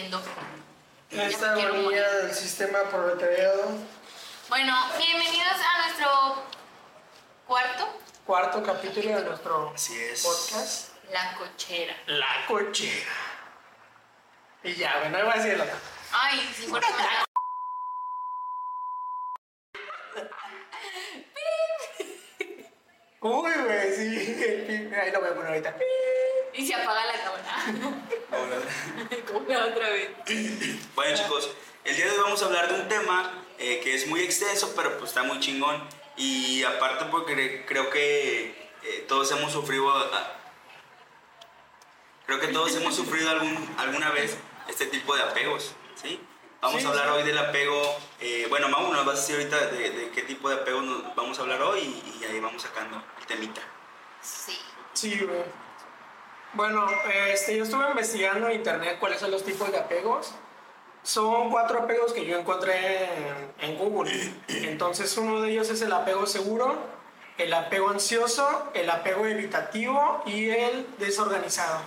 viviendo. 0.00 0.22
Esta 1.10 1.56
orilla 1.56 2.12
del 2.14 2.34
sistema 2.34 2.84
proletariado. 2.84 3.72
Bueno, 4.48 4.74
bienvenidos 4.96 5.52
a 5.52 5.86
nuestro 5.86 6.44
cuarto. 7.46 8.00
Cuarto 8.24 8.62
capítulo 8.62 9.16
de 9.16 9.24
nuestro 9.24 9.72
Así 9.74 9.98
es. 9.98 10.22
podcast. 10.22 10.90
La 11.12 11.36
cochera. 11.36 11.94
La 12.06 12.46
cochera. 12.46 13.10
Y 14.62 14.74
ya, 14.74 14.98
bueno, 15.00 15.18
no 15.18 15.24
voy 15.24 15.34
a 15.34 15.42
decir 15.42 15.58
la 15.58 15.66
Ay, 16.12 16.52
sí, 16.54 16.66
porque 16.70 16.86
me 16.86 17.02
la... 17.02 17.24
Uy, 23.22 23.52
güey, 23.64 23.94
sí. 23.94 24.90
Ahí 24.94 25.10
lo 25.12 25.20
voy 25.20 25.30
a 25.30 25.34
poner 25.34 25.48
ahorita. 25.48 25.76
Y 26.54 26.66
se 26.66 26.74
apaga 26.74 27.04
la 27.04 27.12
cámara. 27.12 28.04
Como 29.32 29.46
la 29.48 29.66
otra 29.66 29.88
vez. 29.90 30.10
Bueno 30.94 31.16
chicos, 31.16 31.50
el 31.84 31.96
día 31.96 32.04
de 32.06 32.10
hoy 32.12 32.18
vamos 32.24 32.42
a 32.42 32.46
hablar 32.46 32.68
de 32.72 32.80
un 32.82 32.88
tema 32.88 33.44
eh, 33.58 33.80
que 33.82 33.94
es 33.94 34.06
muy 34.06 34.20
extenso, 34.20 34.72
pero 34.76 34.96
pues 34.98 35.10
está 35.10 35.22
muy 35.22 35.40
chingón. 35.40 35.82
Y 36.16 36.62
aparte 36.64 37.06
porque 37.10 37.64
creo 37.66 37.88
que 37.90 38.70
eh, 38.82 39.04
todos 39.08 39.30
hemos 39.32 39.52
sufrido... 39.52 39.88
ah, 39.90 40.36
creo 42.26 42.40
que 42.40 42.48
todos 42.48 42.74
hemos 42.76 42.94
sufrido 42.94 43.30
algún, 43.30 43.74
alguna 43.78 44.10
vez 44.10 44.36
este 44.68 44.86
tipo 44.86 45.16
de 45.16 45.22
apegos, 45.22 45.72
¿sí? 46.00 46.20
Vamos 46.60 46.80
Sí, 46.82 46.86
a 46.86 46.90
hablar 46.90 47.06
sí. 47.06 47.12
hoy 47.12 47.22
del 47.22 47.38
apego... 47.38 47.98
eh, 48.20 48.46
bueno, 48.50 48.68
Mau 48.68 48.92
nos 48.92 49.06
vas 49.06 49.16
a 49.16 49.20
decir 49.20 49.36
ahorita 49.36 49.66
de, 49.68 49.90
de 49.90 50.10
qué 50.10 50.22
tipo 50.22 50.50
de 50.50 50.56
apego 50.56 50.82
nos 50.82 51.14
vamos 51.16 51.38
a 51.38 51.42
hablar 51.42 51.62
hoy 51.62 51.80
y, 51.80 52.18
y 52.20 52.24
ahí 52.26 52.38
vamos 52.40 52.60
sacando 52.62 53.02
el 53.18 53.26
temita. 53.26 53.62
Sí. 54.20 54.58
Sí, 54.92 55.18
güey. 55.20 55.42
Bueno, 56.52 56.86
este, 57.28 57.56
yo 57.56 57.64
estuve 57.64 57.88
investigando 57.88 58.48
en 58.48 58.56
internet 58.56 58.96
cuáles 58.98 59.20
son 59.20 59.30
los 59.30 59.44
tipos 59.44 59.70
de 59.70 59.78
apegos. 59.78 60.32
Son 61.02 61.50
cuatro 61.50 61.80
apegos 61.80 62.12
que 62.12 62.26
yo 62.26 62.38
encontré 62.38 63.04
en, 63.04 63.54
en 63.60 63.78
Google. 63.78 64.34
Entonces, 64.48 65.16
uno 65.16 65.40
de 65.40 65.50
ellos 65.50 65.70
es 65.70 65.80
el 65.82 65.92
apego 65.92 66.26
seguro, 66.26 66.76
el 67.38 67.52
apego 67.54 67.88
ansioso, 67.88 68.70
el 68.74 68.90
apego 68.90 69.26
evitativo 69.26 70.22
y 70.26 70.50
el 70.50 70.86
desorganizado. 70.98 71.80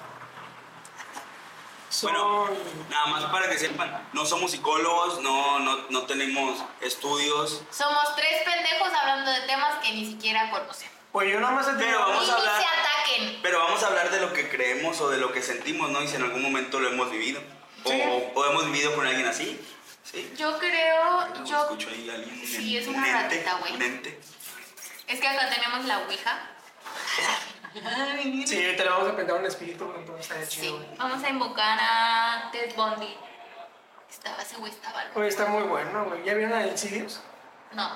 Son... 1.89 2.11
Bueno, 2.11 2.49
nada 2.89 3.05
más 3.05 3.25
para 3.25 3.47
que 3.47 3.59
sepan, 3.59 4.07
no 4.13 4.25
somos 4.25 4.49
psicólogos, 4.49 5.21
no, 5.21 5.59
no, 5.59 5.89
no 5.89 6.03
tenemos 6.07 6.63
estudios, 6.81 7.61
Somos 7.69 8.15
tres 8.15 8.41
pendejos 8.43 8.91
hablando 8.99 9.29
de 9.29 9.41
temas 9.41 9.75
que 9.83 9.91
ni 9.91 10.07
siquiera 10.07 10.49
conocen. 10.49 10.92
Pues 11.13 11.31
yo 11.31 11.39
nada 11.39 11.53
más 11.53 11.67
he 11.67 11.71
tenido- 11.73 11.85
Pero 11.87 11.99
vamos 11.99 12.29
a 12.29 12.35
hablar- 12.35 12.61
se 12.61 12.67
ataquen. 12.67 13.39
Pero 13.41 13.59
vamos 13.59 13.83
a 13.83 13.87
hablar 13.87 14.09
de 14.11 14.19
lo 14.19 14.33
que 14.33 14.49
creemos 14.49 14.99
o 14.99 15.09
de 15.09 15.17
lo 15.19 15.31
que 15.31 15.41
sentimos, 15.41 15.89
¿no? 15.91 16.01
Y 16.01 16.07
si 16.09 16.15
en 16.17 16.23
algún 16.23 16.41
momento 16.41 16.79
lo 16.79 16.89
hemos 16.89 17.09
vivido. 17.11 17.39
O, 17.85 17.89
Sí. 17.89 18.01
o 18.35 18.45
hemos 18.45 18.65
vivido 18.65 18.93
con 18.95 19.05
alguien 19.07 19.27
así. 19.27 19.63
¿Sí? 20.03 20.33
Yo 20.37 20.57
creo, 20.59 21.33
yo... 21.45 21.61
escucho 21.63 21.87
ahí 21.89 22.09
a 22.09 22.15
alguien. 22.15 22.45
Sí, 22.45 22.77
es 22.77 22.87
un 22.87 22.95
una 22.95 23.21
ratita, 23.23 23.53
güey. 23.59 23.73
Es 25.07 25.19
que 25.21 25.27
acá 25.27 25.49
tenemos 25.49 25.85
la 25.85 25.99
ouija. 25.99 26.41
Sí, 28.45 28.55
te 28.77 28.83
le 28.83 28.89
vamos 28.89 29.09
a 29.09 29.15
pintar 29.17 29.35
un 29.39 29.45
espíritu, 29.47 29.91
entonces 29.97 30.47
Sí, 30.47 30.61
chido. 30.61 30.77
güey. 30.77 30.95
vamos 30.95 31.23
a 31.23 31.29
invocar 31.29 31.77
a 31.81 32.49
Ted 32.51 32.75
Bundy. 32.75 33.17
Estaba 34.07 34.41
ese 34.43 34.57
güey, 34.57 34.71
estaba. 34.71 35.03
Oye, 35.15 35.27
está 35.27 35.47
muy 35.47 35.63
bueno, 35.63 36.05
güey. 36.05 36.23
¿Ya 36.23 36.35
vieron 36.35 36.53
a 36.53 36.67
Insidious? 36.67 37.19
No. 37.71 37.89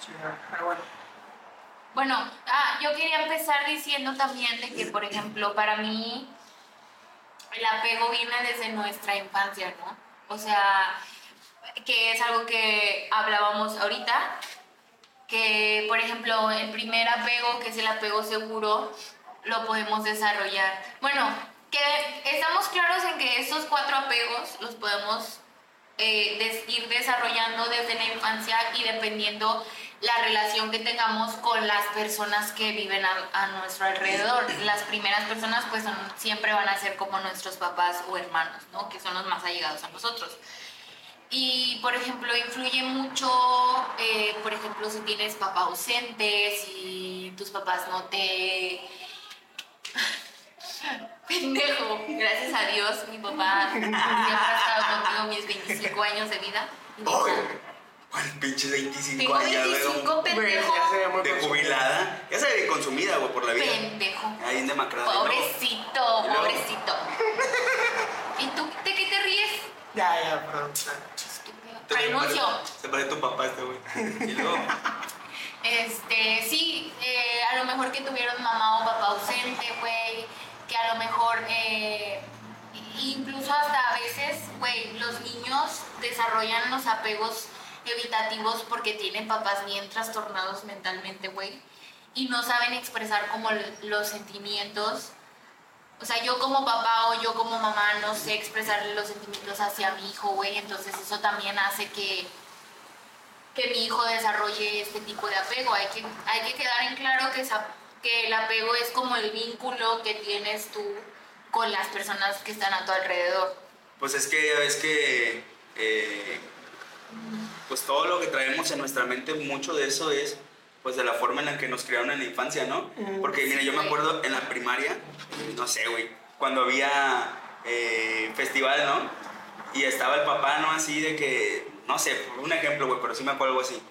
Sí, 0.00 0.12
pero 0.52 0.66
bueno. 0.66 0.80
Bueno, 1.94 2.16
ah, 2.48 2.78
yo 2.82 2.92
quería 2.96 3.22
empezar 3.22 3.66
diciendo 3.66 4.14
también 4.16 4.60
de 4.60 4.74
que, 4.74 4.86
por 4.86 5.04
ejemplo, 5.04 5.54
para 5.54 5.76
mí 5.76 6.28
el 7.52 7.64
apego 7.64 8.10
viene 8.10 8.34
desde 8.42 8.70
nuestra 8.70 9.16
infancia, 9.16 9.72
¿no? 9.78 9.96
O 10.34 10.36
sea, 10.36 10.98
que 11.86 12.12
es 12.12 12.20
algo 12.20 12.46
que 12.46 13.08
hablábamos 13.12 13.78
ahorita, 13.78 14.40
que, 15.28 15.84
por 15.88 16.00
ejemplo, 16.00 16.50
el 16.50 16.70
primer 16.70 17.08
apego, 17.08 17.60
que 17.60 17.68
es 17.68 17.78
el 17.78 17.86
apego 17.86 18.24
seguro, 18.24 18.92
lo 19.44 19.64
podemos 19.64 20.02
desarrollar. 20.02 20.82
Bueno, 21.00 21.28
que 21.70 22.36
estamos 22.36 22.66
claros 22.68 23.04
en 23.04 23.18
que 23.18 23.40
estos 23.40 23.66
cuatro 23.66 23.96
apegos 23.96 24.56
los 24.60 24.74
podemos 24.74 25.38
eh, 25.98 26.64
ir 26.66 26.88
desarrollando 26.88 27.66
desde 27.66 27.94
la 27.94 28.04
infancia 28.04 28.58
y 28.76 28.82
dependiendo 28.82 29.64
la 30.00 30.18
relación 30.24 30.70
que 30.70 30.78
tengamos 30.80 31.34
con 31.36 31.66
las 31.66 31.86
personas 31.94 32.52
que 32.52 32.72
viven 32.72 33.02
a, 33.04 33.46
nuestro 33.58 33.86
alrededor. 33.86 34.50
Las 34.64 34.82
primeras 34.82 35.24
personas 35.24 35.64
pues 35.70 35.84
siempre 36.16 36.52
van 36.52 36.68
a 36.68 36.76
ser 36.78 36.96
como 36.96 37.18
nuestros 37.20 37.56
papás 37.56 38.02
o 38.08 38.16
hermanos, 38.16 38.62
¿no? 38.72 38.88
Que 38.88 39.00
son 39.00 39.14
los 39.14 39.26
más 39.26 39.42
allegados 39.44 39.82
a 39.84 39.88
nosotros. 39.88 40.36
Y, 41.30 41.78
por 41.82 41.94
ejemplo, 41.94 42.36
influye 42.36 42.82
mucho, 42.82 43.28
eh, 43.98 44.36
por 44.42 44.52
ejemplo, 44.52 44.88
si 44.90 45.00
tienes 45.00 45.34
papá 45.34 45.62
ausente, 45.62 46.56
si 46.56 47.34
tus 47.36 47.50
papás 47.50 47.88
no 47.88 48.04
te... 48.04 48.80
Pendejo, 51.26 52.04
gracias 52.06 52.52
a 52.54 52.66
Dios, 52.66 53.08
mi 53.10 53.16
papá 53.18 53.70
siempre 53.72 53.98
ha 53.98 54.58
estado 54.58 55.02
conmigo 55.02 55.24
mis 55.34 55.46
25 55.46 56.02
años 56.02 56.28
de 56.28 56.38
vida. 56.38 56.68
¡Ay! 58.14 58.22
¿Cuál 58.22 58.30
pinche 58.40 58.70
25 58.70 59.18
Tengo 59.18 59.34
años, 59.34 59.68
güey? 59.68 59.82
25 59.82 60.22
Güey, 60.22 60.34
pendejo. 60.34 60.74
ya 60.76 60.88
se 60.90 60.96
ve 60.98 61.08
muy 61.08 61.22
De 61.22 61.40
jubilada. 61.40 62.22
Ya 62.30 62.38
se 62.38 62.46
ve 62.46 62.66
consumida, 62.68 63.16
güey, 63.18 63.32
por 63.32 63.44
la 63.44 63.52
vida. 63.52 63.64
Pendejo. 63.66 64.26
Ahí 64.46 64.58
en 64.58 64.66
demacrada. 64.68 65.12
Pobrecito, 65.12 66.24
Y 66.24 66.26
luego- 66.28 66.34
pobrecito. 66.36 66.96
¿Y 68.38 68.46
tú 68.48 68.64
de 68.84 68.94
qué 68.94 69.06
te 69.06 69.22
ríes? 69.22 69.50
Ya, 69.94 70.22
ya, 70.22 70.46
perdón. 70.46 70.72
Renuncio. 71.88 72.46
Se 72.80 72.88
parece 72.88 73.08
tu 73.10 73.20
papá 73.20 73.46
este, 73.46 73.62
güey. 73.62 73.78
Y 74.30 74.32
luego... 74.34 74.56
Este, 75.64 76.46
sí, 76.46 76.92
eh, 77.02 77.40
a 77.50 77.56
lo 77.56 77.64
mejor 77.64 77.90
que 77.90 78.02
tuvieron 78.02 78.36
mamá 78.42 78.82
o 78.82 78.84
papá 78.84 79.06
ausente, 79.06 79.64
güey, 79.80 80.26
que 80.68 80.76
a 80.76 80.92
lo 80.92 80.98
mejor, 80.98 81.38
eh, 81.48 82.20
incluso 83.00 83.50
hasta 83.50 83.80
a 83.80 83.94
veces, 83.94 84.42
güey, 84.58 84.92
los 84.98 85.22
niños 85.22 85.80
desarrollan 86.02 86.70
los 86.70 86.86
apegos 86.86 87.46
evitativos 87.92 88.62
porque 88.68 88.94
tienen 88.94 89.28
papás 89.28 89.64
bien 89.66 89.88
trastornados 89.90 90.64
mentalmente, 90.64 91.28
güey, 91.28 91.60
y 92.14 92.28
no 92.28 92.42
saben 92.42 92.72
expresar 92.74 93.28
como 93.28 93.50
los 93.82 94.08
sentimientos. 94.08 95.10
O 96.00 96.04
sea, 96.04 96.22
yo 96.22 96.38
como 96.38 96.64
papá 96.64 97.08
o 97.08 97.22
yo 97.22 97.34
como 97.34 97.58
mamá 97.58 97.94
no 98.00 98.14
sé 98.14 98.34
expresar 98.34 98.84
los 98.94 99.06
sentimientos 99.08 99.60
hacia 99.60 99.92
mi 99.92 100.10
hijo, 100.10 100.28
güey, 100.30 100.56
entonces 100.58 100.94
eso 100.98 101.18
también 101.20 101.58
hace 101.58 101.88
que 101.90 102.26
que 103.54 103.68
mi 103.68 103.84
hijo 103.84 104.02
desarrolle 104.06 104.80
este 104.82 105.00
tipo 105.02 105.28
de 105.28 105.36
apego. 105.36 105.72
Hay 105.72 105.86
que, 105.86 106.04
hay 106.26 106.40
que 106.40 106.54
quedar 106.58 106.82
en 106.88 106.96
claro 106.96 107.32
que, 107.32 107.42
esa- 107.42 107.64
que 108.02 108.26
el 108.26 108.32
apego 108.32 108.74
es 108.74 108.88
como 108.90 109.14
el 109.14 109.30
vínculo 109.30 110.02
que 110.02 110.14
tienes 110.14 110.72
tú 110.72 110.82
con 111.52 111.70
las 111.70 111.86
personas 111.88 112.36
que 112.38 112.50
están 112.50 112.74
a 112.74 112.84
tu 112.84 112.90
alrededor. 112.90 113.54
Pues 114.00 114.14
es 114.14 114.26
que 114.26 114.48
ya 114.48 114.58
ves 114.58 114.74
que 114.74 115.44
eh, 115.76 116.40
pues 117.74 117.86
todo 117.86 118.06
lo 118.06 118.20
que 118.20 118.28
traemos 118.28 118.70
en 118.70 118.78
nuestra 118.78 119.04
mente, 119.04 119.34
mucho 119.34 119.74
de 119.74 119.88
eso 119.88 120.12
es 120.12 120.38
pues 120.84 120.94
de 120.94 121.02
la 121.02 121.14
forma 121.14 121.40
en 121.40 121.46
la 121.46 121.58
que 121.58 121.66
nos 121.66 121.82
criaron 121.82 122.08
en 122.12 122.20
la 122.20 122.24
infancia, 122.24 122.68
¿no? 122.68 122.92
Mm. 122.96 123.20
Porque 123.20 123.46
mira, 123.46 123.62
yo 123.62 123.72
me 123.72 123.82
acuerdo 123.82 124.22
en 124.22 124.30
la 124.30 124.48
primaria, 124.48 124.96
no 125.56 125.66
sé, 125.66 125.84
güey, 125.88 126.08
cuando 126.38 126.62
había 126.62 127.60
eh, 127.64 128.30
festival, 128.36 128.80
¿no? 128.86 129.10
Y 129.76 129.82
estaba 129.82 130.14
el 130.14 130.22
papá, 130.22 130.58
¿no? 130.60 130.70
Así 130.70 131.00
de 131.00 131.16
que, 131.16 131.66
no 131.88 131.98
sé, 131.98 132.16
un 132.40 132.52
ejemplo, 132.52 132.86
güey, 132.86 133.00
pero 133.02 133.12
sí 133.12 133.24
me 133.24 133.32
acuerdo 133.32 133.54
algo 133.54 133.66
así. 133.66 133.82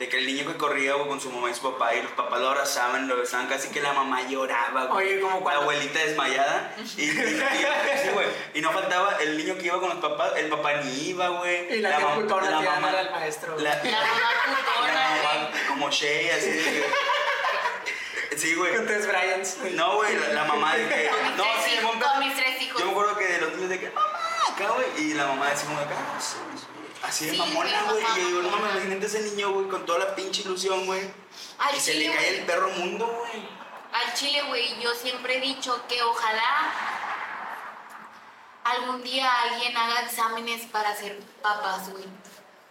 De 0.00 0.08
que 0.08 0.16
el 0.16 0.24
niño 0.26 0.46
que 0.50 0.56
corría 0.56 0.94
güey, 0.94 1.06
con 1.08 1.20
su 1.20 1.30
mamá 1.30 1.50
y 1.50 1.54
su 1.54 1.60
papá 1.60 1.94
y 1.94 2.00
los 2.02 2.12
papás 2.12 2.40
lo 2.40 2.48
abrazaban, 2.48 3.06
lo 3.06 3.18
besaban, 3.18 3.46
casi 3.48 3.68
que 3.68 3.82
la 3.82 3.92
mamá 3.92 4.26
lloraba, 4.26 4.86
güey. 4.86 5.06
Oye, 5.08 5.20
¿cómo 5.20 5.36
La 5.36 5.42
cuándo? 5.42 5.60
abuelita 5.60 5.98
desmayada. 5.98 6.74
Y, 6.96 7.02
y- 7.02 7.04
y- 7.04 7.10
sí, 7.10 8.08
güey. 8.14 8.26
Y 8.54 8.62
no 8.62 8.72
faltaba 8.72 9.18
el 9.20 9.36
niño 9.36 9.58
que 9.58 9.66
iba 9.66 9.78
con 9.78 9.90
los 9.90 9.98
papás, 9.98 10.32
el 10.38 10.48
papá 10.48 10.72
ni 10.82 11.08
iba, 11.10 11.28
güey. 11.28 11.74
Y 11.76 11.80
la 11.82 11.98
putona 12.14 12.50
la 12.50 12.58
tirando 12.60 12.80
mamá- 12.80 12.98
al 12.98 13.10
maestro. 13.10 13.58
La, 13.58 13.74
La 13.76 13.82
mamá 13.82 14.92
la 14.94 15.10
mamá 15.10 15.50
como 15.68 15.90
Shay, 15.90 16.30
así 16.30 16.48
de 16.50 16.62
que- 16.64 18.38
Sí, 18.38 18.54
güey. 18.54 18.74
Con 18.74 18.86
tres 18.86 19.06
Bryans. 19.06 19.58
No, 19.72 19.96
güey, 19.96 20.16
la, 20.18 20.28
la 20.28 20.44
mamá 20.44 20.76
de 20.76 20.88
que. 20.88 21.10
No, 21.36 21.44
sí, 21.62 21.76
con 21.82 22.20
mis 22.20 22.34
tres 22.36 22.62
hijos. 22.62 22.80
Yo 22.80 22.86
me 22.86 22.92
acuerdo 22.92 23.16
que 23.18 23.26
de 23.26 23.38
los 23.42 23.52
niños 23.52 23.68
de 23.68 23.80
que, 23.80 23.90
mamá, 23.90 24.18
acá, 24.48 24.68
güey. 24.70 24.86
Y 25.10 25.12
la 25.12 25.26
mamá 25.26 25.50
decía 25.50 25.66
como 25.66 25.78
acá, 25.80 25.94
sí, 26.18 26.36
sí. 26.56 26.64
Así 27.02 27.26
de 27.26 27.32
Sí, 27.32 27.38
mamona, 27.38 27.82
güey. 27.84 28.02
Y 28.02 28.20
yo 28.20 28.26
digo, 28.28 28.42
no 28.42 28.50
mames, 28.50 28.72
imagínate 28.72 29.06
ese 29.06 29.20
niño, 29.22 29.52
güey, 29.52 29.68
con 29.68 29.86
toda 29.86 29.98
la 30.00 30.14
pinche 30.14 30.42
ilusión, 30.42 30.86
güey. 30.86 31.10
Y 31.76 31.80
se 31.80 31.94
le 31.94 32.12
cae 32.12 32.38
el 32.38 32.46
perro 32.46 32.70
mundo, 32.70 33.06
güey. 33.06 33.48
Al 33.92 34.14
chile, 34.14 34.42
güey, 34.48 34.80
yo 34.80 34.94
siempre 34.94 35.38
he 35.38 35.40
dicho 35.40 35.84
que 35.88 36.02
ojalá 36.02 36.72
algún 38.64 39.02
día 39.02 39.28
alguien 39.42 39.76
haga 39.76 40.02
exámenes 40.02 40.66
para 40.66 40.94
ser 40.94 41.18
papás, 41.42 41.90
güey. 41.90 42.04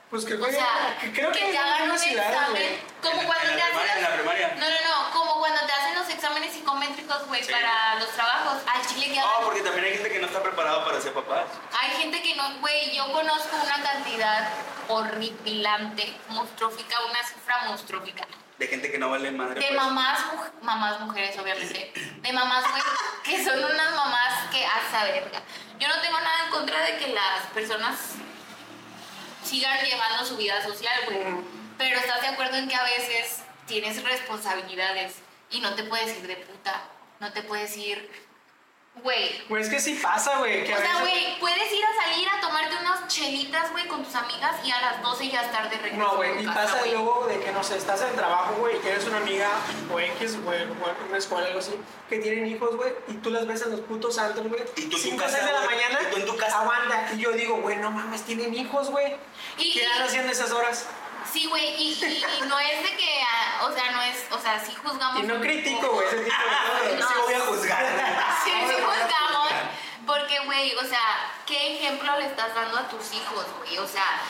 Pues 0.10 0.26
que 0.26 0.34
O 0.34 0.52
sea, 0.52 0.98
que 1.00 1.12
creo 1.12 1.32
que, 1.32 1.38
te 1.40 1.46
hay 1.46 1.58
hagan 1.58 1.92
un 1.92 1.96
examen. 1.96 2.82
Como 3.02 3.22
En 3.22 3.28
cuando 3.28 3.50
en 3.50 3.58
la 3.58 3.64
te 3.66 3.70
primaria, 3.70 3.94
hacen 3.94 3.98
en 3.98 4.04
la 4.04 4.14
primaria. 4.16 4.56
No, 4.56 4.70
no, 4.70 4.76
no. 4.90 5.12
Como 5.12 5.40
cuando 5.40 5.62
te 5.68 5.72
hacen 5.72 5.96
los 5.96 6.10
exámenes 6.50 6.54
psicométricos, 6.54 7.28
güey, 7.28 7.44
Sí. 7.44 7.52
para 7.52 7.96
los 7.96 8.10
trabajos. 8.10 8.62
Al 8.74 8.86
chile 8.88 9.08
que 9.14 9.20
No, 9.20 9.28
porque 9.44 9.62
también 9.62 9.86
hay 9.86 9.94
gente 9.94 10.10
que 10.10 10.20
no 10.20 10.28
está 10.28 10.42
preparado 10.44 10.86
para 10.86 11.00
ser 11.02 11.14
papás. 11.14 11.46
Hay 11.82 11.90
gente 12.02 12.22
que 12.22 12.36
no, 12.36 12.60
güey, 12.60 12.96
yo 12.96 13.12
conozco 13.12 13.56
una 13.64 13.82
cantidad 13.84 14.50
horripilante, 14.88 16.14
monstrófica, 16.30 16.98
una 17.10 17.24
cifra 17.24 17.64
monstrófica. 17.68 18.26
De 18.58 18.68
gente 18.68 18.92
que 18.92 18.98
no 18.98 19.10
vale 19.10 19.32
madre. 19.32 19.62
De 19.62 19.68
pues. 19.68 19.78
mamás, 19.78 20.20
muj- 20.34 20.52
mamás 20.62 21.00
mujeres, 21.02 21.38
obviamente. 21.40 21.94
De 21.96 22.34
mamás, 22.34 22.70
güey, 22.70 22.84
que 23.24 23.44
son 23.44 23.64
unas 23.64 23.96
mamás 23.96 24.50
que 24.52 24.66
a 24.66 25.04
verga. 25.06 25.42
Yo 25.80 25.88
no 25.88 26.02
tengo 26.02 26.20
nada 26.20 26.46
en 26.46 26.52
contra 26.52 26.82
de 26.82 26.98
que 26.98 27.08
las 27.08 27.46
personas 27.54 27.96
sigan 29.46 29.80
llevando 29.86 30.26
su 30.26 30.36
vida 30.36 30.62
social, 30.62 31.00
güey. 31.06 31.20
Pero 31.78 31.98
estás 31.98 32.22
de 32.22 32.28
acuerdo 32.28 32.58
en 32.58 32.68
que 32.68 32.76
a 32.76 32.84
veces 32.84 33.44
tienes 33.66 34.04
responsabilidades 34.04 35.16
y 35.52 35.60
no 35.62 35.74
te 35.76 35.84
puedes 35.84 36.18
ir 36.18 36.28
de 36.28 36.36
puta. 36.38 36.84
No 37.20 37.32
te 37.34 37.42
puedes 37.44 37.76
ir, 37.76 38.10
güey. 38.96 39.42
Güey, 39.48 39.64
es 39.64 39.70
que 39.70 39.80
sí 39.80 40.00
pasa, 40.02 40.38
güey. 40.40 40.64
Que 40.66 40.74
O 40.74 40.78
sea, 40.78 40.86
veces- 40.88 41.00
güey, 41.02 41.40
puedes 41.40 41.72
ir 41.72 41.84
a 41.86 42.04
salir 42.04 42.28
a 42.30 42.42
tomarte 42.42 42.76
unas 42.78 43.08
chelitas, 43.08 43.72
güey, 43.72 43.88
con 43.88 44.04
tus 44.04 44.16
amigas 44.16 44.56
y 44.64 44.72
a 44.72 44.80
las 44.82 45.02
12 45.02 45.30
ya 45.30 45.42
estar 45.44 45.70
de 45.70 45.78
regreso. 45.78 45.98
No, 45.98 46.16
güey, 46.18 46.42
y 46.42 46.46
casa, 46.46 46.62
pasa 46.62 46.80
güey. 46.80 46.92
luego 46.92 47.28
de 47.28 47.40
que, 47.40 47.52
no 47.52 47.64
sé, 47.64 47.78
estás 47.78 48.02
en 48.02 48.10
el 48.10 48.16
trabajo, 48.16 48.56
güey, 48.60 48.76
y 48.78 48.80
tienes 48.80 49.06
una 49.06 49.18
amiga 49.18 49.50
o 49.94 50.00
X, 50.00 50.42
güey, 50.44 50.64
o 50.64 51.06
una 51.08 51.18
escuela, 51.18 51.48
algo 51.48 51.60
así, 51.60 51.72
que 52.10 52.20
tienen 52.20 52.48
hijos, 52.48 52.76
güey, 52.76 52.94
y 53.08 53.14
tú 53.16 53.30
las 53.32 53.46
ves 53.48 53.62
en 53.64 53.72
los 53.72 53.82
putos 53.82 54.16
santos, 54.16 54.48
güey. 54.48 54.62
Y 54.76 54.82
tú 54.82 54.82
en 54.84 54.90
tu 54.92 54.98
5 54.98 55.18
casa, 55.24 55.38
6 55.38 55.46
de 55.46 55.52
la 55.54 55.64
güey, 55.66 55.76
mañana, 55.76 56.00
y 56.02 56.12
tú 56.12 56.18
en 56.18 56.26
tu 56.26 56.38
casa. 56.38 56.60
aguanta. 56.62 57.10
Y 57.14 57.18
yo 57.20 57.32
digo, 57.32 57.58
güey, 57.58 57.78
no 57.78 57.92
mames, 57.92 58.24
tienen 58.24 58.54
hijos, 58.54 58.90
güey. 58.92 59.16
¿Qué 59.58 59.64
y- 59.64 59.80
están 59.80 60.04
haciendo 60.04 60.32
esas 60.32 60.52
horas? 60.52 60.88
Sí, 61.32 61.46
güey, 61.48 61.76
y, 61.76 61.94
y- 61.94 62.26
y 62.38 62.42
no 62.48 62.60
es 62.60 62.84
de 62.84 62.98
que, 62.98 63.22
ah, 63.24 63.66
o 63.70 63.74
sea, 63.74 63.92
no 63.92 64.02
es, 64.02 64.26
o 64.32 64.40
sea, 64.40 64.60
sí 64.64 64.74
juzgamos. 64.76 65.24
Y 65.24 65.28
no 65.28 65.40
critico, 65.42 65.92
güey, 65.92 66.08
ese 66.08 66.18
tipo 66.18 66.84
de 66.84 66.98
No. 66.98 67.08
Sí 67.08 67.14
voy 67.26 67.34
a 67.34 67.40
juzgar. 67.42 67.86
Sí, 68.44 68.52
sí 68.52 68.74
juzgamos. 68.84 69.50
Porque, 70.06 70.40
güey, 70.46 70.74
o 70.76 70.84
sea, 70.86 71.32
¿qué 71.46 71.76
ejemplo 71.78 72.18
le 72.20 72.26
estás 72.26 72.54
dando 72.56 72.78
a 72.78 72.88
tus 72.90 73.14
hijos, 73.14 73.46
güey? 73.60 73.78
O 73.78 73.88
sea, 73.88 74.22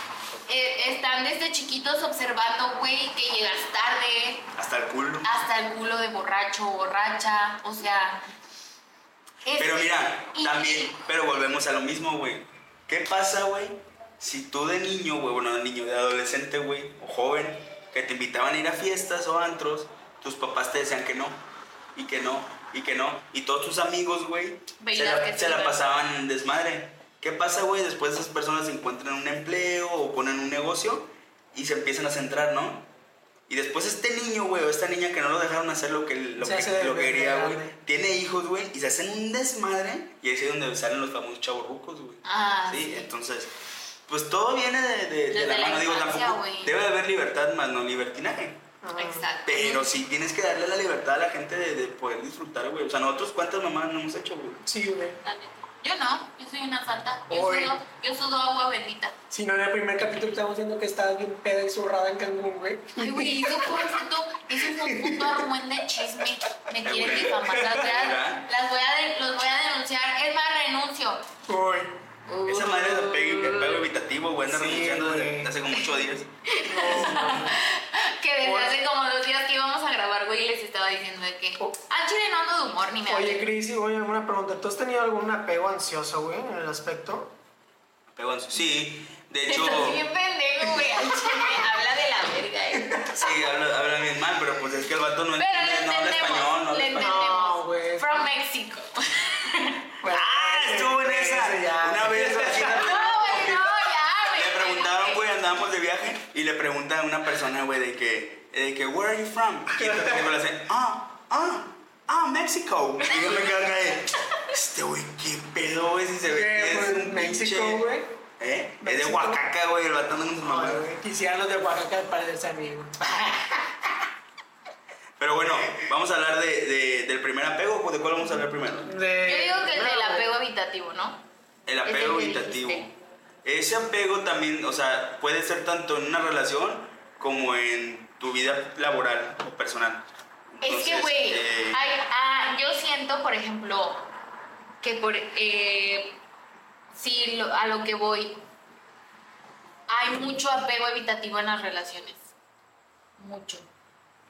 eh, 0.50 0.84
están 0.94 1.24
desde 1.24 1.52
chiquitos 1.54 2.04
observando, 2.04 2.74
güey, 2.80 3.10
que 3.16 3.22
llegas 3.30 3.60
tarde, 3.72 4.42
Hasta 4.58 4.78
el 4.78 4.84
culo. 4.86 5.20
hasta 5.32 5.60
el 5.60 5.74
culo 5.76 5.98
de 5.98 6.08
borracho, 6.10 6.66
borracha, 6.66 7.60
o 7.64 7.74
sea. 7.74 8.22
es- 9.46 9.58
Pero 9.60 9.76
mira, 9.76 10.26
y- 10.36 10.44
también, 10.44 10.92
pero 11.08 11.26
volvemos 11.26 11.66
a 11.68 11.72
lo 11.72 11.82
mismo, 11.82 12.18
güey. 12.18 12.46
¿Qué 12.88 13.06
pasa, 13.10 13.44
güey? 13.44 13.70
Si 14.20 14.44
tú 14.44 14.68
de 14.68 14.80
niño, 14.80 15.22
güey, 15.22 15.34
bueno, 15.34 15.56
de 15.56 15.64
niño, 15.64 15.86
de 15.86 15.96
adolescente, 15.96 16.60
güey, 16.60 16.92
o 17.02 17.08
joven, 17.08 17.48
que 17.94 18.04
te 18.04 18.14
invitaban 18.14 18.54
a 18.54 18.60
ir 18.60 18.68
a 18.68 18.74
fiestas 18.74 19.28
o 19.28 19.40
antros, 19.40 19.88
tus 20.22 20.36
papás 20.36 20.72
te 20.72 20.80
decían 20.80 21.06
que 21.06 21.16
no, 21.16 21.26
y 21.96 22.04
que 22.04 22.22
no, 22.22 22.40
y 22.74 22.82
que 22.82 22.96
no, 22.96 23.10
y 23.34 23.42
todos 23.42 23.66
tus 23.66 23.80
amigos, 23.80 24.28
güey, 24.28 24.58
se 24.86 25.50
la, 25.50 25.64
pasaban 25.64 26.16
en 26.16 26.28
desmadre. 26.28 26.90
¿Qué 27.22 27.32
pasa, 27.32 27.64
güey? 27.64 27.84
Después 27.84 28.14
esas 28.14 28.28
personas 28.28 28.68
encuentran 28.70 29.16
un 29.16 29.28
empleo 29.28 29.92
o 29.92 30.14
ponen 30.14 30.40
un 30.40 30.50
negocio 30.50 31.06
y 31.56 31.66
se 31.66 31.74
empiezan 31.74 32.06
a 32.06 32.10
centrar, 32.10 32.54
¿no? 32.54 32.88
Y 33.50 33.56
después 33.56 33.86
este 33.86 34.16
niño, 34.16 34.46
güey, 34.46 34.64
o 34.64 34.70
esta 34.70 34.88
niña 34.88 35.12
que 35.12 35.22
no 35.22 35.30
lo 35.30 35.40
dejaron 35.40 35.70
hacer 35.70 35.90
lo 35.90 36.06
que, 36.06 36.14
lo 36.14 36.46
Se 36.46 36.58
que, 36.58 36.84
lo 36.84 36.96
quería, 36.96 37.46
güey, 37.46 37.58
tiene 37.86 38.18
hijos, 38.18 38.46
güey, 38.46 38.64
y 38.76 38.80
se 38.80 38.88
hacen 38.88 39.10
un 39.10 39.32
desmadre, 39.32 40.12
y 40.22 40.30
ahí 40.30 40.36
es 40.36 40.48
donde 40.50 40.76
salen 40.76 41.02
los 41.02 41.10
famosos 41.10 41.42
chavorrucos, 41.42 42.00
güey. 42.00 42.18
Ah, 42.24 42.72
sí, 42.72 42.84
sí. 42.84 42.96
entonces, 42.96 43.48
pues 44.10 44.30
todo 44.30 44.56
viene 44.56 44.82
de, 44.82 44.98
de- 44.98 45.08
de 45.08 45.34
Desde 45.34 45.48
la 45.48 45.58
la 45.58 45.68
mano, 45.68 45.80
digo, 45.80 45.94
tampoco. 45.94 46.36
güey. 46.40 46.66
Debe 46.66 46.80
de 46.82 46.88
haber 46.88 47.08
libertad, 47.08 47.54
más 47.54 47.70
no 47.70 47.84
libertinaje. 47.84 48.54
Exacto. 48.98 49.44
Pero 49.46 49.84
sí 49.84 50.06
tienes 50.06 50.34
que 50.34 50.42
darle 50.42 50.68
la 50.68 50.76
libertad 50.78 51.16
a 51.16 51.18
la 51.18 51.30
gente 51.30 51.56
de, 51.56 51.76
de 51.76 51.88
poder 51.88 52.22
disfrutar, 52.22 52.70
güey. 52.70 52.86
O 52.86 52.90
sea, 52.90 53.00
nosotros, 53.00 53.32
¿cuántas 53.34 53.62
mamás 53.62 53.92
no 53.92 54.00
hemos 54.00 54.16
hecho, 54.16 54.36
güey? 54.36 54.50
Sí, 54.66 54.86
güey. 54.96 55.10
Yo 55.84 55.96
no, 55.96 56.28
yo 56.38 56.46
soy 56.50 56.60
una 56.62 56.84
santa. 56.84 57.22
Yo 57.30 57.42
Oye. 57.42 57.64
sudo, 57.64 57.80
yo 58.04 58.14
sudo 58.16 58.36
agua 58.36 58.70
bendita. 58.70 59.10
Si 59.30 59.46
no, 59.46 59.54
en 59.56 59.62
el 59.62 59.72
primer 59.72 59.98
capítulo 59.98 60.32
estamos 60.32 60.58
viendo 60.58 60.78
que 60.78 60.86
estabas 60.86 61.18
bien 61.18 61.34
peda 61.42 61.64
y 61.64 61.70
zurrada 61.70 62.10
en 62.10 62.18
Cancún, 62.18 62.58
güey. 62.60 62.78
Ay, 62.98 63.10
güey, 63.12 63.42
eso 63.42 63.58
fue 63.60 63.76
un 63.76 63.90
puto, 63.90 64.26
eso 64.50 64.66
fue 64.78 64.92
un 64.94 65.02
puto 65.02 65.26
argüen 65.26 65.70
de 65.70 65.88
chisme. 65.88 66.26
Me 66.74 66.84
quieren 66.84 67.16
difamar. 67.18 67.58
Las 67.58 67.76
voy 67.78 67.90
a, 67.92 68.48
las 68.50 68.70
voy 68.70 68.80
a, 68.80 69.20
los 69.20 69.36
voy 69.38 69.48
a 69.48 69.72
denunciar. 69.72 70.02
Es 70.28 70.36
más, 70.36 70.46
renuncio. 70.68 71.12
Uy. 72.32 72.52
Esa 72.52 72.66
madre 72.68 72.90
de 72.96 73.08
apego, 73.10 73.58
apego 73.58 73.78
evitativo, 73.78 74.32
güey, 74.32 74.48
anda 74.52 74.60
Sí, 74.60 74.66
renunciando 74.66 75.12
desde 75.12 75.48
hace 75.48 75.62
como 75.62 75.78
ocho 75.78 75.96
días. 75.98 76.18
Que 78.22 78.34
desde 78.34 78.58
hace 78.58 78.84
como 78.86 79.10
dos 79.10 79.26
días 79.26 79.44
que 79.46 79.54
íbamos 79.54 79.82
a 79.84 79.92
grabar, 79.94 80.26
güey, 80.26 80.48
les 80.48 80.64
estaba 80.64 80.88
diciendo 80.88 81.22
de 81.26 81.38
que 81.38 81.56
Oh. 81.60 81.72
al 81.90 82.08
chile 82.08 82.22
no 82.32 82.40
ando 82.40 82.66
de 82.66 82.72
humor 82.72 82.94
ni 82.94 83.02
me 83.02 83.14
Oye. 83.16 83.40
Cris, 83.40 83.70
y 83.70 83.76
oye, 83.76 83.96
una 84.02 84.26
pregunta. 84.26 84.56
¿Tú 84.62 84.68
has 84.68 84.78
tenido 84.78 85.02
algún 85.02 85.30
apego 85.32 85.68
ansioso, 85.70 86.22
güey, 86.22 86.40
en 86.40 86.58
el 86.58 86.68
aspecto? 86.70 87.32
Apego 88.14 88.32
ansioso. 88.32 88.56
Sí, 88.56 89.08
de 89.30 89.50
hecho, 89.50 89.64
Estás 89.66 89.94
bien 89.94 90.08
pendejo, 90.08 90.74
güey. 90.74 90.92
Habla 90.92 91.96
de 91.96 92.10
la 92.10 92.22
verga, 92.42 92.70
eh. 92.72 93.04
sí, 93.14 93.44
habla, 93.44 93.80
habla 93.80 94.00
bien 94.02 94.20
mal, 94.20 94.36
pero 94.40 94.56
pues 94.60 94.74
es 94.74 94.86
que 94.86 94.94
el 94.96 95.00
vato 95.00 95.24
no 95.26 95.36
entiende, 95.36 95.86
no 95.86 95.92
habla 95.92 96.10
entendemos. 96.12 96.16
español, 96.30 96.64
no 96.64 96.70
habla 96.70 96.86
español. 96.86 97.12
entendemos. 97.12 97.58
No, 97.58 97.64
güey. 97.66 98.00
From 98.00 98.24
Mexico. 98.24 98.80
Ah, 100.04 100.39
estuvo 100.74 101.02
en 101.02 101.12
esa. 101.12 101.48
Una 101.92 102.08
vez 102.10 102.38
así. 102.38 102.62
No, 102.90 103.20
güey, 103.22 103.54
no, 103.54 103.64
ya. 103.90 104.46
Le 104.46 104.60
preguntaban, 104.62 105.14
güey, 105.16 105.30
andábamos 105.30 105.72
de 105.72 105.80
viaje 105.80 106.18
y 106.34 106.44
le 106.44 106.54
pregunta 106.54 107.00
a 107.00 107.04
una 107.04 107.24
persona, 107.24 107.64
güey, 107.64 107.80
de 107.80 107.96
que, 107.96 108.48
de 108.54 108.74
que, 108.74 108.86
where 108.88 109.12
are 109.14 109.20
you 109.24 109.30
from? 109.32 109.66
Y 109.80 109.84
le 109.84 109.92
hace, 109.92 110.62
ah, 110.70 111.10
ah, 111.30 111.64
ah, 112.08 112.28
México. 112.32 112.98
Y 113.00 113.24
yo 113.24 113.32
me 113.32 113.38
quedo 113.42 113.58
acá 113.58 113.76
de, 113.76 114.06
este 114.54 114.84
güey, 114.84 115.02
qué 115.22 115.38
pedo, 115.54 115.92
güey, 115.92 116.08
si 116.08 116.18
se 116.18 116.32
ve 116.32 116.42
¿Qué, 116.42 116.48
que 116.48 116.72
es 116.72 116.92
güey? 116.94 117.02
un 117.08 117.14
México, 117.14 117.78
güey? 117.78 118.20
¿Eh? 118.42 118.72
Es 118.86 118.98
de. 118.98 119.06
Oaxaca, 119.14 119.66
güey, 119.70 119.86
el 119.86 119.94
sus 119.94 120.04
Ay, 120.12 120.42
mamás. 120.42 120.72
güey. 120.74 120.96
Quisieran 121.04 121.40
los 121.40 121.50
de 121.50 121.58
Oaxaca 121.58 122.02
parecerse 122.10 122.48
a 122.48 122.54
mí, 122.54 122.70
güey. 122.70 122.88
Pero 125.20 125.36
bueno, 125.36 125.54
vamos 125.90 126.10
a 126.12 126.16
hablar 126.16 126.40
de, 126.40 126.48
de- 126.66 127.04
del 127.08 127.22
primer 127.22 127.46
apego, 127.46 127.82
¿o 127.86 127.92
¿de 127.92 128.00
cuál 128.00 128.14
vamos 128.14 128.32
a 128.32 128.36
hablar 128.36 128.50
primero? 128.50 128.74
De- 128.84 129.32
Yo 129.32 129.38
digo 129.44 129.66
que 129.66 129.74
el 129.78 129.84
del 129.86 130.00
No, 130.00 130.06
apego 130.14 130.36
evitativo, 130.38 130.94
¿no? 130.94 131.18
El 131.68 131.78
Es 131.80 131.86
el 131.86 131.90
apego 131.96 132.18
dijiste. 132.20 132.94
Ese 133.44 133.76
apego 133.76 134.20
también, 134.22 134.64
o 134.64 134.72
sea, 134.72 135.18
puede 135.20 135.42
ser 135.44 135.66
tanto 135.66 135.98
en 135.98 136.08
una 136.08 136.20
relación 136.20 136.88
como 137.20 137.54
en 137.56 138.08
tu 138.20 138.32
vida 138.32 138.74
laboral 138.78 139.36
o 139.46 139.50
personal. 139.58 140.04
Es 140.62 140.84
que, 140.86 141.02
güey, 141.02 141.34
eh, 141.34 141.74
ah, 141.76 142.58
yo 142.60 142.72
siento, 142.74 143.22
por 143.24 143.34
ejemplo, 143.34 143.96
que 144.82 144.96
por, 144.96 145.16
eh, 145.16 146.12
si 146.96 147.36
lo- 147.38 147.54
a 147.54 147.68
lo 147.68 147.84
que 147.84 147.96
voy, 147.96 148.38
hay 149.88 150.18
mucho 150.18 150.50
apego 150.52 150.88
evitativo 150.90 151.40
en 151.40 151.46
las 151.46 151.62
relaciones. 151.62 152.16
Mucho. 153.20 153.58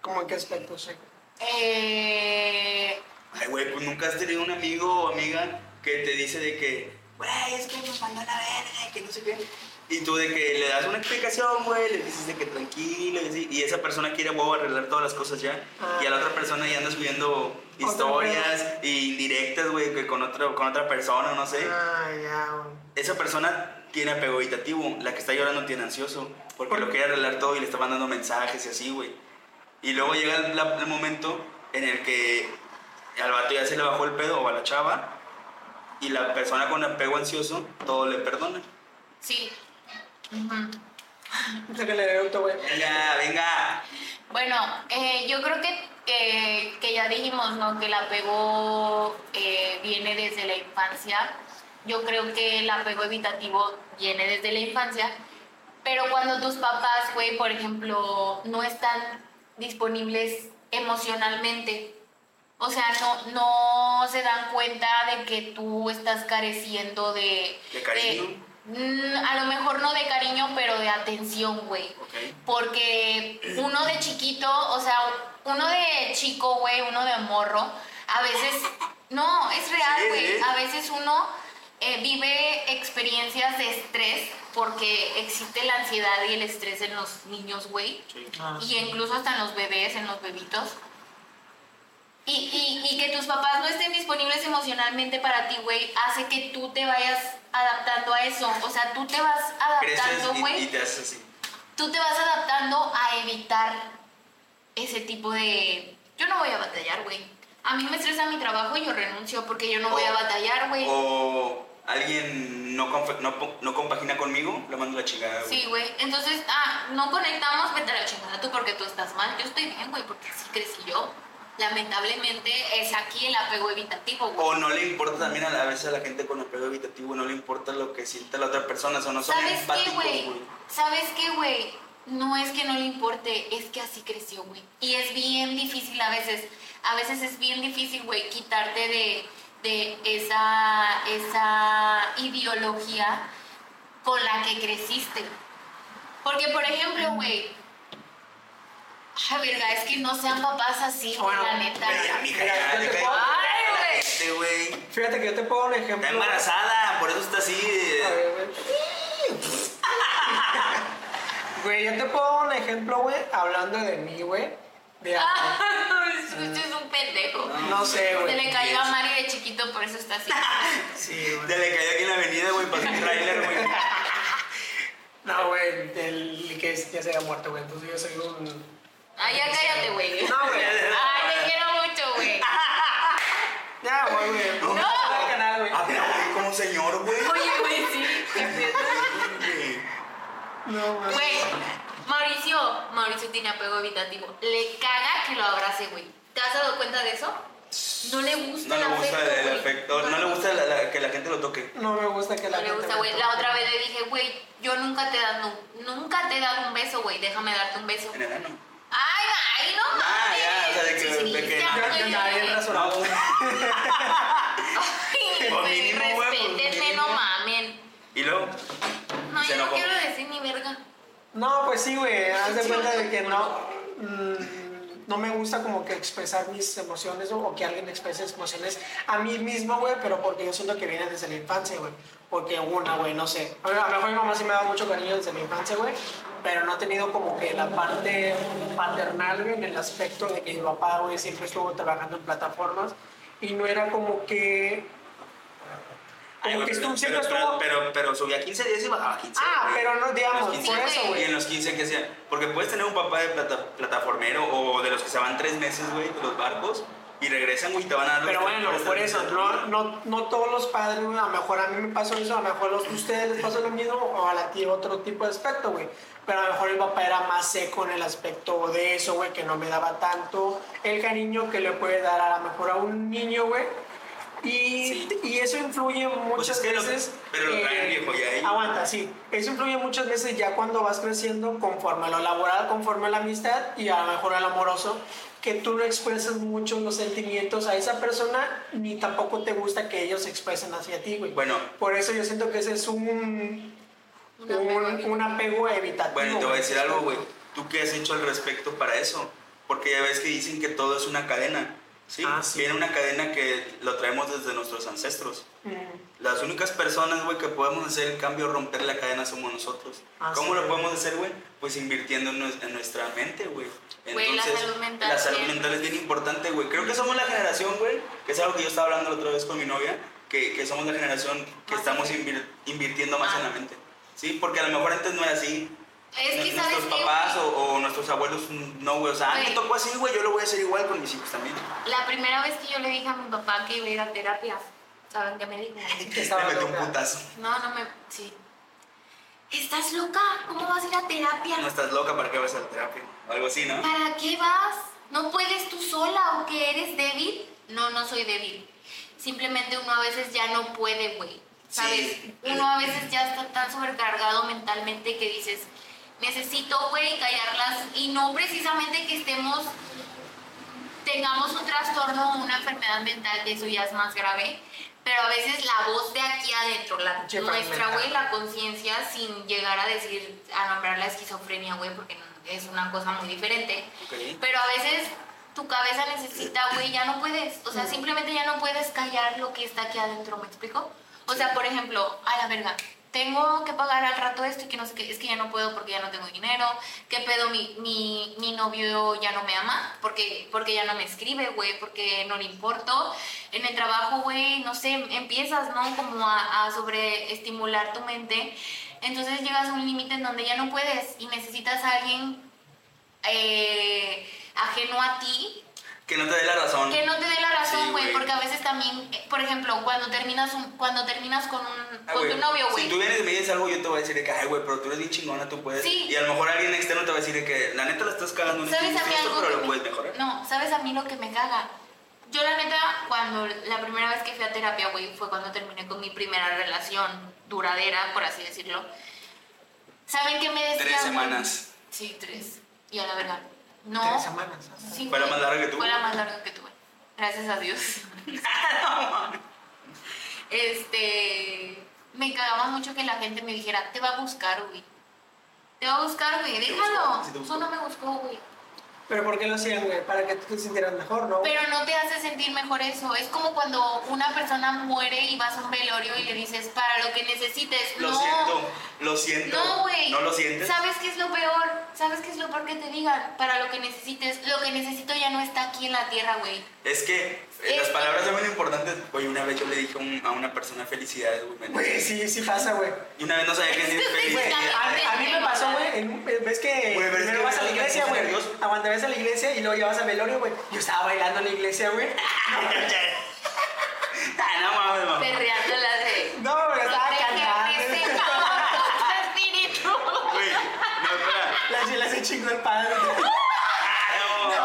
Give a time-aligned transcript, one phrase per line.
[0.01, 0.91] ¿Cómo en qué aspecto, sí?
[1.39, 2.99] Eh,
[3.33, 6.91] Ay, güey, pues nunca has tenido un amigo o amiga que te dice de que,
[7.17, 9.37] güey, es que nos mandó a la verga, que no sé qué.
[9.89, 13.27] Y tú de que le das una explicación, güey, le dices de que tranquilo, y,
[13.27, 15.63] así, y esa persona quiere, huevo, arreglar todas las cosas ya.
[15.81, 15.99] Ah.
[16.01, 20.53] Y a la otra persona ya anda subiendo historias y indirectas, güey, que con, otro,
[20.55, 21.65] con otra persona, no sé.
[21.69, 22.75] Ah, ya, güey.
[22.95, 27.05] Esa persona tiene apego evitativo, la que está llorando tiene ansioso, porque ¿Por lo quiere
[27.05, 29.11] arreglar todo y le está mandando mensajes y así, güey.
[29.81, 31.43] Y luego llega el, la- el momento
[31.73, 32.49] en el que
[33.23, 35.13] al vato ya se le bajó el pedo o a la chava,
[36.01, 38.61] y la persona con apego ansioso todo le perdona.
[39.19, 39.51] sí.
[42.21, 42.55] Auto, güey.
[42.57, 43.83] Venga, venga.
[44.31, 44.55] Bueno,
[44.89, 47.79] eh, yo creo que, que, que ya dijimos, ¿no?
[47.79, 51.31] Que el apego eh, viene desde la infancia.
[51.85, 55.11] Yo creo que el apego evitativo viene desde la infancia.
[55.83, 59.23] Pero cuando tus papás, güey, por ejemplo, no están
[59.59, 61.95] disponibles emocionalmente,
[62.57, 67.59] o sea, no, no se dan cuenta de que tú estás careciendo de...
[67.71, 68.49] De cariño.
[68.65, 71.95] Mm, a lo mejor no de cariño, pero de atención, güey.
[72.45, 74.97] Porque uno de chiquito, o sea,
[75.45, 78.61] uno de chico, güey, uno de morro, a veces,
[79.09, 80.41] no, es real, güey, sí.
[80.45, 81.27] a veces uno
[81.81, 87.67] eh, vive experiencias de estrés porque existe la ansiedad y el estrés en los niños,
[87.67, 88.01] güey.
[88.11, 88.25] Sí.
[88.39, 90.69] Ah, Y incluso hasta en los bebés, en los bebitos.
[92.25, 96.51] Y, y, y que tus papás no estén disponibles emocionalmente para ti, güey, hace que
[96.53, 98.51] tú te vayas adaptando a eso.
[98.63, 100.67] O sea, tú te vas adaptando, y, y güey.
[100.67, 101.25] te haces así.
[101.75, 103.73] Tú te vas adaptando a evitar
[104.75, 105.95] ese tipo de...
[106.17, 107.25] Yo no voy a batallar, güey.
[107.63, 110.69] A mí me estresa mi trabajo y yo renuncio porque yo no voy a batallar,
[110.69, 110.85] güey.
[110.87, 112.87] O alguien no,
[113.19, 115.49] no, no compagina conmigo, le mando la chingada, güey.
[115.49, 115.83] Sí, güey.
[115.97, 119.35] Entonces, ah, no conectamos, vete a la chingada tú porque tú estás mal.
[119.39, 121.11] Yo estoy bien, güey, porque así crecí yo.
[121.57, 124.47] Lamentablemente es aquí el apego evitativo, güey.
[124.47, 127.15] O no le importa también a, la, a veces a la gente con apego evitativo,
[127.15, 129.95] no le importa lo que siente la otra persona, o no son ¿Sabes qué, empáticos,
[129.95, 130.25] güey?
[130.25, 130.39] güey.
[130.69, 131.73] ¿Sabes qué, güey?
[132.05, 134.63] No es que no le importe, es que así creció, güey.
[134.79, 136.45] Y es bien difícil a veces.
[136.83, 139.25] A veces es bien difícil, güey, quitarte de,
[139.63, 143.19] de esa, esa ideología
[144.03, 145.23] con la que creciste.
[146.23, 147.51] Porque, por ejemplo, güey.
[149.31, 151.87] Ay, verga, es que no sean papás así, Bueno, la neta.
[151.89, 154.73] Pero mija, ya, te puedo- Ay, güey.
[154.91, 155.95] Fíjate que yo te pongo un ejemplo.
[155.97, 157.53] Está embarazada, por eso está así.
[157.53, 159.39] de- A ver, güey.
[161.63, 164.49] Güey, yo te pongo un ejemplo, güey, hablando de mí, güey.
[165.01, 167.49] De Usted es un pendejo.
[167.69, 168.35] No sé, Se güey.
[168.35, 170.31] le cayó a Mari de chiquito, por eso está así.
[170.95, 171.47] Sí, güey.
[171.47, 173.57] De le cayó aquí en la avenida, güey, pasó un trailer, güey.
[175.25, 177.61] No, güey, del que ya se había muerto, güey.
[177.61, 178.65] Entonces yo soy un.
[179.17, 180.23] Ay, ya cállate, güey.
[180.27, 180.63] No, güey.
[180.63, 182.41] Ay, te quiero mucho, güey.
[183.83, 184.59] Ya, güey, güey.
[184.61, 184.75] No.
[185.29, 185.71] canal, güey.
[185.73, 187.15] Ah, pero güey, como señor, güey.
[187.15, 188.05] Oye, güey, sí.
[190.65, 191.13] No, güey.
[191.13, 191.31] Güey,
[192.07, 192.59] Mauricio,
[192.91, 194.27] Mauricio tiene apego evitativo.
[194.41, 196.05] Le caga que lo abrace, güey.
[196.33, 197.33] ¿Te has dado cuenta de eso?
[198.11, 199.59] No le gusta No le el gusta afecto, el güey.
[199.59, 201.71] afecto, no le gusta la- la- que la gente lo toque.
[201.75, 203.11] No me gusta que la No le gente gusta, me güey.
[203.11, 203.23] toque.
[203.23, 205.53] La otra vez le dije, güey, yo nunca te he dado,
[205.85, 207.19] nunca te he dado un beso, güey.
[207.19, 208.11] Déjame darte un beso.
[208.15, 208.47] En el ano.
[208.91, 209.25] Ay,
[209.59, 210.39] ay, no Ah, mames.
[210.41, 213.03] ya, o sea, de que- Sí, de que- ya, Yo, yo rasurado.
[215.65, 217.79] Ay, respétenme, no mamen.
[218.15, 218.47] Y luego,
[219.31, 220.77] No, yo no quiero decir ni verga.
[221.33, 222.31] No, pues sí, güey.
[222.31, 223.59] Haz de cuenta de que no.
[225.09, 229.39] No me gusta como que expresar mis emociones o, que alguien exprese emociones a mí
[229.39, 231.91] mismo, güey, pero porque yo siento que viene desde la infancia, güey.
[232.29, 233.57] Porque una, güey, no sé.
[233.63, 235.95] A lo mejor mi mamá sí me da mucho cariño desde la infancia, güey,
[236.43, 238.35] pero no he tenido como que la parte
[238.77, 242.93] paternal, güey, en el aspecto de que mi papá, güey, siempre estuvo trabajando en plataformas
[243.41, 244.85] y no era como que.
[246.53, 247.57] Como que estuvo, siempre estuvo.
[247.59, 249.41] pero, pero, subía 15 días y bajaba 15.
[249.43, 251.21] Ah, pero no, digamos, Los 15, por eso, güey.
[251.21, 252.09] Y en los 15, ¿qué hacía?
[252.29, 255.53] Porque puedes tener un papá de plata- plataformero o de los que se van tres
[255.55, 256.83] meses, güey, de los barcos
[257.21, 260.23] y regresan, güey, y te van a dar Pero bueno, por eso, no, no, no
[260.25, 262.77] todos los padres, a lo mejor a mí me pasó eso, a lo mejor a
[262.77, 265.89] ustedes les pasó lo mismo, o a la tía otro tipo de aspecto, güey.
[266.25, 269.33] Pero a lo mejor mi papá era más seco en el aspecto de eso, güey,
[269.33, 272.75] que no me daba tanto el cariño que le puede dar a lo mejor a
[272.75, 273.65] un niño, güey.
[274.43, 275.09] Y, Sí.
[275.23, 277.11] y eso influye muchas es que lo- veces.
[277.31, 278.43] pero lo traen viejo ya ahí.
[278.45, 279.09] Aguanta, sí.
[279.31, 283.17] Eso influye muchas veces ya cuando vas creciendo conforme a lo laboral, conforme a la
[283.17, 284.97] amistad y a lo mejor al amoroso,
[285.41, 290.03] que tú no expresas mucho los sentimientos a esa persona ni tampoco te gusta que
[290.03, 291.31] ellos se expresen hacia ti, güey.
[291.31, 291.55] Bueno.
[291.79, 293.73] Por eso yo siento que ese es un,
[294.39, 296.13] Un apego un, apego evitativo.
[296.13, 296.61] Bueno, te voy a güey.
[296.61, 297.17] decir algo, güey.
[297.55, 299.29] ¿Tú qué has hecho al respecto para eso?
[299.67, 301.75] Porque ya ves que dicen que todo es una cadena.
[302.09, 302.23] ¿Sí?
[302.27, 302.59] Ah, sí.
[302.59, 305.45] Viene una cadena que lo traemos desde nuestros ancestros.
[305.63, 305.73] Mm,
[306.19, 310.01] Las únicas personas, güey, que podemos hacer el cambio, romper la cadena, somos nosotros.
[310.19, 310.55] Ah, ¿Cómo sí.
[310.55, 311.31] lo podemos hacer, güey?
[311.61, 313.67] Pues invirtiendo en, nues- en nuestra mente, güey.
[314.11, 315.45] Güey, la salud mental, La salud sí.
[315.47, 316.67] mental es bien importante, güey.
[316.67, 319.31] Creo que somos la generación, güey, que es algo que yo estaba hablando la otra
[319.31, 319.97] vez con mi novia,
[320.27, 323.37] que, que somos la generación que Más estamos en- invir- invirtiendo más Ah.
[323.37, 323.75] en la mente.
[324.15, 325.69] Sí, porque a lo mejor antes no era así.
[326.17, 329.13] Es que, ¿sabes nuestros qué, papás o, o nuestros abuelos no, güey.
[329.13, 330.99] O sea, a mí me tocó así, güey, yo lo voy a hacer igual con
[330.99, 331.55] mis hijos también.
[331.85, 334.11] La primera vez que yo le dije a mi papá que iba a ir a
[334.11, 334.57] terapia,
[335.11, 335.75] ¿saben qué me dijo?
[336.13, 337.19] que estaba Me un putazo.
[337.37, 337.87] No, no me...
[338.09, 338.33] Sí.
[339.51, 340.21] ¿Estás loca?
[340.47, 341.57] ¿Cómo vas a ir a terapia?
[341.57, 343.01] No estás loca para que vas a la terapia.
[343.27, 343.81] O algo así, ¿no?
[343.81, 344.75] ¿Para qué vas?
[345.11, 347.49] ¿No puedes tú sola o que eres débil?
[347.69, 348.69] No, no soy débil.
[349.17, 351.41] Simplemente uno a veces ya no puede, güey.
[351.67, 352.17] ¿Sabes?
[352.21, 352.35] Sí.
[352.43, 355.61] Uno a veces ya está tan sobrecargado mentalmente que dices,
[356.21, 357.85] necesito, güey, callarlas.
[357.95, 359.65] Y no precisamente que estemos
[361.05, 364.59] tengamos un trastorno o una enfermedad mental, que eso ya es más grave,
[365.03, 369.79] pero a veces la voz de aquí adentro, la, nuestra, güey, la conciencia, sin llegar
[369.79, 373.83] a decir, a nombrar la esquizofrenia, güey, porque es una cosa muy diferente.
[374.39, 375.07] Pero a veces
[375.55, 377.65] tu cabeza necesita, güey, ya no puedes.
[377.65, 380.91] O sea, simplemente ya no puedes callar lo que está aquí adentro, ¿me explico?
[381.25, 382.75] O sea, por ejemplo, a la verga,
[383.11, 385.49] tengo que pagar al rato esto y que no sé qué, es que ya no
[385.49, 386.65] puedo porque ya no tengo dinero.
[387.07, 387.49] ¿Qué pedo?
[387.49, 391.79] Mi, mi, mi novio ya no me ama porque, porque ya no me escribe, güey,
[391.79, 393.15] porque no le importo.
[393.51, 395.95] En el trabajo, güey, no sé, empiezas, ¿no?
[395.95, 398.55] Como a, a sobreestimular tu mente.
[399.01, 402.41] Entonces llegas a un límite en donde ya no puedes y necesitas a alguien
[403.23, 405.63] eh, ajeno a ti
[406.09, 406.91] Que no te dé la razón.
[406.91, 410.09] que no te dé la razón, güey, porque a veces también, eh, por ejemplo, cuando
[410.09, 412.85] terminas un, cuando terminas con un Ah, con tu novio, güey.
[412.85, 414.47] Si tú vienes y me dices algo, yo te voy a decir de que, ay,
[414.47, 415.83] güey, pero tú eres bien chingona, tú puedes.
[415.83, 416.07] Sí.
[416.09, 418.11] Y a lo mejor alguien externo te va a decir de que, la neta la
[418.11, 420.13] estás cagando en ¿Sabes a mí algo pero lo me- puedes mejorar.
[420.17, 421.69] No, ¿sabes a mí lo que me caga?
[422.31, 425.87] Yo la neta, cuando la primera vez que fui a terapia, güey, fue cuando terminé
[425.87, 427.07] con mi primera relación
[427.47, 428.83] duradera, por así decirlo.
[430.07, 430.87] ¿Saben qué me decían?
[430.87, 431.67] Tres semanas.
[431.91, 432.59] Sí, tres.
[432.91, 433.39] Y a la verdad.
[433.85, 434.01] No.
[434.09, 434.69] Tres semanas.
[434.93, 435.79] Sí, Fue la más larga que tuvo.
[435.79, 436.69] Fue la más larga que tuve.
[437.17, 438.01] Gracias a Dios.
[440.49, 441.83] este.
[442.13, 444.83] Me cagaba mucho que la gente me dijera, te va a buscar, güey.
[445.79, 446.59] Te va a buscar, güey.
[446.59, 447.21] ¿Te Déjalo.
[447.31, 448.39] Tú no me buscó, güey.
[449.09, 450.05] Pero ¿por qué lo hacían, güey?
[450.05, 451.41] Para que tú te sintieras mejor, ¿no?
[451.41, 453.15] Pero no te hace sentir mejor eso.
[453.15, 456.99] Es como cuando una persona muere y vas a un velorio y le dices, para
[456.99, 457.97] lo que necesites.
[457.97, 458.19] Lo no.
[458.19, 459.57] siento, lo siento.
[459.57, 460.11] No, güey.
[460.11, 460.67] ¿No lo sientes?
[460.67, 461.71] ¿Sabes qué es lo peor?
[461.95, 463.35] ¿Sabes qué es lo peor que te digan?
[463.39, 464.47] Para lo que necesites.
[464.47, 466.63] Lo que necesito ya no está aquí en la tierra, güey.
[466.83, 468.95] Es que eh, las palabras son muy importantes.
[469.13, 471.99] Oye, una vez yo le dije a, un- a una persona felicidades, güey.
[471.99, 472.89] sí, sí pasa, güey.
[473.17, 474.53] Y una vez no sabía qué decir felicidades.
[474.75, 477.57] a, mí- a mí me pasó, güey, en un- ves que es primero que vas
[477.57, 478.21] a la iglesia, güey.
[478.61, 480.51] Aguanta, vas a la iglesia y luego ya vas al velorio, güey.
[480.71, 482.07] Yo estaba bailando en la iglesia, güey.
[484.39, 485.19] ah, no mames, mamá.
[485.19, 486.33] Perreando la de...
[486.41, 487.79] No, güey, estaba cantando.
[487.89, 488.09] Señor,
[489.25, 489.89] espíritu.
[490.33, 491.55] Güey, no, espera.
[491.71, 492.89] La chela se chingó el padre.
[492.95, 494.49] Ah, no.
[494.49, 494.55] No,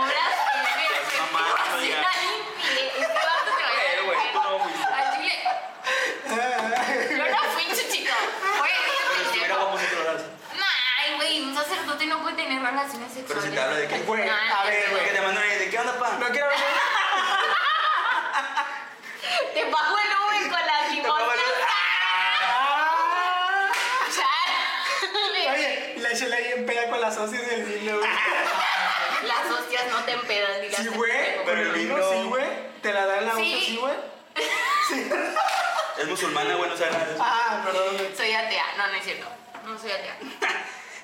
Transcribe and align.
no 0.00 0.06
blasfemes. 0.06 0.90
Estás 1.02 1.32
mamando, 1.32 1.84
ya. 1.84 2.00
Este 2.00 3.04
vato 3.04 3.50
te 3.56 3.62
va 3.62 3.68
a 3.68 3.72
Eh, 3.82 4.00
güey, 4.04 4.18
tú 4.32 4.40
no 4.42 4.58
fuiste. 4.60 4.84
Al 4.84 5.16
chile, 5.16 5.34
Yo 7.10 7.24
no 7.28 7.42
fui 7.52 7.64
chico. 7.90 8.14
Fue 8.58 8.68
Pero 8.68 9.14
si 9.14 9.20
ese 9.20 9.30
hubiera 9.30 9.54
pendejo. 9.54 9.64
vamos 9.64 9.80
a 9.80 9.84
controlar. 9.86 10.18
Ay, 11.02 11.14
güey, 11.16 11.40
un 11.42 11.54
sacerdote 11.54 12.06
no 12.06 12.20
puede 12.22 12.36
tener 12.36 12.62
relaciones 12.62 13.09
Pero 13.28 13.42
si 13.42 13.48
te 13.50 13.60
habla 13.60 13.76
de 13.76 13.86
que, 13.88 13.98
Güey, 14.00 14.22
Ay, 14.22 14.28
a 14.30 14.64
ver, 14.64 14.84
Que 14.84 14.90
güey. 14.90 15.12
te 15.12 15.20
mandan 15.20 15.44
ahí 15.44 15.58
de 15.58 15.70
qué 15.70 15.78
onda, 15.78 15.98
pa. 15.98 16.10
No 16.18 16.28
quiero 16.28 16.48
ver. 16.48 16.56
Te 19.54 19.64
pago 19.66 19.96
el 19.98 20.06
Uber 20.06 20.50
con 20.50 20.60
Te 20.60 20.90
limosnas. 20.94 21.36
el- 21.36 21.40
Ah. 24.22 25.52
Oye, 25.52 25.94
y 25.96 26.00
la 26.00 26.14
chela 26.14 26.36
ahí 26.36 26.52
en 26.56 26.66
peda 26.66 26.88
con 26.90 27.00
las 27.00 27.14
socias 27.14 27.46
del 27.46 27.64
vino, 27.64 27.98
güey. 27.98 28.10
Las 29.24 29.50
hostias 29.50 29.86
no 29.88 29.98
te 30.04 30.12
empedan 30.12 30.60
ni 30.62 30.68
las 30.68 30.76
Sí, 30.80 30.88
te 30.88 30.96
güey. 30.96 31.10
el 31.10 31.40
Pero 31.44 31.60
el 31.60 31.70
vino, 31.72 31.96
vino- 31.96 32.10
sí, 32.10 32.22
güey. 32.28 32.44
Te 32.82 32.92
la 32.92 33.06
dan 33.06 33.26
la 33.26 33.34
Sí. 33.34 33.54
hoja, 33.54 33.64
sí, 33.66 33.76
güey. 33.76 33.94
Es 35.98 36.06
musulmana, 36.08 36.54
güey, 36.54 36.70
no 36.70 36.76
sabe 36.76 36.92
nada 36.92 37.04
de 37.04 37.12
eso. 37.14 37.22
Ah, 37.22 37.60
perdón. 37.64 37.96
Soy 38.16 38.32
atea. 38.32 38.64
No, 38.78 38.86
no 38.86 38.94
es 38.94 39.04
cierto. 39.04 39.26
No 39.64 39.78
soy 39.78 39.90
atea. 39.92 40.16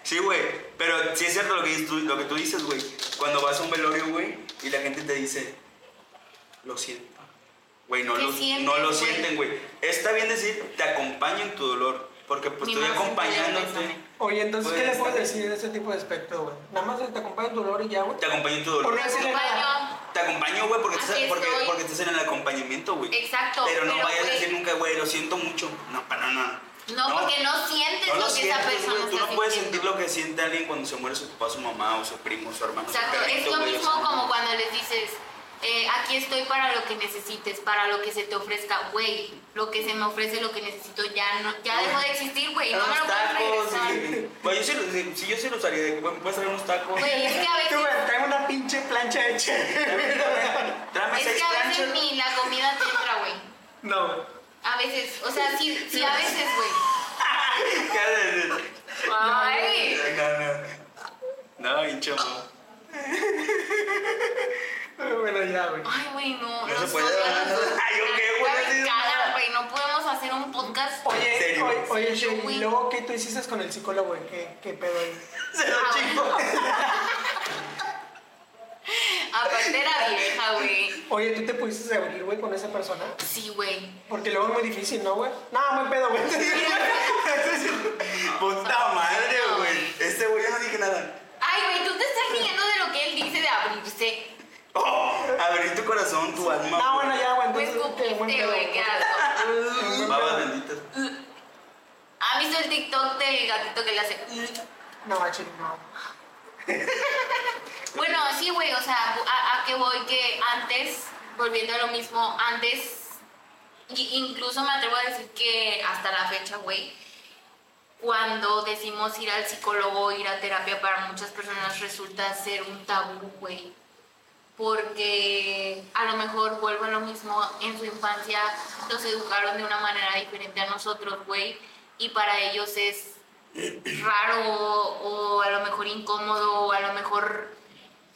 Sí, 0.07 0.19
güey, 0.19 0.38
pero 0.79 0.97
sí 1.16 1.25
es 1.25 1.33
cierto 1.33 1.57
lo 1.57 1.64
que, 1.64 1.71
dices 1.71 1.88
tú, 1.88 1.97
lo 1.99 2.16
que 2.16 2.25
tú 2.27 2.37
dices, 2.37 2.62
güey. 2.62 2.81
Cuando 3.19 3.40
vas 3.42 3.59
a 3.59 3.64
un 3.64 3.71
velorio, 3.71 4.07
güey, 4.11 4.38
y 4.62 4.71
la 4.71 4.79
gente 4.79 5.03
te 5.03 5.14
dice, 5.14 5.53
lo 6.62 6.79
siento. 6.79 7.05
Güey, 7.88 8.05
no, 8.05 8.14
¿Qué 8.14 8.23
lo, 8.23 8.33
sientes, 8.33 8.64
no 8.64 8.79
lo 8.79 8.88
güey? 8.92 8.99
sienten, 8.99 9.35
güey. 9.35 9.51
Está 9.83 10.12
bien 10.12 10.29
decir, 10.29 10.75
te 10.77 10.83
acompaño 10.85 11.42
en 11.42 11.57
tu 11.57 11.66
dolor, 11.66 12.09
porque 12.29 12.53
pues 12.53 12.69
Mi 12.69 12.75
estoy 12.75 12.88
acompañándote. 12.88 13.97
Oye, 14.19 14.42
entonces, 14.42 14.73
¿qué 14.75 14.87
le 14.87 14.95
puedes 14.95 15.16
decir 15.16 15.49
de 15.49 15.57
ese 15.57 15.71
tipo 15.71 15.90
de 15.90 15.99
aspecto, 15.99 16.45
güey? 16.45 16.55
Nada 16.73 16.87
más 16.87 16.99
te 17.12 17.19
acompaña 17.19 17.49
el 17.49 17.57
dolor 17.57 17.83
y 17.85 17.88
ya, 17.88 18.03
güey. 18.03 18.16
Te 18.21 18.27
acompaño 18.27 18.57
en 18.59 18.64
tu 18.64 18.71
dolor. 18.71 18.95
nada. 18.95 19.07
Acompaño. 19.09 19.99
Te 20.12 20.21
acompaño, 20.21 20.69
güey, 20.69 20.83
porque, 20.83 20.97
estás- 20.99 21.16
Aquí 21.16 21.27
porque, 21.29 21.49
estoy. 21.49 21.66
porque 21.66 21.83
estás 21.83 22.01
en 22.01 22.09
el 22.11 22.19
acompañamiento, 22.21 22.95
güey. 22.95 23.12
Exacto, 23.12 23.64
Pero 23.66 23.85
no 23.85 23.92
pero, 23.95 24.05
vayas 24.07 24.25
a 24.25 24.31
decir 24.31 24.53
nunca, 24.53 24.73
güey, 24.75 24.97
lo 24.97 25.05
siento 25.05 25.37
mucho. 25.37 25.69
No, 25.92 26.07
para 26.09 26.31
nada. 26.31 26.62
No, 26.88 27.18
porque 27.18 27.42
no 27.42 27.66
sientes 27.66 28.07
No 28.09 28.14
lo, 28.14 28.20
lo 28.20 28.27
que 28.27 28.33
sientes, 28.33 28.57
esa 28.59 28.68
persona 28.70 28.94
güey. 29.01 29.11
Tú 29.11 29.18
no 29.18 29.27
puedes 29.35 29.55
sentir 29.55 29.83
lo 29.85 29.96
que 29.96 30.09
siente 30.09 30.42
alguien 30.42 30.66
cuando 30.66 30.87
se 30.88 30.96
muere 30.96 31.16
su 31.16 31.29
papá, 31.31 31.53
su 31.53 31.61
mamá, 31.61 31.96
o 31.96 32.05
su 32.05 32.16
primo, 32.18 32.53
su 32.53 32.64
hermano. 32.64 32.88
su 32.88 32.94
Exacto, 32.96 33.18
es 33.22 33.25
perrito, 33.33 33.51
lo 33.51 33.57
güey, 33.59 33.75
o 33.75 33.79
mismo 33.79 33.92
sea. 33.92 34.03
como 34.03 34.29
cuando 34.29 34.55
les 34.55 34.70
dices, 34.72 35.11
eh, 35.62 35.88
aquí 35.99 36.16
estoy 36.18 36.42
para 36.44 36.72
lo 36.77 36.85
que 36.85 36.94
necesites, 36.94 37.59
para 37.61 37.88
lo 37.88 38.01
que 38.03 38.12
se 38.12 38.22
te 38.25 38.37
ofrezca, 38.37 38.90
güey, 38.92 39.35
lo 39.55 39.68
que 39.70 39.85
se 39.85 39.94
me 39.94 40.05
ofrece, 40.05 40.40
lo 40.40 40.53
que 40.53 40.62
necesito 40.62 41.03
ya 41.07 41.40
no, 41.40 41.53
ya 41.64 41.77
dejó 41.83 41.99
de 41.99 42.11
existir, 42.12 42.51
güey, 42.55 42.72
no 42.72 42.79
me 42.79 42.85
unos 42.85 42.99
lo 43.01 43.05
puedes 43.07 43.22
tacos. 43.25 43.38
regresar. 43.72 43.94
y- 43.94 44.31
Güey, 44.44 44.59
yo 44.59 44.62
sí, 44.64 44.72
lo- 44.75 44.92
si, 44.92 45.16
si 45.16 45.27
yo 45.27 45.37
sí 45.38 45.49
lo 45.51 45.57
usaría, 45.57 45.83
de 45.83 45.94
que, 45.96 46.01
me 46.03 46.11
puedes 46.11 46.37
traer 46.37 46.51
unos 46.51 46.64
tacos. 46.66 47.01
Güey, 47.01 47.27
es 47.27 47.33
que 47.33 47.40
a 47.40 47.51
Tú, 47.53 47.57
veces, 47.57 47.79
güey, 47.81 48.07
traigo 48.07 48.27
una 48.27 48.46
pinche 48.46 48.81
plancha 48.83 49.20
de. 49.22 49.35
Tráeme 50.92 51.20
es 51.20 51.27
que 51.27 51.42
a 51.42 51.51
veces 51.68 51.77
planchas. 51.87 51.88
ni 51.94 52.14
la 52.16 52.35
comida 52.37 52.77
te 52.79 52.85
entra, 52.85 53.18
güey. 53.20 53.33
No, 53.83 54.07
güey. 54.07 54.36
A 54.66 54.76
veces, 54.79 55.22
o 55.24 55.31
sea, 55.31 55.57
sí, 55.59 55.87
sí 55.90 56.02
a 56.02 56.14
veces, 56.16 56.46
güey. 56.57 56.68
Cállate. 57.88 58.64
Ay. 59.18 59.98
No, 61.59 61.68
no. 61.68 61.74
No, 61.83 61.88
hincho. 61.88 62.16
Bueno, 64.98 65.42
ya, 65.44 65.66
güey. 65.66 65.83
Ay, 65.87 66.09
güey, 66.12 66.35
no. 66.35 66.48
No 66.48 66.66
se 66.66 66.72
nosotros- 66.74 66.92
puede, 66.92 67.16
¿verdad? 67.16 67.59
Ay, 67.85 67.98
¿yo 67.98 68.05
qué, 68.16 68.40
güey? 68.40 68.52
Güey, 69.33 69.50
no 69.50 69.68
podemos 69.68 70.07
hacer 70.07 70.33
un 70.33 70.50
podcast. 70.50 71.05
¿En 71.07 71.12
Oye, 71.12 71.38
serio? 71.38 71.66
oye, 71.66 71.87
oye. 71.90 72.55
¿y 72.55 72.59
luego 72.59 72.88
qué 72.88 73.02
tú 73.02 73.12
hiciste 73.12 73.42
con 73.48 73.61
el 73.61 73.70
psicólogo, 73.72 74.09
güey? 74.09 74.26
¿Qué, 74.29 74.57
qué 74.62 74.72
pedo 74.72 74.98
ahí? 74.98 75.20
Se 75.55 75.68
lo 75.68 75.76
Ah, 75.76 75.90
chingo. 75.94 76.37
Aparte 79.33 79.81
era 79.81 80.09
vieja, 80.09 80.53
güey. 80.55 81.05
Oye, 81.09 81.31
¿tú 81.33 81.46
te 81.46 81.55
pudiste 81.55 81.94
abrir, 81.94 82.22
güey, 82.25 82.40
con 82.40 82.55
esa 82.55 82.68
persona? 82.68 83.05
Sí, 83.18 83.53
güey. 83.55 83.90
Porque 84.09 84.31
luego 84.31 84.49
es 84.49 84.53
muy 84.55 84.62
difícil, 84.62 85.03
¿no, 85.03 85.14
güey? 85.14 85.31
No, 85.51 85.61
muy 85.81 85.90
pedo, 85.90 86.09
güey. 86.11 86.22
Puta 88.38 88.92
madre, 88.94 89.38
güey. 89.57 89.94
Este 89.99 90.27
güey, 90.27 90.44
yo 90.44 90.51
no 90.51 90.59
dije 90.61 90.79
nada. 90.79 91.20
Ay, 91.40 91.62
güey, 91.64 91.88
tú 91.88 91.99
te 91.99 92.05
estás 92.05 92.31
riendo 92.33 92.62
de 92.66 92.77
lo 92.79 92.92
que 92.92 93.09
él 93.09 93.14
dice 93.16 93.40
de 93.40 93.49
abrirse. 93.49 94.27
Oh, 94.75 95.12
abrir 95.40 95.75
tu 95.75 95.85
corazón, 95.85 96.35
tu 96.35 96.51
alma. 96.51 96.79
No, 96.79 96.94
bueno, 96.94 97.16
ya, 97.16 97.33
güey. 97.35 97.53
Pues 97.53 97.70
cupiste, 97.70 98.14
güey, 98.46 98.72
qué 98.72 98.81
asco. 98.81 99.46
Pedo. 100.07 100.37
benditas. 100.37 100.77
¿Han 102.18 102.40
visto 102.40 102.59
el 102.59 102.68
TikTok 102.68 103.18
del 103.18 103.46
gatito 103.49 103.85
que 103.85 103.92
le 103.92 104.01
hace? 104.01 104.18
No, 105.07 105.31
chile, 105.31 105.49
no. 105.59 105.77
Bueno, 107.97 108.19
sí, 108.39 108.51
güey, 108.51 108.73
o 108.73 108.81
sea, 108.83 109.17
a, 109.27 109.63
a 109.63 109.65
qué 109.65 109.75
voy 109.75 109.99
que 110.07 110.39
antes, 110.55 111.05
volviendo 111.37 111.75
a 111.75 111.79
lo 111.79 111.89
mismo, 111.89 112.37
antes, 112.39 113.19
incluso 113.89 114.63
me 114.63 114.71
atrevo 114.71 114.97
a 114.97 115.11
decir 115.11 115.31
que 115.35 115.83
hasta 115.83 116.11
la 116.13 116.29
fecha, 116.29 116.57
güey, 116.59 116.93
cuando 118.01 118.63
decimos 118.63 119.19
ir 119.19 119.31
al 119.31 119.47
psicólogo, 119.47 120.13
ir 120.13 120.29
a 120.29 120.39
terapia, 120.41 120.81
para 120.81 121.07
muchas 121.09 121.31
personas 121.31 121.81
resulta 121.81 122.35
ser 122.35 122.63
un 122.63 122.85
tabú, 122.85 123.31
güey. 123.41 123.73
porque 124.57 125.83
a 125.95 126.05
lo 126.07 126.17
mejor 126.17 126.61
vuelvo 126.61 126.85
a 126.85 126.89
lo 126.89 127.01
mismo, 127.01 127.39
en 127.61 127.79
su 127.79 127.85
infancia 127.85 128.41
los 128.91 129.05
educaron 129.05 129.57
de 129.59 129.65
una 129.65 129.81
manera 129.81 130.15
diferente 130.19 130.61
a 130.61 130.67
nosotros, 130.71 131.19
güey, 131.27 131.59
y 131.99 132.09
para 132.11 132.39
ellos 132.41 132.75
es 132.77 133.13
raro 134.03 134.43
o, 135.03 135.43
a 135.43 135.51
lo 135.51 135.61
mejor 135.61 135.87
incómodo 135.87 136.67
o 136.67 136.73
a 136.73 136.81
lo 136.81 136.93
mejor 136.95 137.56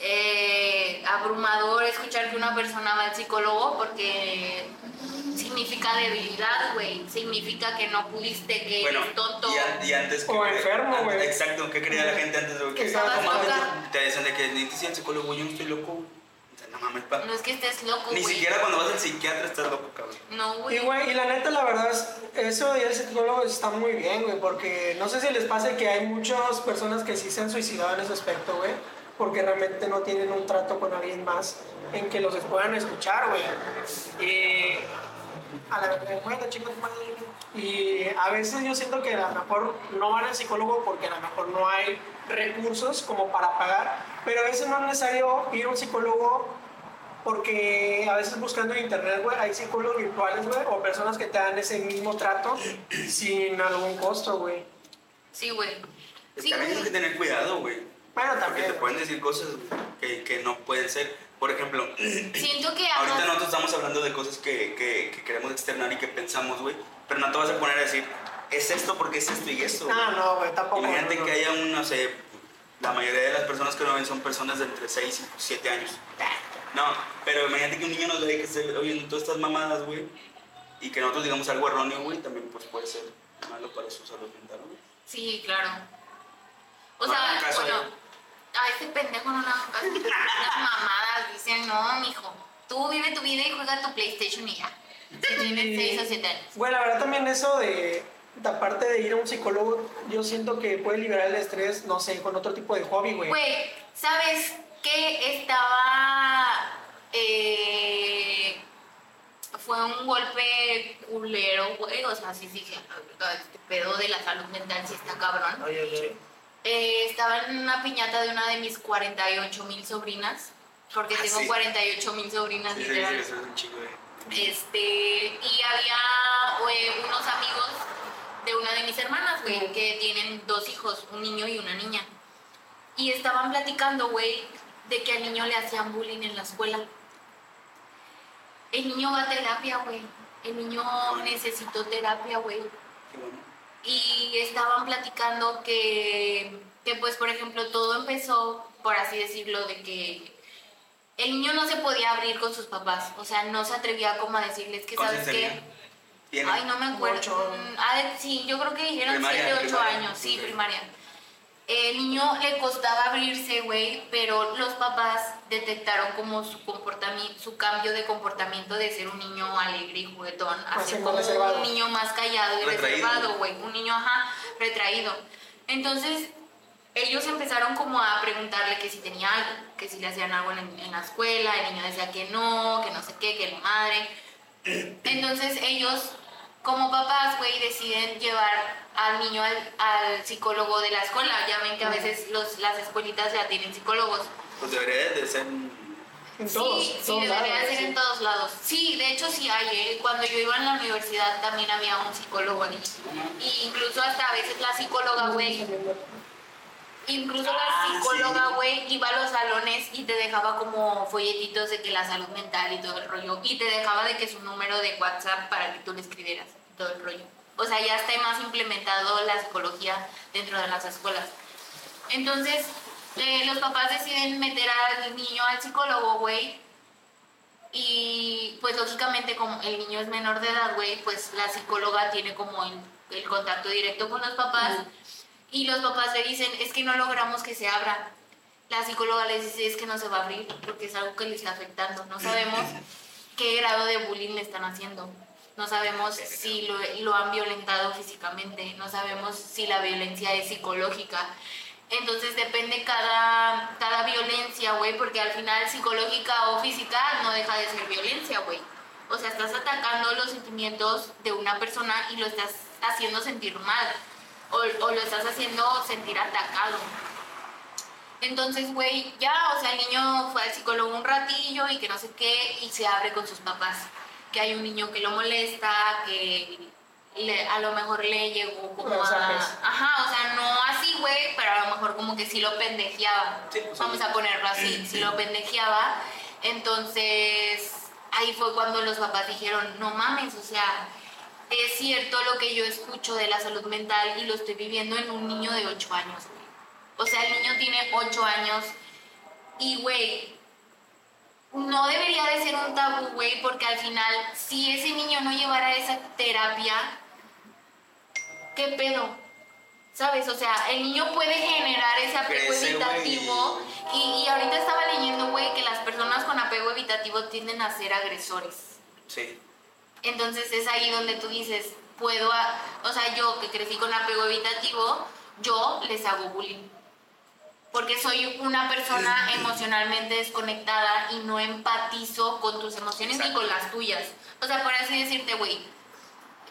eh, 0.02 1.02
abrumador 1.06 1.82
escuchar 1.84 2.30
que 2.30 2.36
una 2.36 2.54
persona 2.54 2.96
va 2.96 3.04
al 3.04 3.14
psicólogo 3.14 3.76
porque 3.76 4.66
significa 5.36 5.94
debilidad, 5.96 6.74
güey. 6.74 7.04
Significa 7.08 7.76
que 7.76 7.88
no 7.88 8.08
pudiste, 8.08 8.62
que 8.62 8.86
eres 8.86 9.14
tonto. 9.14 9.48
Y, 9.82 9.92
antes 9.92 10.24
que. 10.24 10.32
O 10.32 10.46
enfermo, 10.46 11.04
güey. 11.04 11.20
Exacto, 11.22 11.70
¿qué 11.70 11.82
creía 11.82 12.06
la 12.06 12.14
gente 12.14 12.38
antes 12.38 12.58
de 12.58 12.74
que 12.74 12.86
estabas 12.86 13.20
Te 13.92 13.98
decían 13.98 14.24
de 14.24 14.34
que 14.34 14.48
ni 14.48 14.64
te 14.64 14.86
el 14.86 14.94
psicólogo, 14.94 15.34
yo 15.34 15.44
no 15.44 15.50
estoy 15.50 15.66
loco. 15.66 16.02
No 16.72 16.78
mames, 16.78 17.04
pa. 17.04 17.18
No 17.26 17.34
es 17.34 17.42
que 17.42 17.52
estés 17.52 17.82
loco, 17.82 18.12
Ni 18.12 18.22
siquiera 18.22 18.60
cuando 18.60 18.78
vas 18.78 18.92
al 18.92 18.98
psiquiatra 18.98 19.46
estás 19.46 19.70
loco, 19.70 19.90
cabrón. 19.94 20.16
No, 20.30 20.58
güey. 20.58 20.76
Y, 20.76 20.78
güey, 20.78 21.10
y 21.10 21.14
la 21.14 21.24
neta, 21.24 21.50
la 21.50 21.64
verdad, 21.64 21.90
es, 21.90 22.06
eso 22.36 22.72
de 22.72 22.80
ir 22.80 22.86
al 22.86 22.94
psicólogo 22.94 23.42
está 23.42 23.70
muy 23.70 23.92
bien, 23.92 24.22
güey, 24.22 24.38
porque 24.40 24.96
no 24.98 25.08
sé 25.08 25.20
si 25.20 25.32
les 25.32 25.44
pasa 25.44 25.76
que 25.76 25.88
hay 25.88 26.06
muchas 26.06 26.60
personas 26.60 27.02
que 27.02 27.16
sí 27.16 27.30
se 27.30 27.40
han 27.40 27.50
suicidado 27.50 27.94
en 27.96 28.00
ese 28.02 28.12
aspecto, 28.12 28.56
güey, 28.56 28.70
porque 29.20 29.42
realmente 29.42 29.86
no 29.86 30.00
tienen 30.00 30.32
un 30.32 30.46
trato 30.46 30.80
con 30.80 30.94
alguien 30.94 31.22
más 31.26 31.58
en 31.92 32.08
que 32.08 32.20
los 32.20 32.34
puedan 32.36 32.74
escuchar, 32.74 33.28
güey. 33.28 33.42
Y 34.18 34.78
a 35.70 35.78
la 35.78 35.88
verdad, 35.88 36.48
chicos, 36.48 36.72
y 37.54 38.06
a 38.18 38.30
veces 38.30 38.64
yo 38.64 38.74
siento 38.74 39.02
que 39.02 39.12
a 39.12 39.28
lo 39.28 39.40
mejor 39.42 39.74
no 39.98 40.12
van 40.12 40.24
al 40.24 40.34
psicólogo 40.34 40.82
porque 40.86 41.06
a 41.06 41.10
lo 41.10 41.20
mejor 41.20 41.48
no 41.48 41.68
hay 41.68 41.98
recursos 42.30 43.02
como 43.02 43.30
para 43.30 43.58
pagar, 43.58 43.94
pero 44.24 44.40
a 44.40 44.44
veces 44.44 44.66
no 44.68 44.76
es 44.76 44.86
necesario 44.86 45.48
ir 45.52 45.66
a 45.66 45.68
un 45.68 45.76
psicólogo 45.76 46.48
porque 47.22 48.08
a 48.10 48.16
veces 48.16 48.40
buscando 48.40 48.72
en 48.72 48.84
internet, 48.84 49.22
güey, 49.22 49.36
hay 49.38 49.52
psicólogos 49.52 49.98
virtuales, 49.98 50.46
güey, 50.46 50.60
o 50.66 50.82
personas 50.82 51.18
que 51.18 51.26
te 51.26 51.36
dan 51.36 51.58
ese 51.58 51.80
mismo 51.80 52.16
trato 52.16 52.56
sin 53.06 53.60
algún 53.60 53.98
costo, 53.98 54.38
güey. 54.38 54.64
Sí, 55.30 55.50
güey. 55.50 55.76
Sí, 56.38 56.48
también 56.48 56.78
hay 56.78 56.84
que 56.84 56.90
tener 56.90 57.18
cuidado, 57.18 57.60
güey. 57.60 57.89
Bueno, 58.14 58.32
también. 58.34 58.66
Porque 58.66 58.72
te 58.72 58.72
pueden 58.74 58.98
decir 58.98 59.20
cosas 59.20 59.48
que, 60.00 60.24
que 60.24 60.42
no 60.42 60.58
pueden 60.58 60.88
ser. 60.88 61.16
Por 61.38 61.50
ejemplo, 61.50 61.88
siento 61.96 62.74
que 62.74 62.86
ahorita 62.86 63.24
nosotros 63.24 63.44
estamos 63.44 63.72
hablando 63.72 64.02
de 64.02 64.12
cosas 64.12 64.36
que, 64.36 64.74
que, 64.74 65.10
que 65.14 65.24
queremos 65.24 65.50
externar 65.50 65.90
y 65.90 65.96
que 65.96 66.06
pensamos, 66.06 66.60
güey, 66.60 66.76
pero 67.08 67.18
no 67.18 67.32
te 67.32 67.38
vas 67.38 67.48
a 67.48 67.58
poner 67.58 67.78
a 67.78 67.80
decir, 67.80 68.04
es 68.50 68.70
esto 68.70 68.94
porque 68.96 69.18
es 69.18 69.30
esto 69.30 69.50
y 69.50 69.62
esto. 69.62 69.88
Ah, 69.90 70.12
no, 70.14 70.36
güey, 70.36 70.54
tampoco. 70.54 70.82
Imagínate 70.82 71.18
que 71.18 71.30
haya 71.30 71.52
un, 71.52 71.72
no 71.72 71.82
sé, 71.82 72.10
la 72.80 72.92
mayoría 72.92 73.20
de 73.20 73.32
las 73.32 73.42
personas 73.44 73.74
que 73.74 73.84
lo 73.84 73.94
ven 73.94 74.04
son 74.04 74.20
personas 74.20 74.58
de 74.58 74.66
entre 74.66 74.86
6 74.88 75.20
y 75.20 75.24
7 75.38 75.70
años. 75.70 75.92
No, 76.74 76.84
pero 77.24 77.48
imagínate 77.48 77.78
que 77.78 77.84
un 77.84 77.90
niño 77.90 78.08
nos 78.08 78.20
ve 78.20 78.36
que 78.36 78.44
esté 78.44 78.76
oyendo 78.76 79.08
todas 79.08 79.22
estas 79.22 79.38
mamadas, 79.38 79.84
güey, 79.84 80.04
y 80.80 80.90
que 80.90 81.00
nosotros 81.00 81.24
digamos 81.24 81.48
algo 81.48 81.68
erróneo, 81.68 82.02
güey, 82.02 82.18
también 82.18 82.48
pues 82.52 82.64
puede 82.66 82.86
ser 82.86 83.02
malo 83.48 83.72
para 83.72 83.90
su 83.90 84.06
salud 84.06 84.28
mental, 84.34 84.58
güey. 84.66 84.78
Sí, 85.06 85.42
claro. 85.44 85.70
O 87.00 87.06
sea, 87.06 87.40
bueno, 87.54 87.76
a 88.54 88.68
este 88.68 88.86
pendejo 88.86 89.30
no 89.30 89.40
le 89.40 89.46
las 89.46 90.56
mamadas, 90.56 91.32
dicen, 91.32 91.66
no, 91.66 92.00
mijo, 92.00 92.30
tú 92.68 92.88
vive 92.88 93.12
tu 93.12 93.22
vida 93.22 93.42
y 93.46 93.52
juega 93.52 93.80
tu 93.80 93.94
PlayStation 93.94 94.46
y 94.46 94.56
ya. 94.56 94.70
Si 95.10 95.34
tienes 95.34 95.76
6 95.76 96.02
o 96.02 96.04
7 96.04 96.26
años. 96.26 96.42
Bueno, 96.56 96.76
la 96.78 96.84
verdad 96.84 97.00
también 97.00 97.26
eso 97.26 97.58
de, 97.58 98.04
aparte 98.44 98.86
de 98.86 99.00
ir 99.00 99.12
a 99.12 99.16
un 99.16 99.26
psicólogo, 99.26 99.90
yo 100.10 100.22
siento 100.22 100.58
que 100.58 100.76
puede 100.76 100.98
liberar 100.98 101.28
el 101.28 101.36
estrés, 101.36 101.86
no 101.86 102.00
sé, 102.00 102.20
con 102.20 102.36
otro 102.36 102.52
tipo 102.52 102.74
de 102.74 102.82
hobby, 102.82 103.14
güey. 103.14 103.30
Güey, 103.30 103.70
¿sabes 103.94 104.52
qué? 104.82 105.38
Estaba... 105.38 106.76
Eh, 107.12 108.60
fue 109.58 109.82
un 109.84 110.06
golpe 110.06 110.98
culero, 111.10 111.76
güey, 111.76 112.04
o 112.04 112.14
sea, 112.14 112.34
sí, 112.34 112.48
sí, 112.52 112.60
este 112.60 113.58
pedo 113.68 113.96
de 113.96 114.08
la 114.08 114.22
salud 114.22 114.44
mental 114.46 114.86
sí 114.86 114.94
está 114.94 115.18
cabrón. 115.18 115.62
Oye, 115.62 115.82
oye. 115.82 116.29
Eh, 116.62 117.06
estaba 117.08 117.38
en 117.46 117.58
una 117.58 117.82
piñata 117.82 118.20
de 118.22 118.30
una 118.30 118.46
de 118.48 118.60
mis 118.60 118.78
48 118.78 119.64
mil 119.64 119.84
sobrinas, 119.84 120.52
porque 120.92 121.14
ah, 121.14 121.22
tengo 121.22 121.46
48 121.46 122.12
mil 122.12 122.30
sobrinas 122.30 122.74
sí, 122.74 122.80
literal. 122.80 123.24
Sí, 123.24 123.32
un 123.32 123.54
chico, 123.54 123.76
Este, 124.30 124.78
y 124.78 125.62
había 125.62 125.96
eh, 126.70 127.02
unos 127.06 127.26
amigos 127.26 127.70
de 128.44 128.56
una 128.56 128.72
de 128.72 128.82
mis 128.84 128.98
hermanas, 128.98 129.42
güey, 129.42 129.72
que 129.72 129.96
tienen 130.00 130.42
dos 130.46 130.68
hijos, 130.68 131.06
un 131.12 131.22
niño 131.22 131.48
y 131.48 131.58
una 131.58 131.74
niña. 131.74 132.00
Y 132.96 133.10
estaban 133.12 133.50
platicando, 133.50 134.08
güey, 134.08 134.44
de 134.90 135.02
que 135.02 135.12
al 135.12 135.22
niño 135.22 135.46
le 135.46 135.56
hacían 135.56 135.94
bullying 135.94 136.22
en 136.22 136.36
la 136.36 136.42
escuela. 136.42 136.78
El 138.72 138.88
niño 138.88 139.10
va 139.12 139.22
a 139.22 139.28
terapia, 139.28 139.78
güey. 139.78 140.02
El 140.44 140.56
niño 140.56 140.82
necesitó 141.24 141.84
terapia, 141.86 142.38
güey 142.38 142.60
y 143.84 144.38
estaban 144.38 144.86
platicando 144.86 145.62
que, 145.62 146.60
que, 146.84 146.96
pues, 146.96 147.16
por 147.16 147.28
ejemplo, 147.28 147.66
todo 147.68 148.00
empezó, 148.00 148.66
por 148.82 148.94
así 148.96 149.18
decirlo, 149.18 149.66
de 149.66 149.82
que 149.82 150.32
el 151.16 151.30
niño 151.32 151.52
no 151.52 151.66
se 151.66 151.76
podía 151.76 152.12
abrir 152.12 152.38
con 152.38 152.54
sus 152.54 152.66
papás, 152.66 153.12
o 153.18 153.24
sea, 153.24 153.44
no 153.44 153.64
se 153.64 153.74
atrevía 153.74 154.18
como 154.18 154.38
a 154.38 154.46
decirles 154.46 154.86
que, 154.86 154.96
¿sabes 154.96 155.28
qué? 155.28 155.60
Ay, 156.46 156.64
no 156.64 156.78
me 156.78 156.86
acuerdo. 156.86 157.20
Mm, 157.50 157.74
ah, 157.78 158.02
sí, 158.18 158.44
yo 158.46 158.58
creo 158.58 158.74
que 158.74 158.84
dijeron 158.84 159.16
7, 159.20 159.54
8 159.66 159.80
años, 159.80 160.16
sí, 160.16 160.38
primaria 160.42 160.80
el 161.70 161.98
niño 161.98 162.22
le 162.42 162.58
costaba 162.58 163.04
abrirse, 163.04 163.60
güey, 163.60 164.02
pero 164.10 164.56
los 164.56 164.72
papás 164.74 165.34
detectaron 165.48 166.08
como 166.16 166.42
su 166.42 166.64
comportamiento, 166.64 167.40
su 167.40 167.56
cambio 167.56 167.92
de 167.92 168.04
comportamiento 168.06 168.74
de 168.74 168.90
ser 168.90 169.06
un 169.06 169.18
niño 169.20 169.46
alegre 169.58 170.00
y 170.00 170.14
juguetón 170.16 170.58
a 170.66 170.82
ser 170.82 171.00
como 171.00 171.18
un 171.18 171.62
niño 171.62 171.88
más 171.90 172.12
callado 172.12 172.60
y 172.60 172.64
reservado, 172.64 173.34
güey, 173.38 173.54
un 173.62 173.72
niño, 173.72 173.94
ajá, 173.94 174.32
retraído. 174.58 175.14
Entonces, 175.68 176.30
ellos 176.96 177.24
empezaron 177.26 177.76
como 177.76 178.00
a 178.00 178.20
preguntarle 178.20 178.78
que 178.78 178.90
si 178.90 178.98
tenía 178.98 179.32
algo, 179.32 179.50
que 179.76 179.88
si 179.88 180.00
le 180.00 180.08
hacían 180.08 180.32
algo 180.32 180.50
en, 180.50 180.90
la 180.90 181.00
escuela, 181.00 181.52
el 181.54 181.74
niño 181.74 181.86
decía 181.86 182.10
que 182.10 182.30
no, 182.30 182.82
que 182.84 182.90
no 182.90 183.00
sé 183.00 183.14
qué, 183.20 183.36
que 183.36 183.52
la 183.52 183.58
madre. 183.58 184.08
Entonces 185.04 185.60
ellos 185.62 186.10
como 186.62 186.90
papás, 186.90 187.38
güey, 187.38 187.58
deciden 187.58 188.18
llevar 188.18 188.76
al 188.94 189.18
niño 189.20 189.42
al, 189.42 190.24
psicólogo 190.24 190.80
de 190.80 190.90
la 190.90 191.02
escuela. 191.02 191.32
Ya 191.48 191.58
ven 191.60 191.78
que 191.78 191.84
a 191.84 191.90
veces 191.90 192.30
los, 192.30 192.58
las 192.58 192.78
escuelitas 192.78 193.32
ya 193.32 193.48
tienen 193.48 193.72
psicólogos. 193.72 194.20
Pues 194.58 194.72
debería 194.72 195.10
de 195.10 195.26
ser 195.26 195.46
en 196.40 196.50
todos, 196.50 196.82
sí, 196.82 196.98
sí, 197.02 197.20
debería 197.20 197.66
ser 197.66 197.82
en 197.84 197.94
todos 197.94 198.20
lados. 198.22 198.50
Sí, 198.62 198.96
de 198.96 199.12
hecho 199.12 199.30
sí 199.30 199.48
hay. 199.48 199.68
¿eh? 199.76 199.98
Cuando 200.00 200.26
yo 200.26 200.38
iba 200.38 200.56
en 200.56 200.64
la 200.64 200.72
universidad 200.74 201.40
también 201.42 201.70
había 201.70 201.98
un 201.98 202.14
psicólogo 202.14 202.62
ahí. 202.62 202.78
Y 203.40 203.66
incluso 203.66 204.00
hasta 204.02 204.26
a 204.26 204.32
veces 204.32 204.58
la 204.60 204.74
psicóloga, 204.74 205.28
güey, 205.30 205.66
Incluso 207.10 207.52
la 207.52 207.58
ah, 207.58 207.88
psicóloga, 207.92 208.48
güey, 208.56 208.92
iba 208.92 209.08
a 209.08 209.20
los 209.20 209.30
salones 209.30 209.88
y 209.92 210.04
te 210.04 210.12
dejaba 210.14 210.58
como 210.58 211.06
folletitos 211.06 211.70
de 211.70 211.82
que 211.82 211.90
la 211.90 212.06
salud 212.06 212.28
mental 212.28 212.72
y 212.72 212.80
todo 212.80 212.98
el 212.98 213.08
rollo. 213.08 213.40
Y 213.42 213.58
te 213.58 213.64
dejaba 213.64 214.04
de 214.04 214.16
que 214.16 214.28
su 214.28 214.40
número 214.40 214.78
de 214.78 214.96
WhatsApp 215.00 215.48
para 215.48 215.72
que 215.72 215.80
tú 215.80 215.92
le 215.92 216.00
escribieras 216.00 216.46
todo 216.78 216.92
el 216.94 217.02
rollo. 217.02 217.24
O 217.56 217.64
sea, 217.64 217.78
ya 217.84 217.96
está 217.96 218.12
más 218.22 218.40
implementado 218.40 219.24
la 219.24 219.40
psicología 219.40 220.08
dentro 220.32 220.60
de 220.60 220.68
las 220.68 220.84
escuelas. 220.84 221.28
Entonces, 222.10 222.66
eh, 223.16 223.44
los 223.46 223.58
papás 223.58 223.90
deciden 223.90 224.38
meter 224.38 224.68
al 224.68 225.16
niño 225.16 225.42
al 225.44 225.60
psicólogo, 225.60 226.20
güey. 226.20 226.58
Y 227.72 228.58
pues 228.60 228.76
lógicamente 228.76 229.36
como 229.36 229.60
el 229.62 229.78
niño 229.78 230.00
es 230.00 230.08
menor 230.08 230.40
de 230.40 230.48
edad, 230.48 230.74
güey, 230.74 231.02
pues 231.02 231.32
la 231.34 231.48
psicóloga 231.48 232.10
tiene 232.10 232.34
como 232.34 232.64
el, 232.64 233.24
contacto 233.28 233.68
directo 233.68 234.08
con 234.08 234.20
los 234.20 234.30
papás 234.30 234.78
y 235.52 235.64
los 235.64 235.80
papás 235.80 236.14
le 236.14 236.22
dicen, 236.24 236.50
es 236.60 236.72
que 236.72 236.84
no 236.84 236.96
logramos 236.96 237.42
que 237.42 237.54
se 237.54 237.68
abra. 237.68 238.10
La 238.68 238.84
psicóloga 238.84 239.26
les 239.26 239.44
dice, 239.44 239.66
es 239.66 239.76
que 239.76 239.86
no 239.86 239.98
se 239.98 240.08
va 240.08 240.18
a 240.18 240.24
abrir 240.24 240.46
porque 240.64 240.86
es 240.86 240.94
algo 240.94 241.16
que 241.16 241.24
le 241.24 241.34
está 241.34 241.50
afectando. 241.50 242.04
No 242.06 242.20
sabemos 242.20 242.60
qué 243.36 243.56
grado 243.56 243.84
de 243.86 244.06
bullying 244.06 244.34
le 244.34 244.42
están 244.42 244.64
haciendo. 244.64 245.10
No 245.56 245.66
sabemos 245.66 246.14
si 246.14 246.62
lo, 246.62 246.78
lo 247.00 247.14
han 247.14 247.32
violentado 247.32 247.92
físicamente. 247.94 248.74
No 248.74 248.88
sabemos 248.88 249.34
si 249.34 249.66
la 249.66 249.80
violencia 249.80 250.32
es 250.34 250.48
psicológica. 250.48 251.34
Entonces 251.90 252.36
depende 252.36 252.84
cada, 252.84 253.76
cada 253.80 254.04
violencia, 254.04 254.74
güey, 254.74 254.96
porque 254.96 255.20
al 255.20 255.32
final 255.32 255.68
psicológica 255.68 256.50
o 256.50 256.60
física 256.60 257.00
no 257.24 257.32
deja 257.32 257.56
de 257.58 257.66
ser 257.66 257.84
violencia, 257.88 258.38
güey. 258.40 258.60
O 259.10 259.18
sea, 259.18 259.30
estás 259.30 259.52
atacando 259.52 260.12
los 260.12 260.30
sentimientos 260.30 261.10
de 261.24 261.32
una 261.32 261.58
persona 261.58 261.92
y 262.12 262.16
lo 262.16 262.26
estás 262.26 262.52
haciendo 262.80 263.20
sentir 263.20 263.58
mal 263.58 263.92
o, 264.50 264.56
o 264.56 264.90
lo 264.90 265.00
estás 265.00 265.24
haciendo 265.26 265.84
sentir 265.86 266.18
atacado. 266.18 266.78
Entonces, 268.20 268.72
güey, 268.74 269.14
ya, 269.18 269.32
o 269.56 269.60
sea, 269.60 269.72
el 269.72 269.78
niño 269.78 270.30
fue 270.32 270.42
al 270.42 270.52
psicólogo 270.52 270.94
un 270.94 271.04
ratillo 271.04 271.68
y 271.68 271.78
que 271.78 271.88
no 271.88 271.96
sé 271.96 272.10
qué, 272.12 272.58
y 272.60 272.68
se 272.68 272.86
abre 272.86 273.12
con 273.12 273.26
sus 273.26 273.38
papás. 273.38 273.78
Que 274.32 274.40
hay 274.40 274.54
un 274.54 274.62
niño 274.62 274.90
que 274.90 275.00
lo 275.00 275.10
molesta, 275.10 275.72
que 276.04 276.58
le, 277.16 277.48
a 277.48 277.58
lo 277.60 277.72
mejor 277.72 278.04
le 278.04 278.30
llegó 278.30 278.74
como 278.76 279.02
a... 279.02 279.08
Ajá, 279.08 280.04
o 280.04 280.10
sea, 280.10 280.34
no 280.34 280.62
así, 280.64 280.94
güey, 281.00 281.34
pero 281.34 281.50
a 281.50 281.60
lo 281.64 281.74
mejor 281.76 281.96
como 281.96 282.14
que 282.14 282.26
sí 282.26 282.40
lo 282.40 282.56
pendejeaba. 282.58 283.48
Vamos 283.78 284.00
a 284.00 284.12
ponerlo 284.12 284.48
así, 284.48 284.86
sí 284.86 285.00
lo 285.00 285.16
pendejeaba. 285.16 285.96
Entonces, 286.42 287.88
ahí 288.12 288.34
fue 288.34 288.54
cuando 288.54 288.82
los 288.82 288.98
papás 288.98 289.26
dijeron, 289.28 289.78
no 289.78 289.90
mames, 289.90 290.34
o 290.34 290.42
sea, 290.42 290.88
es 291.50 291.78
cierto 291.78 292.16
lo 292.32 292.38
que 292.38 292.54
yo 292.54 292.64
escucho 292.64 293.14
de 293.14 293.26
la 293.26 293.40
salud 293.40 293.64
mental 293.66 294.18
y 294.18 294.26
lo 294.26 294.34
estoy 294.34 294.54
viviendo 294.54 294.96
en 294.96 295.10
un 295.10 295.26
niño 295.26 295.50
de 295.52 295.66
8 295.66 295.94
años. 295.94 296.22
O 296.96 297.06
sea, 297.06 297.24
el 297.24 297.32
niño 297.32 297.58
tiene 297.58 297.90
8 297.92 298.24
años 298.24 298.64
y, 299.58 299.82
güey, 299.82 300.34
no 301.52 301.86
debería 301.88 302.24
de 302.26 302.42
ser 302.44 302.54
un 302.54 302.74
tabú, 302.74 303.08
güey, 303.14 303.42
porque 303.42 303.66
al 303.66 303.78
final, 303.78 304.14
si 304.34 304.70
ese 304.70 304.90
niño 304.90 305.20
no 305.22 305.32
llevara 305.32 305.74
esa 305.74 305.98
terapia, 306.16 306.74
¿qué 308.54 308.68
pedo? 308.76 309.08
¿Sabes? 309.92 310.28
O 310.28 310.34
sea, 310.36 310.70
el 310.70 310.82
niño 310.84 311.12
puede 311.12 311.34
generar 311.34 311.98
ese 311.98 312.16
apego 312.16 312.48
Crece, 312.48 312.70
evitativo. 312.70 313.60
Y, 313.92 314.22
y 314.24 314.28
ahorita 314.28 314.58
estaba 314.58 314.86
leyendo, 314.94 315.30
güey, 315.30 315.52
que 315.54 315.62
las 315.62 315.78
personas 315.80 316.24
con 316.24 316.38
apego 316.38 316.70
evitativo 316.70 317.24
tienden 317.24 317.60
a 317.60 317.76
ser 317.76 317.92
agresores. 317.92 318.78
Sí. 319.08 319.38
Entonces 320.02 320.50
es 320.52 320.66
ahí 320.68 320.90
donde 320.90 321.14
tú 321.16 321.28
dices, 321.28 321.66
puedo, 321.98 322.32
a- 322.32 322.58
o 322.84 322.92
sea, 322.92 323.14
yo 323.14 323.38
que 323.40 323.48
crecí 323.48 323.76
con 323.76 323.92
apego 323.92 324.24
evitativo, 324.24 325.06
yo 325.42 325.80
les 325.88 326.04
hago 326.06 326.24
bullying. 326.30 326.68
Porque 327.72 328.00
soy 328.00 328.38
una 328.40 328.68
persona 328.68 329.32
emocionalmente 329.34 330.14
desconectada 330.16 331.12
y 331.12 331.16
no 331.20 331.38
empatizo 331.38 332.40
con 332.40 332.58
tus 332.60 332.76
emociones 332.76 333.18
ni 333.18 333.32
con 333.32 333.46
las 333.46 333.70
tuyas. 333.70 334.02
O 334.42 334.46
sea, 334.46 334.62
por 334.64 334.74
así 334.74 335.00
decirte, 335.04 335.34
güey, 335.34 335.60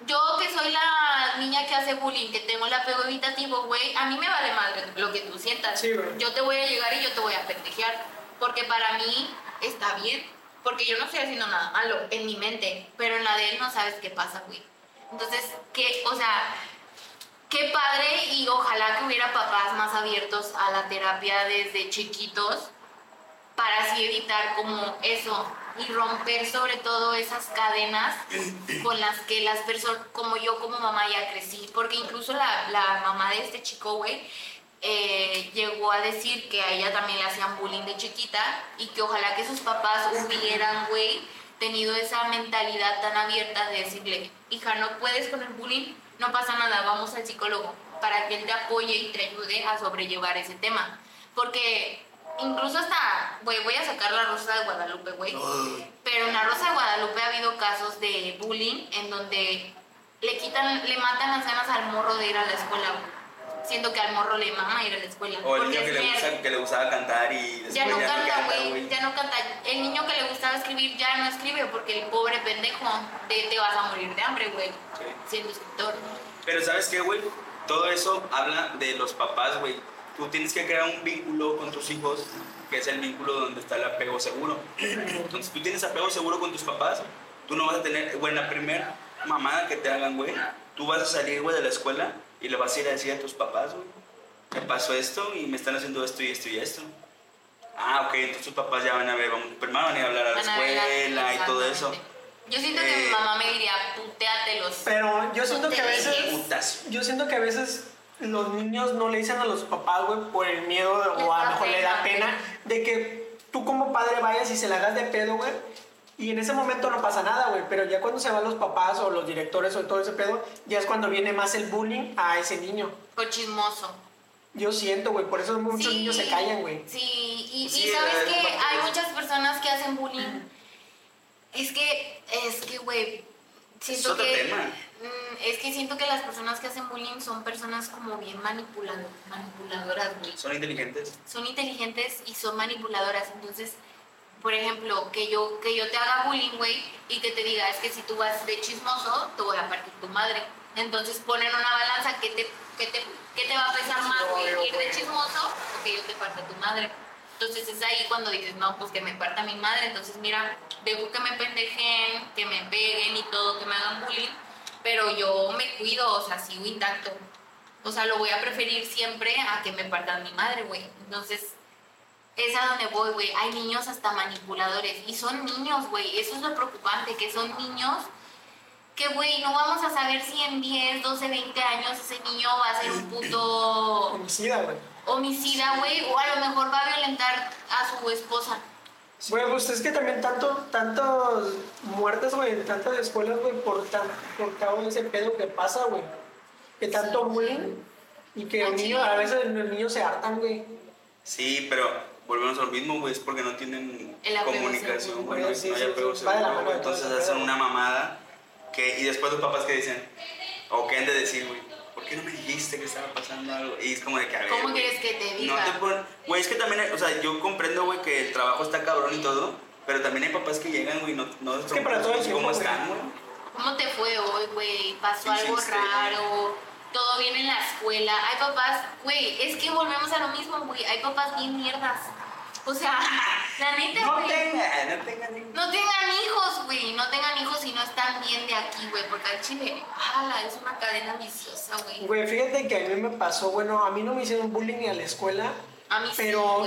yo 0.06 0.18
que 0.40 0.50
soy 0.54 0.72
la 0.72 1.36
niña 1.40 1.66
que 1.68 1.76
hace 1.76 1.96
bullying, 1.96 2.32
que 2.32 2.40
tengo 2.42 2.68
el 2.68 2.74
apego 2.74 3.04
evitativo, 3.04 3.64
güey, 3.64 3.94
a 3.98 4.06
mí 4.06 4.18
me 4.18 4.30
vale 4.30 4.54
madre 4.54 4.86
lo 4.96 5.12
que 5.12 5.20
tú 5.22 5.38
sientas. 5.38 5.82
Sí. 5.82 5.92
Yo 6.20 6.32
te 6.32 6.40
voy 6.40 6.56
a 6.56 6.66
llegar 6.68 6.94
y 6.94 7.02
yo 7.04 7.12
te 7.12 7.20
voy 7.20 7.34
a 7.34 7.46
pendejear. 7.46 8.06
Porque 8.40 8.64
para 8.64 8.94
mí 8.94 9.30
está 9.62 9.96
bien. 9.96 10.26
Porque 10.64 10.86
yo 10.86 10.98
no 10.98 11.06
estoy 11.06 11.20
haciendo 11.20 11.48
nada 11.48 11.72
malo 11.72 11.98
en 12.10 12.26
mi 12.26 12.36
mente. 12.36 12.88
Pero 12.98 13.16
en 13.16 13.24
la 13.24 13.38
de 13.38 13.50
él 13.50 13.60
no 13.60 13.72
sabes 13.72 13.96
qué 13.96 14.10
pasa, 14.10 14.44
güey. 14.48 14.62
Entonces, 15.12 15.44
¿qué? 15.74 16.04
O 16.06 16.16
sea, 16.16 16.54
qué 17.50 17.72
padre 17.74 18.26
y 18.34 18.48
ojalá 18.48 19.00
que 19.00 19.06
hubiera 19.06 19.34
papás 19.34 19.74
más 19.74 19.94
abiertos 19.96 20.54
a 20.56 20.72
la 20.72 20.88
terapia 20.88 21.46
desde 21.46 21.90
chiquitos 21.90 22.70
para 23.56 23.84
así 23.84 24.06
evitar 24.06 24.56
como 24.56 24.98
eso 25.02 25.46
y 25.78 25.92
romper 25.92 26.50
sobre 26.50 26.78
todo 26.78 27.14
esas 27.14 27.48
cadenas 27.48 28.16
con 28.84 29.00
las 29.00 29.20
que 29.22 29.42
las 29.42 29.60
personas, 29.60 30.02
como 30.12 30.38
yo 30.38 30.60
como 30.60 30.80
mamá 30.80 31.08
ya 31.10 31.32
crecí, 31.32 31.70
porque 31.74 31.96
incluso 31.96 32.34
la, 32.34 32.70
la 32.70 33.02
mamá 33.02 33.32
de 33.32 33.44
este 33.44 33.62
chico, 33.62 33.96
güey, 33.96 34.30
eh, 34.82 35.52
llegó 35.54 35.92
a 35.92 36.00
decir 36.00 36.48
que 36.50 36.62
a 36.62 36.72
ella 36.72 36.94
también 36.94 37.20
le 37.20 37.26
hacían 37.26 37.58
bullying 37.60 37.84
de 37.84 37.98
chiquita 37.98 38.40
y 38.78 38.88
que 38.88 39.02
ojalá 39.02 39.36
que 39.36 39.46
sus 39.46 39.60
papás 39.60 40.08
hubieran, 40.14 40.88
güey, 40.90 41.22
tenido 41.60 41.94
esa 41.96 42.24
mentalidad 42.26 43.02
tan 43.02 43.16
abierta 43.18 43.70
de 43.70 43.84
decirle, 43.84 44.32
hija, 44.50 44.76
no 44.76 44.98
puedes 45.00 45.28
con 45.30 45.42
el 45.42 45.50
bullying, 45.50 45.94
no 46.18 46.32
pasa 46.32 46.58
nada, 46.58 46.82
vamos 46.84 47.14
al 47.16 47.26
psicólogo 47.26 47.74
para 48.00 48.28
que 48.28 48.38
él 48.38 48.46
te 48.46 48.54
apoye 48.54 48.96
y 48.96 49.12
te 49.12 49.26
ayude 49.26 49.66
a 49.66 49.78
sobrellevar 49.78 50.38
ese 50.38 50.56
tema. 50.56 51.00
Porque 51.36 52.06
incluso 52.40 52.80
hasta, 52.80 53.40
güey, 53.44 53.62
voy 53.64 53.76
a 53.76 53.86
sacar 53.86 54.12
la 54.14 54.26
Rosa 54.26 54.58
de 54.58 54.64
Guadalupe, 54.66 55.12
güey. 55.12 55.36
Pero 56.04 56.28
en 56.28 56.34
la 56.34 56.44
Rosa 56.44 56.70
de 56.70 56.74
Guadalupe 56.74 57.22
ha 57.22 57.28
habido 57.28 57.58
casos 57.58 58.00
de 58.00 58.38
bullying 58.42 58.88
en 58.94 59.10
donde 59.10 59.74
le 60.22 60.38
quitan, 60.38 60.88
le 60.88 60.98
matan 60.98 61.32
las 61.32 61.46
ganas 61.46 61.70
al 61.70 61.92
morro 61.92 62.16
de 62.16 62.28
ir 62.28 62.38
a 62.38 62.46
la 62.46 62.54
escuela. 62.54 63.19
Siento 63.70 63.94
que 63.94 64.00
al 64.00 64.14
morro 64.16 64.36
le 64.36 64.52
mama 64.54 64.84
ir 64.84 64.96
a 64.96 64.98
la 64.98 65.04
escuela. 65.04 65.38
O 65.44 65.56
el 65.58 65.70
niño 65.70 65.80
que 65.86 65.92
le, 65.92 66.02
gusta, 66.12 66.42
que 66.42 66.50
le 66.50 66.58
gustaba 66.58 66.90
cantar 66.90 67.32
y 67.32 67.60
después 67.60 67.76
Ya 67.76 67.86
no 67.86 67.98
canta, 68.00 68.46
güey. 68.48 68.70
güey, 68.70 68.90
ya 68.90 69.02
no 69.02 69.14
canta. 69.14 69.38
El 69.64 69.82
niño 69.84 70.08
que 70.08 70.14
le 70.24 70.28
gustaba 70.28 70.58
escribir 70.58 70.98
ya 70.98 71.18
no 71.18 71.26
escribe 71.30 71.66
porque 71.68 72.02
el 72.02 72.10
pobre 72.10 72.40
pendejo 72.40 72.86
de 73.30 73.44
te 73.44 73.60
vas 73.60 73.76
a 73.76 73.84
morir 73.90 74.16
de 74.16 74.22
hambre, 74.24 74.48
güey, 74.50 74.70
Sí. 74.70 75.04
siendo 75.28 75.52
escritor. 75.52 75.94
Pero 76.46 76.66
¿sabes 76.66 76.88
qué, 76.88 77.00
güey? 77.02 77.22
Todo 77.68 77.92
eso 77.92 78.28
habla 78.32 78.70
de 78.80 78.96
los 78.96 79.14
papás, 79.14 79.60
güey. 79.60 79.76
Tú 80.18 80.28
tienes 80.30 80.52
que 80.52 80.66
crear 80.66 80.86
un 80.86 81.04
vínculo 81.04 81.56
con 81.58 81.72
tus 81.72 81.92
hijos, 81.92 82.26
que 82.72 82.80
es 82.80 82.88
el 82.88 83.00
vínculo 83.00 83.34
donde 83.34 83.62
está 83.62 83.76
el 83.76 83.84
apego 83.84 84.20
seguro. 84.20 84.58
Entonces, 84.80 85.52
tú 85.54 85.62
tienes 85.62 85.84
apego 85.84 86.10
seguro 86.10 86.40
con 86.40 86.52
tus 86.52 86.64
papás, 86.64 87.04
tú 87.48 87.56
no 87.56 87.68
vas 87.68 87.76
a 87.78 87.84
tener, 87.84 88.18
güey, 88.18 88.34
la 88.34 88.50
primera 88.50 88.96
mamada 89.26 89.68
que 89.68 89.76
te 89.76 89.92
hagan, 89.92 90.18
güey, 90.18 90.34
tú 90.76 90.88
vas 90.88 91.04
a 91.04 91.06
salir, 91.06 91.44
güey, 91.44 91.56
de 91.56 91.62
la 91.62 91.70
escuela 91.70 92.14
y 92.42 92.50
le 92.50 92.58
vas 92.58 92.76
a 92.76 92.80
ir 92.80 92.88
a 92.88 92.92
decir 92.92 93.12
a 93.14 93.20
tus 93.20 93.34
papás, 93.34 93.74
güey, 93.74 93.86
me 94.52 94.62
pasó 94.62 94.94
esto 94.94 95.34
y 95.36 95.46
me 95.46 95.58
están 95.58 95.76
haciendo 95.76 96.04
esto 96.04 96.24
y 96.24 96.32
esto 96.32 96.50
y 96.50 96.60
esto. 96.60 96.82
Ah, 97.78 98.08
ok, 98.08 98.14
entonces 98.16 98.46
tus 98.46 98.54
papás 98.54 98.84
ya 98.84 98.94
van 98.94 99.08
a 99.10 99.16
ver, 99.16 99.30
vamos, 99.32 99.48
primero 99.60 99.86
van 99.86 99.96
a 99.96 100.00
ir 100.00 100.06
a 100.06 100.08
hablar 100.08 100.28
a 100.28 100.32
la 100.36 100.42
escuela 100.42 101.34
y 101.34 101.38
todo 101.46 101.66
eso. 101.66 101.92
Yo 102.50 102.60
siento 102.60 102.82
que 102.82 102.94
Eh, 102.94 103.06
mi 103.06 103.12
mamá 103.12 103.38
me 103.38 103.52
diría, 103.54 103.72
puteatelos. 103.96 104.82
Pero 104.84 105.34
yo 105.34 105.46
siento 105.46 105.70
que 105.70 105.80
a 105.80 105.86
veces. 105.86 106.16
Putas. 106.32 106.84
Yo 106.90 107.04
siento 107.04 107.28
que 107.28 107.36
a 107.36 107.40
veces 107.40 107.86
los 108.20 108.50
niños 108.54 108.94
no 108.94 109.10
le 109.10 109.20
dicen 109.20 109.38
a 109.38 109.46
los 109.46 109.62
papás, 109.62 110.08
güey, 110.08 110.20
por 110.32 110.48
el 110.48 110.64
miedo 110.64 110.92
o 110.94 111.34
a 111.34 111.46
lo 111.46 111.52
mejor 111.52 111.68
le 111.68 111.82
da 111.82 112.02
pena. 112.04 112.26
pena 112.26 112.38
de 112.66 112.84
que 112.84 113.38
tú 113.52 113.64
como 113.64 113.94
padre 113.94 114.20
vayas 114.20 114.50
y 114.50 114.58
se 114.58 114.68
la 114.68 114.78
hagas 114.78 114.96
de 114.96 115.04
pedo, 115.04 115.36
güey. 115.36 115.52
Y 116.20 116.30
en 116.32 116.38
ese 116.40 116.52
momento 116.54 116.92
no 116.92 117.02
pasa 117.02 117.24
nada, 117.24 117.50
güey. 117.50 117.64
Pero 117.70 117.86
ya 117.86 118.02
cuando 118.02 118.20
se 118.20 118.30
van 118.30 118.44
los 118.44 118.56
papás 118.56 119.00
o 119.00 119.10
los 119.10 119.26
directores 119.26 119.76
o 119.78 119.86
todo 119.86 120.02
ese 120.02 120.12
pedo, 120.12 120.46
ya 120.68 120.78
es 120.80 120.86
cuando 120.86 121.10
viene 121.10 121.32
más 121.34 121.56
el 121.56 121.66
bullying 121.68 122.14
a 122.18 122.38
ese 122.38 122.58
niño. 122.58 122.92
O 123.16 123.24
chismoso. 123.24 123.90
Yo 124.54 124.72
siento, 124.74 125.12
güey. 125.12 125.26
Por 125.26 125.40
eso 125.40 125.58
muchos 125.60 125.92
Sí, 125.92 126.00
niños 126.00 126.16
se 126.18 126.28
callan, 126.28 126.62
güey. 126.62 126.84
Sí, 126.88 127.00
y, 127.00 127.64
y 127.66 127.70
Sí, 127.70 127.90
sabes 127.90 128.14
es 128.14 128.34
que 128.34 128.40
hay 128.40 128.78
muchas 128.86 129.08
personas 129.14 129.62
que 129.62 129.70
hacen 129.70 129.96
bullying. 129.96 130.42
Es 131.54 131.72
que, 131.72 132.22
es 132.46 132.66
que, 132.66 132.78
güey, 132.80 133.24
siento 133.80 134.12
otro 134.14 134.26
que... 134.26 134.36
tema. 134.44 134.58
mm, 135.02 135.38
Es 135.46 135.58
que 135.60 135.72
siento 135.72 135.98
que 135.98 136.06
las 136.06 136.22
personas 136.24 136.60
que 136.60 136.68
hacen 136.68 136.90
bullying 136.90 137.22
son 137.22 137.44
personas 137.44 137.88
como 137.90 138.18
bien 138.18 138.42
manipulado- 138.44 139.08
manipuladoras, 139.30 140.20
güey. 140.20 140.36
Son 140.38 140.54
inteligentes. 140.54 141.14
Son 141.26 141.46
inteligentes 141.48 142.24
y 142.26 142.34
son 142.36 142.58
manipuladoras. 142.58 143.24
Entonces, 143.36 143.74
por 144.42 144.54
ejemplo, 144.54 145.12
que 145.12 145.28
yo, 145.28 145.60
que 145.60 145.76
yo 145.76 145.90
te 145.90 145.98
haga 145.98 146.24
bullying, 146.28 146.58
güey, 146.58 146.84
y 147.10 147.20
que 147.20 147.32
te 147.32 147.44
diga, 147.44 147.70
es 147.70 147.78
que 147.78 147.90
si 147.90 148.02
tú 148.04 148.16
vas 148.16 148.46
de 148.46 148.60
chismoso, 148.62 149.32
te 149.36 149.42
voy 149.42 149.58
a 149.58 149.68
partir 149.68 149.92
tu 150.00 150.08
madre. 150.08 150.42
Entonces 150.76 151.22
ponen 151.26 151.54
una 151.54 151.72
balanza 151.72 152.20
que 152.20 152.30
te, 152.30 152.48
que 152.78 152.88
te, 152.88 153.04
que 153.36 153.48
te 153.48 153.54
va 153.54 153.66
a 153.66 153.74
pesar 153.74 154.02
más, 154.04 154.30
güey, 154.32 154.68
ir 154.68 154.78
de 154.78 154.92
chismoso 154.92 155.48
o 155.48 155.84
que 155.84 155.96
yo 155.96 156.02
te 156.04 156.14
parta 156.14 156.46
tu 156.48 156.56
madre. 156.56 156.90
Entonces 157.34 157.68
es 157.68 157.82
ahí 157.82 158.06
cuando 158.08 158.32
dices, 158.32 158.56
no, 158.56 158.78
pues 158.78 158.92
que 158.92 159.02
me 159.02 159.14
parta 159.16 159.44
mi 159.44 159.56
madre. 159.56 159.88
Entonces, 159.88 160.18
mira, 160.18 160.58
dejo 160.84 161.12
que 161.12 161.20
me 161.20 161.34
pendejen, 161.34 162.32
que 162.36 162.46
me 162.46 162.64
peguen 162.66 163.18
y 163.18 163.24
todo, 163.24 163.60
que 163.60 163.66
me 163.66 163.76
hagan 163.76 164.06
bullying, 164.06 164.30
pero 164.84 165.16
yo 165.16 165.52
me 165.58 165.76
cuido, 165.78 166.12
o 166.14 166.28
sea, 166.28 166.38
sigo 166.38 166.66
intacto. 166.66 167.12
O 167.84 167.92
sea, 167.92 168.06
lo 168.06 168.18
voy 168.18 168.30
a 168.30 168.42
preferir 168.42 168.86
siempre 168.86 169.34
a 169.40 169.62
que 169.64 169.72
me 169.72 169.86
partan 169.86 170.24
mi 170.24 170.32
madre, 170.34 170.64
güey. 170.64 170.86
Entonces, 171.06 171.54
es 172.48 172.56
a 172.56 172.68
donde 172.68 172.88
voy, 172.88 173.12
güey. 173.12 173.32
Hay 173.34 173.52
niños 173.52 173.88
hasta 173.88 174.12
manipuladores. 174.12 175.08
Y 175.08 175.16
son 175.16 175.44
niños, 175.46 175.90
güey. 175.90 176.20
Eso 176.20 176.36
es 176.36 176.42
lo 176.42 176.54
preocupante, 176.56 177.16
que 177.16 177.32
son 177.32 177.56
niños 177.58 177.98
que, 178.96 179.08
güey, 179.14 179.42
no 179.42 179.54
vamos 179.54 179.82
a 179.84 179.90
saber 179.90 180.22
si 180.22 180.42
en 180.44 180.60
10, 180.60 181.02
12, 181.02 181.28
20 181.30 181.62
años 181.62 181.92
ese 181.98 182.20
niño 182.30 182.50
va 182.60 182.72
a 182.72 182.82
ser 182.82 182.92
un 182.92 183.06
puto 183.10 184.08
Homicida, 184.14 184.62
güey. 184.64 184.76
homicida, 185.06 185.78
güey. 185.78 186.04
O 186.12 186.18
a 186.20 186.36
lo 186.36 186.46
mejor 186.48 186.70
va 186.74 186.80
a 186.80 186.88
violentar 186.98 187.50
a 187.72 187.98
su 188.00 188.10
esposa. 188.10 188.58
Güey, 189.30 189.50
pues 189.50 189.70
es 189.70 189.80
que 189.82 189.92
también 189.94 190.20
tanto, 190.20 190.66
tantos 190.72 191.54
muertes, 191.84 192.34
güey, 192.36 192.52
en 192.52 192.66
tantas 192.66 192.98
escuelas, 192.98 193.40
güey, 193.40 193.54
por, 193.62 193.86
tan, 193.88 194.02
por 194.38 194.58
causa 194.58 194.82
de 194.82 194.90
ese 194.90 195.04
pedo 195.04 195.36
que 195.38 195.48
pasa, 195.48 195.86
güey. 195.86 196.02
Que 196.80 196.90
tanto 196.90 197.24
Sí. 197.24 197.30
bullying 197.30 197.76
y 198.36 198.46
que 198.46 198.66
Ah, 198.66 198.70
niño, 198.72 199.02
a 199.02 199.16
veces 199.16 199.46
los 199.46 199.70
niños 199.70 199.94
se 199.94 200.04
hartan, 200.04 200.40
güey. 200.40 200.66
Sí, 201.24 201.68
pero 201.70 201.90
volvemos 202.30 202.60
a 202.60 202.62
lo 202.62 202.68
mismo, 202.68 203.00
güey, 203.00 203.12
es 203.12 203.20
porque 203.20 203.42
no 203.42 203.56
tienen 203.56 204.16
comunicación, 204.46 205.26
güey, 205.26 205.42
no, 205.42 205.54
Sí, 205.56 205.70
no 205.70 205.76
hay 205.76 205.84
apego 205.84 206.16
seguro, 206.16 206.72
entonces 206.72 207.06
hacen 207.08 207.38
una 207.38 207.56
mamada 207.56 208.20
que, 208.72 209.00
y 209.00 209.04
después 209.04 209.32
los 209.34 209.42
papás 209.42 209.66
que 209.66 209.74
dicen, 209.74 210.08
o 210.70 210.88
que 210.88 210.96
han 210.98 211.08
de 211.08 211.14
decir, 211.16 211.48
güey, 211.48 211.60
¿por 211.96 212.06
qué 212.06 212.16
no 212.16 212.22
me 212.24 212.32
dijiste 212.32 212.78
que 212.78 212.86
estaba 212.86 213.08
pasando 213.16 213.52
algo? 213.54 213.76
Y 213.82 213.94
es 213.94 214.04
como 214.04 214.20
de 214.20 214.28
que, 214.28 214.36
a 214.36 214.40
ver, 214.42 214.50
¿Cómo 214.50 214.72
quieres 214.72 215.00
que 215.02 215.14
te 215.16 215.26
No 215.32 215.38
diga? 215.40 215.66
te 215.66 215.72
pon- 215.80 216.06
güey, 216.28 216.42
es 216.42 216.48
que 216.48 216.56
también, 216.56 216.82
hay- 216.82 216.92
o 216.92 216.98
sea, 217.00 217.20
yo 217.20 217.40
comprendo, 217.40 217.86
güey, 217.86 218.00
que 218.04 218.28
el 218.28 218.32
trabajo 218.32 218.62
está 218.62 218.84
cabrón 218.84 219.12
y 219.16 219.24
todo, 219.24 219.56
pero 219.88 220.02
también 220.02 220.26
hay 220.26 220.30
papás 220.30 220.60
que 220.60 220.70
llegan, 220.70 221.00
güey, 221.00 221.16
no, 221.16 221.28
no 221.42 221.58
les 221.58 221.66
que 221.66 221.82
para 221.82 222.00
todo 222.04 222.14
el 222.14 222.32
cómo 222.32 222.52
están, 222.52 222.88
güey. 222.90 223.00
¿Cómo 223.56 223.76
te 223.76 223.88
fue 223.88 224.20
hoy, 224.20 224.46
güey? 224.54 224.94
¿Pasó 225.02 225.24
¿Qué 225.24 225.30
algo 225.32 225.58
raro? 225.58 226.56
¿Todo 226.94 227.20
bien 227.20 227.36
en 227.36 227.48
la 227.48 227.60
escuela? 227.60 228.14
Hay 228.30 228.38
papás, 228.40 228.84
güey, 229.04 229.42
es 229.42 229.58
que 229.58 229.70
volvemos 229.72 230.12
a 230.12 230.20
lo 230.20 230.28
mismo, 230.30 230.60
güey. 230.60 230.86
Hay 230.86 231.02
papás 231.02 231.36
bien 231.38 231.58
mierdas. 231.58 232.00
O 232.66 232.74
sea, 232.74 233.00
la 233.60 233.78
neta, 233.78 234.02
No 234.06 234.14
güey. 234.16 234.28
tengan, 234.28 235.00
no 235.00 235.06
tengan 235.06 235.34
ni- 235.34 235.40
No 235.54 235.72
tengan 235.72 236.10
hijos, 236.26 236.66
güey. 236.66 236.94
No 236.94 237.08
tengan 237.10 237.38
hijos 237.42 237.60
si 237.60 237.72
no 237.72 237.82
están 237.84 238.22
bien 238.22 238.46
de 238.48 238.56
aquí, 238.56 238.88
güey. 238.92 239.04
Porque 239.10 239.30
al 239.32 239.42
chile, 239.42 239.84
ala, 240.16 240.44
es 240.46 240.58
una 240.62 240.78
cadena 240.78 241.14
viciosa, 241.16 241.76
güey. 241.84 242.06
Güey, 242.06 242.28
fíjate 242.28 242.68
que 242.68 242.86
a 242.86 242.90
mí 242.90 242.96
me 243.02 243.10
pasó, 243.18 243.52
bueno, 243.52 243.84
a 243.86 243.92
mí 243.92 244.04
no 244.04 244.14
me 244.14 244.24
hicieron 244.24 244.52
bullying 244.54 244.88
a 244.90 244.94
la 244.94 245.04
escuela, 245.04 245.52
A 245.90 246.00
mí 246.02 246.08
sí, 246.10 246.14
pero 246.18 246.66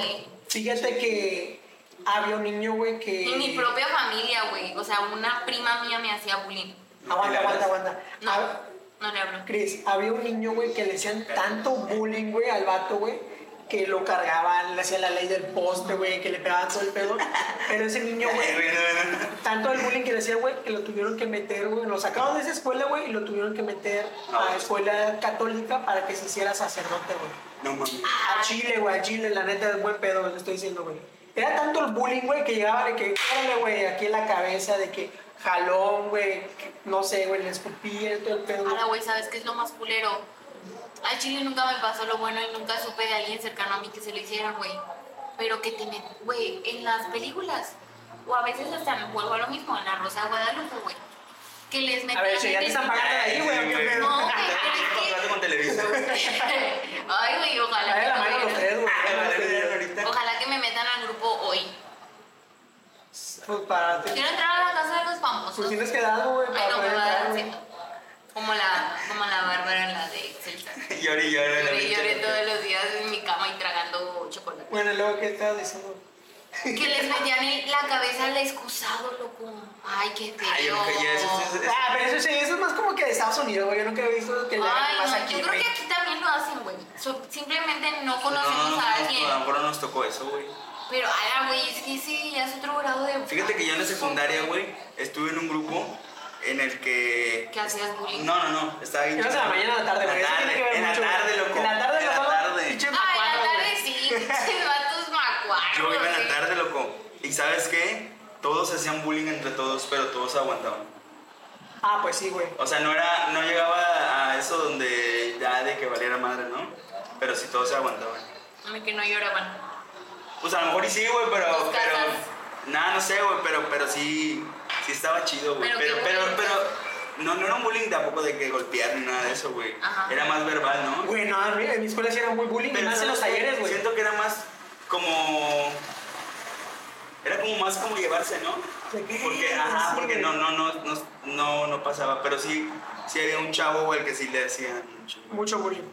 fíjate 0.49 0.99
que 0.99 1.61
había 2.05 2.37
un 2.37 2.43
niño, 2.43 2.73
güey, 2.75 2.99
que... 2.99 3.23
Y 3.23 3.35
mi 3.37 3.57
propia 3.57 3.87
familia, 3.87 4.51
güey. 4.51 4.77
O 4.77 4.83
sea, 4.83 5.01
una 5.13 5.45
prima 5.47 5.83
mía 5.85 5.99
me 6.01 6.11
hacía 6.11 6.37
bullying. 6.39 6.75
Aguanta, 7.09 7.39
aguanta, 7.39 7.65
aguanta. 7.65 8.01
No, 8.23 8.31
Ah, 8.33 8.61
no 9.01 9.13
le 9.13 9.21
hablo. 9.21 9.45
Cris, 9.47 9.81
había 9.87 10.13
un 10.13 10.23
niño, 10.25 10.53
güey, 10.53 10.73
que 10.75 10.85
le 10.85 10.95
hacían 10.95 11.27
tanto 11.35 11.71
bullying, 11.71 12.31
güey, 12.33 12.49
al 12.51 12.65
vato, 12.65 12.97
güey, 12.97 13.19
que 13.73 13.87
lo 13.87 14.05
cargaban, 14.05 14.77
le 14.77 14.83
hacían 14.83 15.01
la 15.01 15.09
ley 15.09 15.27
del 15.29 15.45
poste, 15.45 15.95
güey, 15.95 16.21
que 16.21 16.29
le 16.29 16.41
pegaban 16.41 16.69
todo 16.69 16.83
el 16.83 16.89
pedo. 16.89 17.17
Pero 17.69 17.87
ese 17.87 18.01
niño, 18.01 18.29
güey, 18.35 18.47
tanto 19.43 19.73
el 19.73 19.81
bullying 19.81 20.03
que 20.03 20.13
le 20.13 20.19
hacían, 20.19 20.41
güey, 20.41 20.63
que 20.63 20.69
lo 20.69 20.81
tuvieron 20.81 21.17
que 21.17 21.25
meter, 21.25 21.69
güey, 21.69 21.87
lo 21.87 21.99
sacaron 21.99 22.35
de 22.35 22.43
esa 22.43 22.53
escuela, 22.53 22.85
güey, 22.85 23.09
y 23.09 23.13
lo 23.15 23.25
tuvieron 23.25 23.55
que 23.55 23.63
meter 23.63 24.05
a 24.31 24.55
escuela 24.57 25.19
católica 25.21 25.87
para 25.87 26.07
que 26.07 26.15
se 26.15 26.27
hiciera 26.27 26.53
sacerdote, 26.53 27.15
güey. 27.15 27.31
No 27.63 27.73
mames. 27.73 27.95
A 28.05 28.43
Chile, 28.43 28.77
güey, 28.79 28.99
a 28.99 29.01
Chile, 29.01 29.31
la 29.31 29.45
neta 29.45 29.71
es 29.71 29.81
buen 29.81 29.97
pedo, 29.97 30.29
le 30.29 30.37
estoy 30.37 30.53
diciendo, 30.53 30.85
güey. 30.85 30.97
Era 31.35 31.57
tanto 31.57 31.87
el 31.87 31.93
bullying, 31.93 32.27
güey, 32.27 32.45
que 32.45 32.55
llegaba 32.55 32.85
de 32.85 32.97
que, 32.97 33.15
órale, 33.33 33.57
güey, 33.63 33.87
aquí 33.87 34.05
en 34.05 34.13
la 34.13 34.27
cabeza, 34.27 34.77
de 34.77 34.91
que 34.91 35.11
jalón, 35.43 36.11
güey, 36.11 36.43
no 36.85 37.03
sé, 37.03 37.25
güey, 37.25 37.43
le 37.43 37.49
escupía 37.49 38.23
todo 38.23 38.35
el 38.35 38.43
pedo. 38.43 38.69
Ahora, 38.69 38.85
güey, 38.85 39.01
¿sabes 39.01 39.29
qué 39.29 39.39
es 39.39 39.47
lo 39.47 39.55
más 39.55 39.71
culero? 39.73 40.11
Al 41.05 41.19
chile 41.19 41.43
nunca 41.45 41.67
me 41.67 41.79
pasó 41.81 42.05
lo 42.07 42.19
bueno 42.19 42.41
y 42.41 42.57
nunca 42.57 42.79
supe 42.79 43.07
de 43.07 43.15
alguien 43.15 43.41
cercano 43.41 43.75
a 43.75 43.81
mí 43.81 43.89
que 43.89 44.01
se 44.01 44.13
lo 44.13 44.19
hicieran, 44.19 44.55
güey. 44.57 44.71
Pero 45.37 45.61
que 45.61 45.73
te 45.73 45.87
met... 45.87 46.03
Güey, 46.23 46.63
en 46.65 46.85
las 46.85 47.07
películas, 47.07 47.73
o 48.27 48.35
a 48.35 48.43
veces 48.43 48.73
hasta 48.73 48.97
me 48.97 49.13
vuelvo 49.13 49.35
a 49.35 49.39
lo 49.39 49.47
mismo, 49.49 49.77
en 49.77 49.85
La 49.85 49.97
Rosa 49.97 50.23
de 50.23 50.29
Guadalupe, 50.29 50.77
güey. 50.85 50.97
Que 51.71 51.81
les 51.81 52.05
metían... 52.05 52.19
A 52.19 52.23
ver, 52.23 52.39
si 52.39 52.53
ya 52.53 52.61
te 52.61 52.67
están 52.67 52.87
pagando 52.87 53.15
de 53.15 53.21
ahí, 53.21 53.41
güey. 53.41 53.99
No, 53.99 54.21
güey, 54.21 55.29
con 55.29 55.41
Televisa. 55.41 55.83
Ay, 57.09 57.39
güey, 57.39 57.61
ojalá. 57.61 58.01
Que 58.01 58.07
la 58.07 58.17
no 58.17 58.23
mano 58.23 58.37
tres, 58.55 58.79
güey. 58.79 58.93
Ah. 59.99 60.05
Ojalá 60.09 60.39
que 60.39 60.47
me 60.47 60.59
metan 60.59 60.87
al 60.87 61.03
grupo 61.05 61.29
hoy. 61.43 61.61
Pues 63.47 63.61
para 63.69 64.03
Quiero 64.03 64.29
entrar 64.29 64.51
a 64.51 64.65
la 64.65 64.73
casa 64.73 64.99
de 65.01 65.05
los 65.11 65.21
famosos. 65.21 65.57
Pues 65.57 65.69
tienes 65.69 65.91
que 65.91 66.01
dar 66.01 66.27
güey, 66.29 66.47
Ay, 66.49 66.55
para 66.55 66.71
no, 66.71 66.77
me 66.77 66.83
poder 66.83 66.97
va 66.97 67.05
a 67.05 67.09
dar 67.09 67.37
entrar. 67.37 67.72
Como 68.35 68.55
la, 68.55 68.97
como 69.09 69.25
la 69.27 69.43
Bárbara 69.43 69.85
en 69.89 69.93
la 69.93 70.09
de 70.09 70.35
Celsa. 70.43 70.71
Lloré, 71.03 71.31
lloré. 71.31 71.65
Lloré, 71.65 71.89
lloré 71.91 72.15
todos 72.17 72.47
los 72.47 72.63
días 72.65 72.83
en 73.03 73.11
mi 73.11 73.21
cama 73.21 73.49
y 73.49 73.59
tragando 73.59 74.27
chocolate. 74.31 74.69
Bueno, 74.71 74.93
luego, 74.95 75.19
¿qué 75.21 75.33
estabas 75.35 75.59
diciendo? 75.59 75.95
Que 76.63 76.71
les 76.87 77.05
metían 77.09 77.43
en 77.45 77.71
la 77.71 77.81
cabeza 77.89 78.25
al 78.27 78.37
excusado, 78.37 79.11
loco. 79.19 79.53
Ay, 79.87 80.11
qué 80.17 80.35
feo. 80.37 80.49
Ay, 80.53 80.67
yo 80.67 80.77
nunca 80.77 80.91
llegué 80.93 81.09
a 81.09 81.15
eso, 81.15 81.25
eso- 81.47 81.63
eso- 81.63 81.73
Ah, 81.75 81.89
pero 81.99 82.05
eso 82.11 82.29
sí, 82.29 82.35
eso 82.35 82.55
es 82.55 82.61
más 82.61 82.73
como 82.75 82.95
que 82.95 83.05
de 83.07 83.11
Estados 83.11 83.39
Unidos, 83.39 83.67
güey. 83.67 83.79
Yo 83.79 83.85
nunca 83.87 84.03
he 84.03 84.15
visto 84.15 84.49
que 84.49 84.59
le 84.59 84.63
hagan 84.69 84.83
Ay, 84.85 84.97
más 84.99 85.11
no, 85.11 85.17
aquí, 85.17 85.33
yo 85.35 85.39
creo 85.41 85.49
güey. 85.53 85.63
que 85.63 85.71
aquí 85.71 85.83
también 85.89 86.21
lo 86.21 86.29
hacen, 86.29 86.59
güey. 86.61 86.77
So- 86.99 87.23
simplemente 87.31 87.91
no 88.03 88.17
No, 88.17 88.23
conocemos 88.23 88.71
no, 88.71 88.77
no, 88.77 88.81
a 88.81 88.91
no, 88.91 88.97
alguien. 88.97 89.39
mejor 89.39 89.55
no 89.61 89.63
nos 89.63 89.81
tocó 89.81 90.05
eso, 90.05 90.27
güey. 90.29 90.45
Pero, 90.91 91.09
ay, 91.09 91.47
güey, 91.49 91.69
es 91.71 91.83
que 91.85 91.95
ese 91.95 92.31
ya 92.31 92.47
es 92.47 92.55
otro 92.57 92.77
grado 92.77 93.05
de. 93.07 93.27
Fíjate 93.27 93.57
que 93.57 93.67
yo 93.67 93.73
en 93.75 93.81
la 93.81 93.87
secundaria, 93.87 94.43
güey, 94.43 94.75
estuve 94.99 95.31
en 95.31 95.39
un 95.39 95.49
grupo 95.49 95.99
en 96.45 96.61
el 96.61 96.81
que... 96.81 97.49
¿Qué 97.53 97.61
hacías 97.61 97.97
bullying? 97.99 98.25
No, 98.25 98.43
no, 98.45 98.51
no, 98.51 98.79
estaba 98.83 99.05
bien 99.07 99.19
¿Ibas 99.19 99.33
en 99.33 99.39
la 99.39 99.43
chido. 99.45 99.55
mañana 99.55 99.75
o 99.75 99.79
la 99.79 99.93
tarde, 99.93 100.07
la 100.07 100.15
Eso 100.19 100.29
tiene 100.39 100.55
que 100.55 100.63
ver 100.63 100.73
tarde, 100.73 100.77
en 100.77 100.83
la 100.83 100.89
mucho, 100.89 101.01
tarde, 101.03 101.37
loco. 101.37 101.57
En 101.57 101.63
la 101.63 101.79
tarde, 101.79 101.99
En 102.01 102.07
la 102.07 102.27
tarde. 102.27 102.69
pinche 102.69 102.89
Ay, 102.89 103.19
en 103.19 103.37
la 103.37 103.43
tarde 103.43 103.77
sí, 103.85 103.93
pinches 104.11 104.65
vatos 104.67 105.09
macuarros. 105.13 105.79
Yo 105.79 105.95
iba 105.95 106.07
en 106.17 106.29
la 106.29 106.35
tarde, 106.35 106.57
loco. 106.57 106.97
¿Y 107.23 107.33
sabes 107.33 107.69
qué? 107.69 108.13
Todos 108.41 108.75
hacían 108.75 109.03
bullying 109.05 109.29
entre 109.29 109.51
todos, 109.53 109.87
pero 109.89 110.07
todos 110.09 110.35
aguantaban. 110.37 110.81
Ah, 111.83 111.99
pues 112.03 112.17
sí, 112.17 112.31
güey. 112.31 112.47
O 112.59 112.67
sea, 112.67 112.81
no 112.81 112.93
era, 112.93 113.29
no 113.33 113.43
llegaba 113.43 114.31
a 114.31 114.39
eso 114.39 114.57
donde 114.57 115.37
ya 115.41 115.63
de 115.65 115.79
que 115.79 115.87
valiera 115.87 116.17
madre, 116.17 116.45
¿no? 116.49 116.69
Pero 117.19 117.35
sí 117.37 117.47
todos 117.51 117.69
se 117.69 117.77
aguantaban. 117.77 118.21
Ay, 118.73 118.81
que 118.83 118.93
no 118.95 119.05
lloraban. 119.05 119.57
Pues 120.41 120.55
a 120.55 120.61
lo 120.61 120.67
mejor 120.67 120.85
y 120.85 120.91
sí, 120.91 121.07
güey, 121.07 121.27
pero, 121.33 121.47
pero, 121.73 121.97
nada, 122.67 122.95
no 122.95 123.01
sé, 123.01 123.21
güey, 123.21 123.37
pero, 123.45 123.65
pero 123.71 123.87
sí, 123.89 124.45
sí 124.87 124.93
estaba 124.93 125.25
chido, 125.25 125.57
güey. 125.57 125.71
Pero 125.79 125.97
Pero, 126.03 126.23
pero, 126.37 126.55
no, 127.19 127.35
no 127.35 127.47
era 127.47 127.55
un 127.57 127.63
bullying 127.63 127.91
tampoco 127.91 128.23
de 128.23 128.39
que 128.39 128.51
golpear 128.51 128.97
ni 128.97 129.07
nada 129.07 129.25
de 129.25 129.33
eso, 129.33 129.53
güey. 129.53 129.75
Era 130.11 130.25
más 130.25 130.45
verbal, 130.47 130.85
¿no? 130.85 131.05
Güey, 131.05 131.27
no, 131.27 131.47
en 131.49 131.59
mi, 131.59 131.65
en 131.65 131.81
mi 131.81 131.87
escuela 131.87 132.11
sí 132.11 132.19
era 132.19 132.31
muy 132.31 132.47
bullying, 132.47 132.73
Pero 132.73 132.89
más 132.89 133.01
en 133.03 133.09
los 133.09 133.21
talleres, 133.21 133.59
güey. 133.61 133.73
Siento 133.73 133.95
que 133.95 134.01
era 134.01 134.13
más 134.13 134.45
como, 134.89 135.73
era 137.25 137.41
como 137.41 137.57
más 137.59 137.79
como 137.79 137.97
llevarse, 137.97 138.41
¿no? 138.43 138.57
Porque, 138.93 139.55
ajá, 139.55 139.91
Sí, 139.91 139.97
porque 140.01 140.17
no, 140.17 140.35
no, 140.35 140.51
no, 140.51 140.75
no, 140.75 141.03
no, 141.25 141.67
no 141.67 141.83
pasaba, 141.83 142.23
pero 142.23 142.39
sí, 142.39 142.71
sí 143.07 143.21
había 143.21 143.39
un 143.39 143.51
chavo, 143.53 143.87
güey, 143.87 144.05
que 144.05 144.15
sí 144.15 144.29
le 144.29 144.45
hacían 144.45 144.83
mucho. 145.01 145.19
Mucho 145.31 145.59
bullying. 145.59 145.89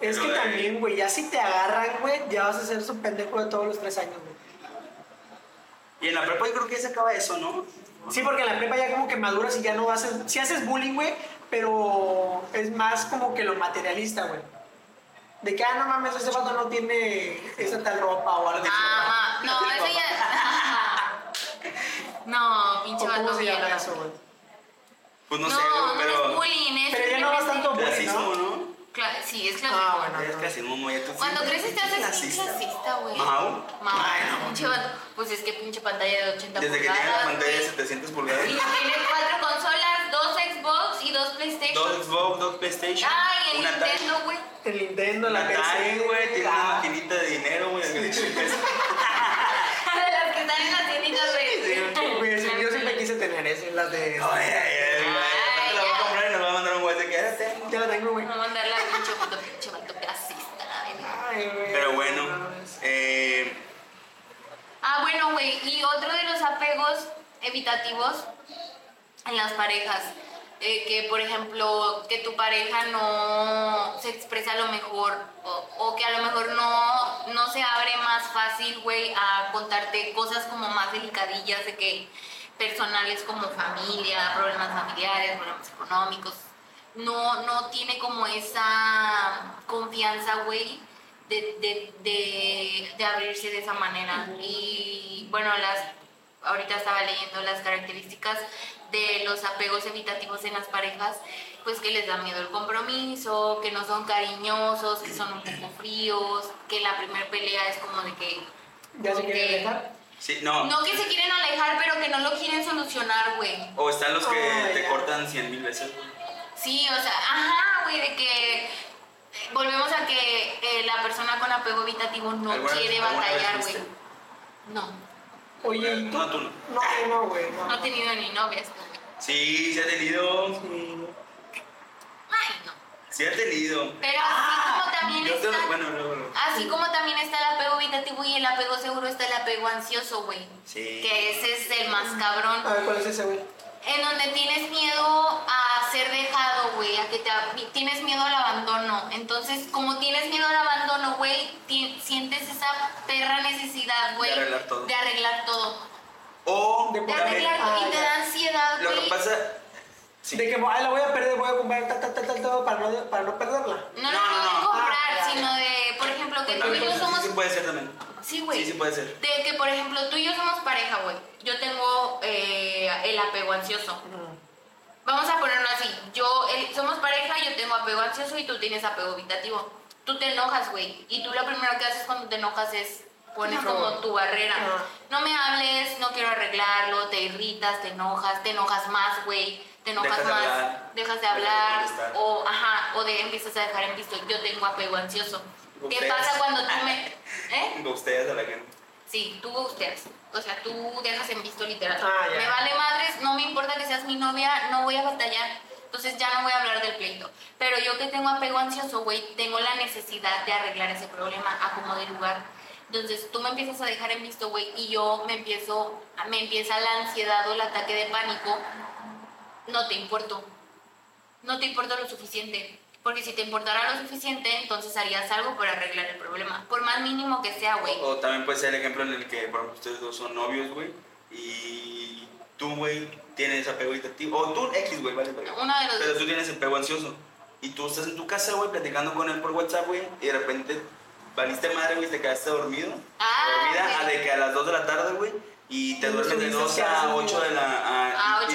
Es 0.00 0.18
que 0.18 0.28
también, 0.28 0.80
güey, 0.80 0.96
ya 0.96 1.08
si 1.08 1.30
te 1.30 1.38
agarran, 1.38 1.98
güey, 2.00 2.20
ya 2.30 2.44
vas 2.44 2.56
a 2.56 2.66
ser 2.66 2.82
su 2.82 2.98
pendejo 2.98 3.42
de 3.42 3.50
todos 3.50 3.66
los 3.66 3.78
tres 3.78 3.96
años, 3.98 4.16
güey. 4.22 4.33
Y 6.04 6.08
en 6.08 6.14
la 6.16 6.26
prepa 6.26 6.46
yo 6.46 6.52
creo 6.52 6.66
que 6.66 6.74
ya 6.76 6.82
se 6.82 6.88
acaba 6.88 7.14
eso, 7.14 7.38
¿no? 7.38 7.64
Sí, 8.10 8.20
porque 8.22 8.42
en 8.42 8.48
la 8.48 8.58
prepa 8.58 8.76
ya 8.76 8.90
como 8.90 9.08
que 9.08 9.16
maduras 9.16 9.56
y 9.56 9.62
ya 9.62 9.72
no 9.74 9.90
haces, 9.90 10.12
sí 10.26 10.38
haces 10.38 10.66
bullying, 10.66 10.92
güey, 10.94 11.14
pero 11.48 12.42
es 12.52 12.70
más 12.76 13.06
como 13.06 13.32
que 13.32 13.42
lo 13.42 13.54
materialista, 13.54 14.24
güey. 14.26 14.40
De 15.40 15.56
que, 15.56 15.64
ah, 15.64 15.76
no 15.78 15.86
mames, 15.86 16.14
ese 16.14 16.30
vato 16.30 16.52
no 16.52 16.66
tiene 16.66 17.40
esa 17.56 17.82
tal 17.82 18.00
ropa 18.00 18.36
o 18.36 18.48
algo 18.50 18.60
así. 18.62 18.70
Ah, 18.70 19.38
ma- 19.40 19.46
no, 19.46 19.70
eso 19.70 19.86
ya. 19.94 20.02
No, 22.26 22.82
pinche 22.84 23.04
¿O 23.04 23.08
¿Cómo 23.08 23.22
vato 23.24 23.38
se 23.38 23.44
llama 23.46 23.68
eso, 23.74 23.94
güey? 23.94 24.10
Pues 25.30 25.40
no, 25.40 25.48
No, 25.48 25.56
sé, 25.56 25.62
güey, 25.62 25.86
no, 25.86 25.94
pero... 25.98 26.28
es 26.30 26.36
bullying, 26.36 26.76
es 26.86 26.94
Pero 26.96 27.10
ya 27.10 27.18
no 27.20 27.30
vas 27.30 27.46
tanto 27.46 27.70
bullying, 27.74 28.06
¿no? 28.06 28.34
¿no? 28.34 28.53
Cla- 28.94 29.20
sí, 29.24 29.48
es 29.48 29.56
Ah, 29.56 29.58
clasismo. 29.58 29.98
bueno. 29.98 30.20
Es 30.30 30.36
clasismo, 30.36 30.76
muy 30.76 30.98
tú 31.00 31.12
Cuando 31.14 31.40
creces 31.42 31.74
te 31.74 31.80
haces 31.82 31.98
clasista. 31.98 32.44
clasista, 32.44 32.94
güey. 33.02 33.16
Mau. 33.16 33.64
Mau. 33.82 33.98
Ay, 33.98 34.22
no, 34.30 34.38
Pinche 34.46 34.66
vato. 34.68 34.88
Pues 35.16 35.30
es 35.32 35.40
que 35.40 35.52
pinche 35.54 35.80
pantalla 35.80 36.26
de 36.26 36.32
80 36.38 36.60
Desde 36.60 36.76
que 36.76 36.82
tiene 36.82 36.96
la 36.96 37.02
pulgadas, 37.02 37.24
pantalla 37.26 37.52
de 37.52 37.58
güey. 37.58 37.70
700 37.70 38.10
pulgadas. 38.12 38.44
Y 38.44 38.48
tiene 38.48 38.94
cuatro 39.10 39.48
consolas, 39.48 40.10
dos 40.12 40.34
Xbox 40.36 41.02
y 41.02 41.10
dos 41.12 41.28
PlayStation. 41.30 41.74
Dos 41.74 42.06
Xbox, 42.06 42.38
dos 42.40 42.54
PlayStation, 42.56 43.10
Ay, 43.12 43.56
el. 43.56 43.62
Nintendo, 43.64 44.20
güey. 44.24 44.38
El 44.64 44.78
Nintendo, 44.78 45.28
la 45.30 45.46
PC, 45.48 45.98
güey, 46.06 46.28
tiene 46.34 46.48
una 46.48 46.60
ah, 46.62 46.74
maquinita 46.76 47.14
de 47.16 47.26
dinero, 47.26 47.70
güey. 47.70 47.82
de 47.92 48.00
18 48.02 48.34
pesos. 48.34 48.56
De 48.56 50.10
las 50.10 50.34
que 50.34 50.40
están 50.40 50.62
en 50.62 50.72
las 50.72 50.86
tienditas, 50.88 51.32
güey. 51.32 52.18
Güey, 52.18 52.40
sí, 52.40 52.48
yo 52.62 52.68
siempre 52.70 52.96
quise 52.96 53.14
tener 53.16 53.46
eso, 53.46 53.66
las 53.72 53.90
de... 53.90 54.18
Ay, 54.22 54.22
ay, 54.22 54.52
ay, 54.54 54.78
ay, 54.96 55.04
Ay, 55.04 55.74
la 55.74 55.82
voy 55.82 55.90
a 55.90 55.98
comprar 55.98 56.30
y 56.30 56.32
nos 56.32 56.42
va 56.42 56.48
a 56.48 56.52
mandar 56.54 56.76
un 56.76 56.82
WhatsApp 56.84 57.06
que 57.06 57.12
ya 57.12 57.36
tengo. 57.36 57.70
Ya 57.70 57.80
la 57.80 57.88
tengo, 57.90 58.10
güey. 58.12 58.24
Vamos 58.24 58.42
a 58.44 58.48
mandarle 58.48 58.74
al 58.74 58.82
pinche 58.84 59.12
puto 59.12 59.38
pinche 59.38 59.70
vato 59.70 59.94
clasista. 60.00 60.64
Pero 61.34 61.92
bueno, 61.92 62.22
eh, 62.82 63.56
Ah, 64.86 64.98
bueno, 65.00 65.32
güey, 65.32 65.58
y 65.66 65.82
otro 65.82 66.12
de 66.12 66.22
los 66.24 66.42
apegos 66.42 67.08
evitativos 67.40 68.24
en 69.26 69.36
las 69.36 69.52
parejas, 69.52 70.02
eh, 70.60 70.84
que 70.86 71.06
por 71.08 71.20
ejemplo, 71.20 72.04
que 72.06 72.18
tu 72.18 72.36
pareja 72.36 72.84
no 72.86 73.98
se 74.00 74.10
expresa 74.10 74.52
a 74.52 74.56
lo 74.56 74.68
mejor, 74.68 75.16
o, 75.42 75.68
o 75.78 75.96
que 75.96 76.04
a 76.04 76.10
lo 76.18 76.26
mejor 76.26 76.50
no, 76.50 77.28
no 77.28 77.46
se 77.50 77.62
abre 77.62 77.96
más 77.96 78.24
fácil, 78.24 78.78
güey, 78.80 79.14
a 79.14 79.50
contarte 79.52 80.12
cosas 80.12 80.44
como 80.44 80.68
más 80.68 80.92
delicadillas 80.92 81.64
de 81.64 81.76
que 81.76 82.06
personales 82.58 83.22
como 83.22 83.48
familia, 83.48 84.34
problemas 84.36 84.68
familiares, 84.68 85.38
problemas 85.38 85.68
económicos, 85.70 86.34
no, 86.94 87.42
no 87.42 87.70
tiene 87.70 87.98
como 87.98 88.26
esa 88.26 89.54
confianza, 89.66 90.42
güey, 90.44 90.78
de, 91.28 91.36
de, 91.60 91.92
de, 92.02 92.94
de 92.96 93.04
abrirse 93.04 93.50
de 93.50 93.58
esa 93.58 93.74
manera. 93.74 94.28
Y 94.40 95.26
bueno, 95.30 95.50
las 95.58 95.78
ahorita 96.42 96.76
estaba 96.76 97.02
leyendo 97.02 97.40
las 97.42 97.60
características 97.62 98.38
de 98.92 99.22
los 99.24 99.42
apegos 99.44 99.86
evitativos 99.86 100.44
en 100.44 100.52
las 100.52 100.66
parejas, 100.66 101.16
pues 101.64 101.80
que 101.80 101.90
les 101.90 102.06
da 102.06 102.18
miedo 102.18 102.38
el 102.40 102.48
compromiso, 102.50 103.58
que 103.62 103.72
no 103.72 103.84
son 103.84 104.04
cariñosos, 104.04 104.98
que 105.00 105.12
son 105.12 105.32
un 105.32 105.40
poco 105.42 105.72
fríos, 105.78 106.50
que 106.68 106.80
la 106.80 106.96
primera 106.98 107.26
pelea 107.30 107.68
es 107.70 107.78
como 107.78 108.02
de 108.02 108.14
que... 108.14 108.40
¿Ya 109.00 109.10
se 109.10 109.16
como 109.22 109.24
quiere 109.32 109.48
que- 109.48 109.54
dejar? 109.60 109.92
sí, 110.18 110.38
no. 110.42 110.64
No 110.66 110.84
que 110.84 110.96
se 110.96 111.06
quieren 111.08 111.32
alejar, 111.32 111.78
pero 111.82 112.00
que 112.00 112.08
no 112.10 112.18
lo 112.18 112.38
quieren 112.38 112.62
solucionar, 112.64 113.36
güey. 113.36 113.56
O 113.76 113.88
están 113.90 114.12
los 114.14 114.26
que 114.26 114.38
Ay, 114.38 114.74
te 114.74 114.88
cortan 114.88 115.26
100 115.28 115.50
mil 115.50 115.62
veces. 115.62 115.90
Sí, 116.54 116.86
o 116.90 117.02
sea, 117.02 117.10
ajá, 117.12 117.84
güey, 117.84 118.00
de 118.00 118.14
que 118.16 118.70
volvemos 119.52 119.90
a 119.92 120.06
que 120.06 120.58
eh, 120.62 120.84
la 120.86 121.02
persona 121.02 121.38
con 121.38 121.50
apego 121.52 121.82
evitativo 121.82 122.32
no 122.32 122.52
¿Alguna- 122.52 122.72
quiere 122.72 123.00
batallar, 123.00 123.58
güey. 123.60 123.76
No, 124.68 124.92
Oye, 125.64 125.94
¿y 125.94 126.10
tú? 126.10 126.18
No, 126.18 126.30
tú 126.30 126.40
no. 126.40 126.50
No, 126.70 127.06
no, 127.08 127.26
güey, 127.28 127.50
no. 127.52 127.66
no 127.66 127.74
he 127.74 127.78
tenido 127.78 128.14
ni 128.14 128.28
novias, 128.30 128.68
güey. 128.68 128.84
Sí, 129.18 129.72
se 129.74 129.82
ha 129.82 129.86
tenido. 129.86 130.48
Sí. 130.48 131.06
Ay, 132.30 132.60
no. 132.66 132.72
Sí 133.10 133.24
ha 133.26 133.32
tenido. 133.36 133.92
Pero 134.00 134.20
así 134.20 134.60
como 134.70 134.90
también 135.00 135.24
Yo 135.24 135.34
te 135.36 135.48
está... 135.48 135.66
bueno, 135.66 135.88
luego, 135.90 136.14
luego. 136.16 136.32
Así 136.46 136.66
como 136.68 136.90
también 136.90 137.18
está 137.18 137.38
el 137.38 137.56
apego 137.56 137.80
evitativo 137.80 138.24
y 138.24 138.36
el 138.36 138.44
apego 138.44 138.76
seguro 138.76 139.06
está 139.06 139.26
el 139.26 139.32
apego 139.32 139.66
ansioso, 139.68 140.24
güey. 140.24 140.46
Sí. 140.66 141.00
Que 141.02 141.30
ese 141.30 141.52
es 141.54 141.80
el 141.80 141.88
más 141.90 142.08
cabrón. 142.18 142.66
A 142.66 142.72
ver, 142.74 142.84
¿cuál 142.84 142.96
es 142.98 143.06
ese, 143.06 143.22
güey? 143.24 143.40
En 143.86 144.02
donde 144.02 144.28
tienes 144.28 144.70
miedo 144.70 145.44
a 145.46 145.90
ser 145.92 146.10
dejado, 146.10 146.72
güey, 146.76 146.96
a 146.96 147.08
que 147.10 147.18
te, 147.18 147.30
tienes 147.72 148.02
miedo 148.02 148.22
al 148.22 148.34
abandono. 148.34 149.08
Entonces, 149.12 149.66
como 149.70 149.98
tienes 149.98 150.26
miedo 150.30 150.46
al 150.48 150.56
abandono, 150.56 151.16
güey, 151.18 151.50
sientes 152.02 152.42
esa 152.48 152.66
perra 153.06 153.42
necesidad, 153.42 154.16
güey, 154.16 154.30
De 154.30 154.36
arreglar 154.40 154.62
todo. 154.66 154.86
de 154.86 154.94
arreglar 154.94 155.44
todo. 155.44 155.76
O 156.46 156.90
De 156.94 157.00
De 157.00 157.12
arreglar 157.12 157.58
Ah, 157.60 157.74
todo 157.76 157.86
y 157.88 157.90
te 157.90 158.00
da 158.00 158.14
ansiedad, 158.16 158.80
lo 158.80 158.88
que 158.90 158.96
güey. 158.96 159.08
pasa... 159.10 159.30
Sí. 160.22 160.36
De 160.36 160.48
que 160.48 160.54
ay, 160.54 160.82
la 160.82 160.88
voy 160.88 161.02
a 161.02 161.12
perder, 161.12 161.36
voy 161.36 161.46
a 161.50 161.56
comprar 161.58 161.86
tal, 161.86 162.00
tal, 162.00 162.14
tal, 162.14 162.26
tal, 162.26 162.40
todo 162.42 162.64
para 162.64 162.80
no, 162.80 163.04
para 163.10 163.22
no 163.24 163.38
perderla. 163.38 163.76
No, 163.96 164.10
no, 164.10 164.10
No, 164.10 164.26
no, 164.30 164.60
no, 164.62 164.70
comprar, 164.70 165.18
Ah, 165.20 165.30
sino 165.30 165.54
de, 165.56 165.96
por 165.98 166.08
ejemplo, 166.08 166.46
que 166.46 166.54
tú 166.54 166.72
y 166.72 166.80
yo 166.80 166.92
sí, 166.92 166.98
somos... 166.98 167.20
sí 167.20 167.28
puede 167.34 167.50
ser 167.50 167.66
también. 167.66 167.90
Sí, 168.22 168.40
güey. 168.40 168.58
Sí, 168.64 168.72
sí 168.72 168.78
puede 168.78 168.94
ser. 168.94 169.20
De 169.20 169.42
que, 169.44 169.52
por 169.52 169.68
ejemplo, 169.68 170.08
tú 170.08 170.16
y 170.16 170.24
yo 170.24 170.34
somos 170.34 170.60
pareja, 170.60 170.96
güey. 171.02 171.14
Yo 171.42 171.58
tengo 171.60 172.20
eh, 172.22 172.63
el 173.02 173.18
apego 173.18 173.52
ansioso. 173.52 174.00
Vamos 175.04 175.28
a 175.28 175.38
ponerlo 175.38 175.68
así. 175.76 175.88
Yo, 176.14 176.48
el- 176.54 176.74
somos 176.74 176.98
pareja, 176.98 177.34
yo 177.44 177.54
tengo 177.56 177.74
apego 177.74 178.00
ansioso 178.00 178.38
y 178.38 178.44
tú 178.46 178.58
tienes 178.58 178.84
apego 178.84 179.12
evitativo. 179.14 179.70
Tú 180.04 180.18
te 180.18 180.32
enojas, 180.32 180.70
güey. 180.70 181.04
Y 181.08 181.22
tú 181.22 181.32
lo 181.32 181.44
primero 181.44 181.78
que 181.78 181.84
haces 181.84 182.04
cuando 182.06 182.28
te 182.28 182.36
enojas 182.36 182.72
es 182.74 183.04
pones 183.34 183.62
No. 183.62 183.74
como 183.74 183.88
tu 183.98 184.12
barrera. 184.12 184.54
No 185.10 185.20
me 185.20 185.36
hables, 185.36 185.98
no 185.98 186.08
quiero 186.12 186.28
arreglarlo, 186.30 187.08
te 187.08 187.20
irritas, 187.22 187.82
te 187.82 187.88
enojas, 187.88 188.42
te 188.42 188.50
enojas 188.50 188.86
más, 188.88 189.24
güey. 189.24 189.62
Te 189.84 189.90
enojas 189.90 190.12
Dejas 190.16 190.26
de 190.26 190.32
más, 190.32 190.42
hablar. 190.42 190.60
dejas 190.62 190.80
de 190.86 190.94
Dejas 190.94 191.20
de 191.20 191.26
hablar, 191.26 191.84
o 192.14 192.44
ajá, 192.48 192.92
o 192.96 193.04
de 193.04 193.20
empiezas 193.20 193.54
a 193.56 193.60
dejar 193.66 193.84
en 193.84 193.96
visto. 193.96 194.16
Yo 194.28 194.40
tengo 194.40 194.64
apego 194.64 194.96
ansioso. 194.96 195.42
¿Qué 195.90 196.06
pasa 196.08 196.38
cuando 196.38 196.62
tú 196.62 196.74
me. 196.84 197.06
¿Eh? 197.50 197.82
Ustedes 197.84 198.30
a 198.30 198.34
la 198.34 198.44
gente. 198.44 198.64
Sí, 199.14 199.38
tú 199.40 199.48
gusteas. 199.50 200.06
O 200.32 200.42
sea, 200.42 200.60
tú 200.64 200.72
dejas 201.04 201.30
en 201.30 201.40
visto 201.40 201.64
literal. 201.64 202.00
Ah. 202.02 202.26
Me 202.36 202.48
vale 202.48 202.74
madres, 202.74 203.22
no 203.22 203.34
me 203.34 203.42
importa 203.42 203.74
que 203.74 203.86
seas 203.86 204.02
mi 204.06 204.16
novia, 204.16 204.70
no 204.72 204.82
voy 204.82 204.96
a 204.96 205.04
batallar. 205.04 205.60
Entonces 205.84 206.18
ya 206.18 206.34
no 206.34 206.42
voy 206.42 206.50
a 206.50 206.58
hablar 206.58 206.82
del 206.82 206.96
pleito. 206.96 207.30
Pero 207.56 207.78
yo 207.78 207.96
que 207.96 208.08
tengo 208.08 208.28
apego 208.28 208.58
ansioso, 208.58 209.04
güey, 209.04 209.24
tengo 209.36 209.60
la 209.60 209.76
necesidad 209.76 210.44
de 210.44 210.52
arreglar 210.52 210.90
ese 210.90 211.06
problema 211.06 211.56
a 211.64 211.80
como 211.80 211.94
de 211.94 212.06
lugar. 212.06 212.42
Entonces 212.90 213.30
tú 213.30 213.40
me 213.40 213.50
empiezas 213.50 213.80
a 213.82 213.84
dejar 213.84 214.10
en 214.10 214.24
visto, 214.24 214.48
güey, 214.48 214.68
y 214.76 214.88
yo 214.88 215.22
me 215.28 215.34
empiezo, 215.34 216.02
me 216.26 216.40
empieza 216.40 216.80
la 216.80 217.02
ansiedad 217.02 217.48
o 217.48 217.52
el 217.54 217.60
ataque 217.60 217.94
de 217.94 218.06
pánico. 218.06 218.58
No 219.68 219.86
te 219.86 219.94
importo. 219.94 220.42
No 221.44 221.60
te 221.60 221.66
importa 221.66 221.94
lo 222.00 222.08
suficiente. 222.08 222.80
Porque 223.04 223.22
si 223.22 223.34
te 223.34 223.42
importara 223.42 223.92
lo 223.92 224.00
suficiente, 224.00 224.48
entonces 224.62 224.96
harías 224.96 225.30
algo 225.30 225.56
para 225.58 225.72
arreglar 225.72 226.06
el 226.06 226.16
problema. 226.16 226.64
Por 226.70 226.80
más 226.80 227.02
mínimo 227.02 227.42
que 227.42 227.52
sea, 227.52 227.76
güey. 227.76 227.94
O 228.00 228.16
también 228.16 228.46
puede 228.46 228.58
ser 228.58 228.74
el 228.74 228.80
ejemplo 228.80 229.02
en 229.02 229.12
el 229.12 229.26
que, 229.26 229.42
por 229.48 229.60
ejemplo, 229.60 229.74
ustedes 229.74 230.00
dos 230.00 230.16
son 230.16 230.34
novios, 230.34 230.70
güey, 230.70 230.90
y 231.30 232.26
tú, 232.56 232.74
güey, 232.76 233.06
tienes 233.36 233.68
apego 233.68 233.92
evitativo. 233.92 234.38
O 234.38 234.52
tú, 234.54 234.70
X, 234.74 235.02
güey, 235.02 235.14
vale, 235.14 235.32
verga. 235.32 235.52
Uno 235.52 235.78
de 235.80 235.86
los 235.86 235.96
Pero 235.96 236.08
dos. 236.10 236.18
tú 236.18 236.24
tienes 236.24 236.48
apego 236.48 236.76
ansioso. 236.76 237.14
Y 237.60 237.70
tú 237.70 237.86
estás 237.86 238.06
en 238.06 238.16
tu 238.16 238.26
casa, 238.26 238.52
güey, 238.54 238.70
platicando 238.70 239.12
con 239.12 239.28
él 239.28 239.40
por 239.42 239.50
WhatsApp, 239.52 239.86
güey, 239.86 240.02
y 240.22 240.26
de 240.26 240.32
repente 240.32 240.80
valiste 241.36 241.74
madre, 241.74 241.96
güey, 241.96 242.08
te 242.08 242.22
quedaste 242.22 242.48
dormido. 242.48 242.94
Ah, 243.18 243.46
dormida 243.54 243.96
ok. 243.96 244.02
a 244.02 244.06
de 244.06 244.22
que 244.22 244.32
a 244.32 244.36
las 244.38 244.54
2 244.54 244.66
de 244.66 244.72
la 244.72 244.86
tarde, 244.86 245.12
güey, 245.12 245.32
y 245.68 246.00
te 246.00 246.08
duermes 246.08 246.38
de 246.38 246.46
estuviste 246.46 246.58
2 246.58 246.78
a 246.80 246.96
haciendo, 246.96 247.16
8 247.16 247.40
de 247.40 247.50
la... 247.50 248.36
A, 248.36 248.46
de 248.46 248.54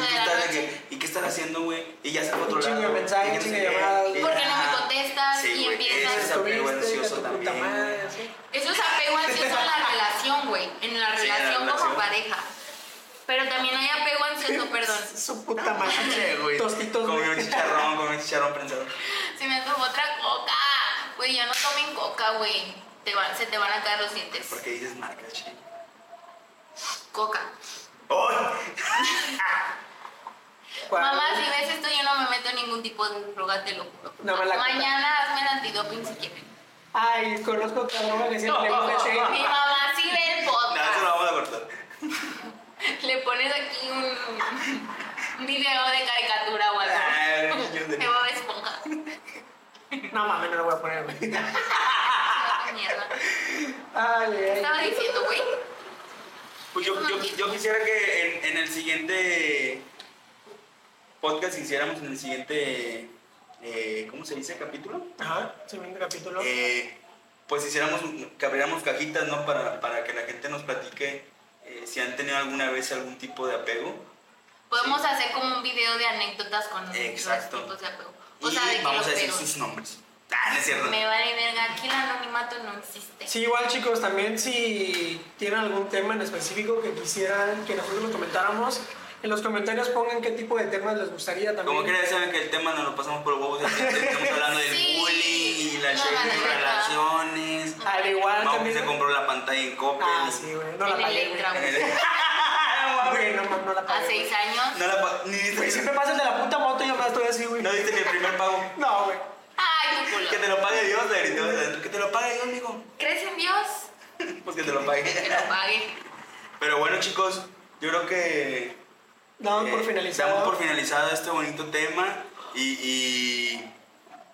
haciendo, 1.30 1.62
güey? 1.62 1.96
Y 2.04 2.12
ya 2.12 2.22
está 2.22 2.38
por 2.38 2.48
otro 2.48 2.60
lado. 2.62 2.82
de 2.82 2.88
mensajes, 2.90 3.28
y 3.28 3.32
que 3.32 3.38
un 3.38 3.44
chingo 3.44 3.58
de 3.58 3.64
llamadas. 3.74 4.06
Y 4.16 4.20
¿Por 4.20 4.34
qué 4.34 4.40
ya- 4.42 4.50
no 4.50 4.58
me 4.72 4.78
contestas? 4.78 5.42
Sí, 5.42 5.52
Y 5.54 5.66
empiezas- 5.68 6.14
ese 6.18 6.26
es 6.26 6.32
apego 6.38 6.70
ansioso 6.70 7.16
también. 7.18 7.54
Eso 8.52 8.72
es 8.72 8.80
apego 8.80 9.18
ansioso 9.18 9.44
en 9.60 9.66
la 9.66 9.78
relación, 9.92 10.48
güey. 10.50 10.70
En 10.82 11.00
la 11.00 11.10
relación 11.12 11.68
como 11.70 11.96
pareja. 11.96 12.38
Pero 13.26 13.48
también 13.48 13.76
hay 13.76 13.90
apego 13.90 14.24
ansioso, 14.26 14.70
perdón. 14.72 14.98
Su 15.16 15.46
puta 15.46 15.74
madre. 15.76 16.38
Güey. 16.42 16.58
Tostitos, 16.58 17.06
Comí 17.08 17.22
un 17.22 17.38
chicharrón, 17.38 17.96
comí 17.98 18.16
un 18.16 18.22
chicharrón 18.22 18.54
prensado. 18.54 18.86
Se 19.38 19.48
me 19.48 19.56
antojó 19.56 19.84
otra 19.84 20.04
coca. 20.22 20.54
Güey, 21.18 21.36
ya 21.36 21.46
no 21.46 21.54
tomen 21.54 21.94
coca, 21.96 22.32
güey. 22.38 22.74
Se 23.38 23.46
te 23.48 23.58
van 23.58 23.72
a 23.74 23.84
caer 23.84 24.02
los 24.02 24.14
dientes. 24.14 24.46
¿Por 24.48 24.62
qué 24.62 24.72
dices 24.72 24.96
marcas, 24.96 25.34
chico? 25.34 25.50
Coca. 27.12 27.42
¡Oh! 28.08 28.30
¿Cuál? 30.90 31.02
Mamá, 31.04 31.24
si 31.36 31.50
ves 31.50 31.70
esto, 31.76 31.88
yo 31.90 32.04
no 32.04 32.16
me 32.22 32.30
meto 32.30 32.50
en 32.50 32.56
ningún 32.56 32.82
tipo 32.84 33.08
de 33.08 33.34
droga, 33.34 33.64
te 33.64 33.74
lo 33.74 33.84
juro. 33.86 34.14
No 34.24 34.38
me 34.38 34.46
la 34.46 34.56
coca. 34.56 34.68
Mañana 34.70 35.18
hazme 35.24 35.42
el 35.42 35.48
antidoping 35.48 36.06
si 36.06 36.14
quieres. 36.16 36.44
Ay, 36.94 37.42
conozco 37.44 37.88
cabrón 37.88 38.30
que 38.30 38.40
siempre 38.40 38.70
le 38.70 38.76
gusta 38.78 39.04
Mi 39.04 39.10
ese. 39.10 39.48
mamá 39.48 39.94
sí 39.96 40.10
ve 40.12 40.40
el 40.40 40.46
No, 40.46 40.52
eso 40.52 40.60
lo 40.62 40.70
podcast. 40.70 41.04
vamos 41.04 41.28
a 41.30 41.34
cortar. 41.34 41.68
Le 43.04 43.18
pones 43.20 43.54
aquí 43.54 43.90
un, 43.92 44.18
un 45.40 45.46
video 45.46 45.86
de 45.90 46.06
caricatura 46.06 46.72
o 46.72 46.80
algo. 46.80 47.64
De- 47.74 47.98
De 47.98 48.08
Bob 48.08 48.26
Esponja. 48.32 48.80
No 50.14 50.28
mames, 50.28 50.50
no 50.50 50.56
lo 50.56 50.64
voy 50.64 50.74
a 50.74 50.80
poner, 50.82 51.04
güey. 51.04 51.20
Qué 51.20 51.28
mierda. 52.74 53.08
Ay, 53.96 54.32
¿Qué 54.32 54.52
ay. 54.52 54.58
estaba 54.58 54.78
diciendo, 54.80 55.24
güey? 55.26 55.42
Pues 56.74 56.86
yo, 56.86 57.10
yo, 57.10 57.22
yo 57.22 57.52
quisiera 57.52 57.84
que 57.84 58.40
en, 58.40 58.46
en 58.52 58.58
el 58.64 58.70
siguiente 58.70 59.82
podcast 61.22 61.58
hiciéramos 61.60 61.98
en 61.98 62.08
el 62.08 62.18
siguiente, 62.18 63.10
eh, 63.62 64.08
¿cómo 64.10 64.26
se 64.26 64.36
dice? 64.36 64.58
Capítulo. 64.58 65.06
Ajá, 65.20 65.54
siguiente 65.68 66.00
capítulo. 66.00 66.42
Eh, 66.44 66.98
pues 67.48 67.66
hiciéramos, 67.66 68.02
que 68.38 68.46
abriéramos 68.46 68.84
cajitas, 68.84 69.28
¿no? 69.28 69.46
Para, 69.46 69.80
para 69.82 70.04
que 70.04 70.14
la 70.14 70.22
gente 70.24 70.50
nos 70.50 70.64
platique 70.64 71.26
eh, 71.66 71.84
si 71.86 72.00
han 72.00 72.16
tenido 72.16 72.38
alguna 72.38 72.70
vez 72.72 72.92
algún 72.92 73.18
tipo 73.18 73.48
de 73.48 73.56
apego. 73.56 73.96
Podemos 74.70 75.02
Sí. 75.02 75.08
hacer 75.08 75.32
como 75.32 75.58
un 75.58 75.64
video 75.64 75.98
de 75.98 76.06
anécdotas 76.06 76.68
con 76.68 76.96
Exacto. 76.96 77.58
los 77.58 77.66
tipos 77.66 77.82
de 77.82 77.88
apego. 77.88 78.14
O 78.42 78.50
y 78.50 78.54
sea, 78.54 78.66
de 78.66 78.82
vamos 78.84 79.06
a 79.06 79.10
decir 79.10 79.32
sus 79.32 79.58
nombres. 79.58 79.98
Ah, 80.32 80.52
no 80.54 80.60
es 80.60 80.64
cierto. 80.66 80.92
Me 80.92 81.04
vale 81.08 81.34
verga, 81.34 81.74
aquí 81.74 81.88
el 81.88 81.92
anonimato 81.92 82.56
no 82.62 82.78
existe. 82.78 83.28
Sí, 83.28 83.40
igual 83.40 83.68
chicos, 83.68 84.00
también 84.00 84.38
si 84.38 85.20
tienen 85.40 85.62
algún 85.62 85.90
tema 85.90 86.14
en 86.14 86.22
específico 86.22 86.84
que 86.84 86.92
quisieran 86.94 87.66
que 87.66 87.74
nosotros 87.74 88.04
lo 88.04 88.12
comentáramos, 88.12 88.80
en 89.22 89.30
los 89.30 89.42
comentarios 89.42 89.90
pongan 89.90 90.22
qué 90.22 90.32
tipo 90.32 90.58
de 90.58 90.66
temas 90.66 90.98
les 90.98 91.12
gustaría 91.12 91.54
también. 91.56 91.66
Como 91.78 91.84
que 91.84 91.92
ya 91.92 92.06
saben 92.10 92.32
que 92.32 92.42
el 92.44 92.50
tema 92.50 92.74
nos 92.74 92.86
lo 92.86 92.96
pasamos 92.96 93.24
por 93.24 93.34
huevos, 93.34 93.62
estamos 93.62 94.30
hablando 94.32 94.60
del 94.60 94.72
Sí. 94.72 94.98
bullying 95.00 95.76
y 95.76 95.78
la 95.82 95.94
No, 95.94 96.04
relaciones. 96.56 97.76
Al 97.86 98.08
igual 98.10 98.44
Mau 98.44 98.54
que 98.54 98.58
también. 98.60 98.78
se 98.80 98.86
compró 98.86 99.10
la 99.10 99.28
pantalla 99.28 99.60
en 99.60 99.76
Coppel. 99.76 100.08
Ah, 100.10 100.30
sí, 100.32 100.54
güey. 100.54 100.78
No 100.78 100.88
la 100.88 100.98
pagué, 100.98 101.30
güey. 101.30 101.42
no, 103.66 103.74
la 103.74 103.82
A 103.82 103.86
pagué. 103.86 104.08
seis 104.08 104.30
güey. 104.30 104.34
años. 104.34 104.78
No 104.78 104.88
la 104.88 105.02
pa- 105.02 105.22
ni 105.26 105.38
Güey, 105.52 105.72
siempre 105.72 105.94
pasa 105.94 106.12
el 106.12 106.18
de 106.18 106.24
la 106.26 106.44
puta 106.44 106.60
moto 106.60 106.84
y 106.84 106.88
yo 106.88 106.96
me 106.96 107.08
estoy 107.08 107.24
así, 107.28 107.46
güey. 107.46 107.62
no 107.62 107.72
diste 107.72 107.98
el 107.98 108.04
primer 108.06 108.38
pago. 108.38 108.64
No, 108.78 109.06
güey. 109.06 109.18
Ay, 109.58 110.06
tu 110.06 110.14
culo. 110.14 110.30
Que 110.30 110.38
te 110.38 110.48
lo 110.48 110.62
pague 110.62 110.84
Dios, 110.84 111.02
le 111.12 111.20
gritó. 111.22 111.82
Que 111.82 111.90
te 111.90 112.00
lo 112.00 112.12
pague 112.12 112.34
Dios, 112.34 112.44
amigo. 112.44 112.84
¿Crees 112.98 113.28
en 113.28 113.38
Dios? 113.38 113.68
Pues 114.44 114.56
que 114.56 114.64
te 114.64 114.72
lo 114.72 114.80
Que 114.82 114.86
pague. 114.86 115.30
lo 115.30 115.50
pague. 115.50 115.94
Pero 116.60 116.78
bueno, 116.80 117.00
chicos, 117.00 117.42
yo 117.82 117.90
creo 117.90 118.06
que 118.06 118.76
Damos 119.40 119.70
por 119.70 119.80
eh, 119.82 119.84
finalizado. 119.84 120.30
damos 120.32 120.44
por 120.50 120.58
finalizado 120.58 121.10
este 121.12 121.30
bonito 121.30 121.66
tema 121.68 122.24
y, 122.56 122.62
y, 122.84 123.74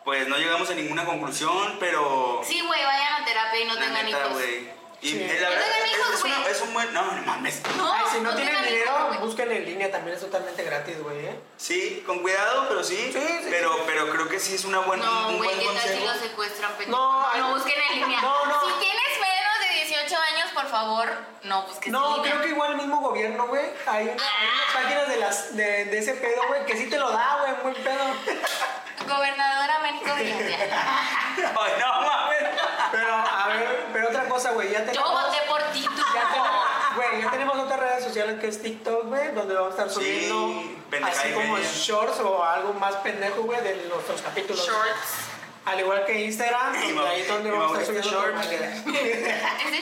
pues 0.04 0.28
no 0.28 0.38
llegamos 0.38 0.70
a 0.70 0.74
ninguna 0.74 1.06
conclusión, 1.06 1.78
pero 1.80 2.42
Sí, 2.44 2.62
güey, 2.66 2.84
vayan 2.84 3.22
a 3.22 3.26
terapia 3.26 3.60
y 3.62 3.66
no 3.66 3.78
tengan 3.78 4.06
neta, 4.06 4.20
hijos. 4.20 4.34
güey. 4.34 4.76
Y 5.02 5.10
Sí. 5.10 5.20
la 5.20 5.50
No 5.50 5.50
verdad 5.56 5.68
es, 5.84 5.92
hijos, 5.92 6.14
es 6.16 6.24
una- 6.24 6.48
es 6.50 6.62
un 6.62 6.74
buen... 6.74 6.92
No, 6.94 7.12
no 7.12 7.22
mames. 7.24 7.62
No, 7.78 7.94
Ay, 7.94 8.06
si 8.12 8.22
no, 8.22 8.34
tienen 8.34 8.48
tengan 8.56 8.66
dinero, 8.66 8.92
hijos, 9.12 9.20
busquen 9.20 9.52
en 9.52 9.66
línea, 9.66 9.92
también 9.92 10.16
es 10.16 10.22
totalmente 10.24 10.64
gratis, 10.64 11.00
güey, 11.04 11.26
¿eh? 11.28 11.40
Sí, 11.58 12.04
con 12.08 12.20
cuidado, 12.24 12.66
pero 12.70 12.84
sí. 12.84 12.96
Sí, 12.96 13.20
sí, 13.20 13.48
pero, 13.52 13.78
pero 13.86 14.10
creo 14.10 14.28
que 14.28 14.40
sí 14.40 14.56
es 14.56 14.66
una 14.66 14.80
buena, 14.80 15.06
No, 15.06 15.28
un 15.30 15.38
güey, 15.38 15.54
buen 15.54 15.60
¿qué 15.60 15.80
tal 15.80 15.90
si 15.98 16.04
lo 16.04 16.14
secuestran, 16.16 16.72
pendejo? 16.78 16.98
No, 16.98 17.22
No, 17.22 17.50
no 17.50 17.54
busquen 17.56 17.76
en 17.92 18.00
línea. 18.00 18.22
No, 18.22 18.46
no. 18.46 18.60
Si 18.62 18.80
de 18.80 19.05
18 20.66 20.68
años, 20.68 20.72
por 20.72 20.72
favor, 20.72 21.10
no 21.44 21.62
busques 21.64 21.86
en 21.88 21.92
No, 21.92 22.22
creo 22.22 22.42
que 22.42 22.50
igual 22.50 22.72
el 22.72 22.78
mismo 22.78 23.00
gobierno, 23.02 23.48
güey. 23.48 23.66
Hay, 23.88 24.06
una- 24.10 24.14
hay 24.24 24.48
unas 24.54 24.74
páginas 24.84 25.08
de, 25.10 25.18
las, 25.18 25.56
de, 25.56 25.86
de 25.86 25.98
ese 25.98 26.14
pedo, 26.16 26.48
güey, 26.48 26.66
que 26.66 26.78
sí 26.78 26.90
te 26.90 26.98
lo 26.98 27.12
da, 27.12 27.38
güey, 27.42 27.64
muy 27.64 27.84
pedo. 27.84 28.04
Gobernadora 29.08 29.76
Américo 29.76 30.16
Villarreal. 30.16 30.70
Ay, 31.38 31.72
no 31.80 32.02
mames. 32.02 32.44
Pero, 32.92 33.14
a 33.14 33.48
ver, 33.50 33.86
pero 33.94 34.08
otra 34.10 34.26
cosa, 34.28 34.52
güey, 34.52 34.72
ya 34.72 34.80
Yo 34.80 34.86
tenemos... 34.86 35.12
voté 35.12 35.38
por 35.48 35.62
ti, 35.74 35.84
tú. 35.84 36.02
Ya 36.14 36.30
tenemos, 36.32 36.52
güey, 36.96 37.22
ya 37.22 37.32
tenemos 37.32 37.58
otras 37.60 37.80
redes 37.80 38.04
sociales 38.04 38.40
que 38.40 38.48
es 38.48 38.62
TikTok, 38.62 39.06
güey, 39.08 39.32
donde 39.34 39.54
vamos 39.54 39.70
a 39.70 39.72
estar 39.72 39.90
subiendo 39.90 40.64
así 41.04 41.34
como 41.34 41.54
media. 41.56 41.70
shorts 41.72 42.20
o 42.22 42.44
algo 42.44 42.74
más 42.74 42.96
pendejo, 42.96 43.44
güey, 43.44 43.62
de 43.62 43.76
nuestros 43.88 44.22
capítulos. 44.22 44.66
Shorts. 44.66 45.35
Al 45.66 45.80
igual 45.80 46.06
que 46.06 46.22
Instagram, 46.26 46.76
Y 46.76 46.80
donde 46.80 46.94
me- 46.94 47.08
ahí 47.10 47.22
es 47.22 47.28
donde 47.28 47.52
vamos 47.52 47.78
a 47.78 47.82
estar 47.82 47.86
subiendo 48.04 48.10
este 48.10 48.58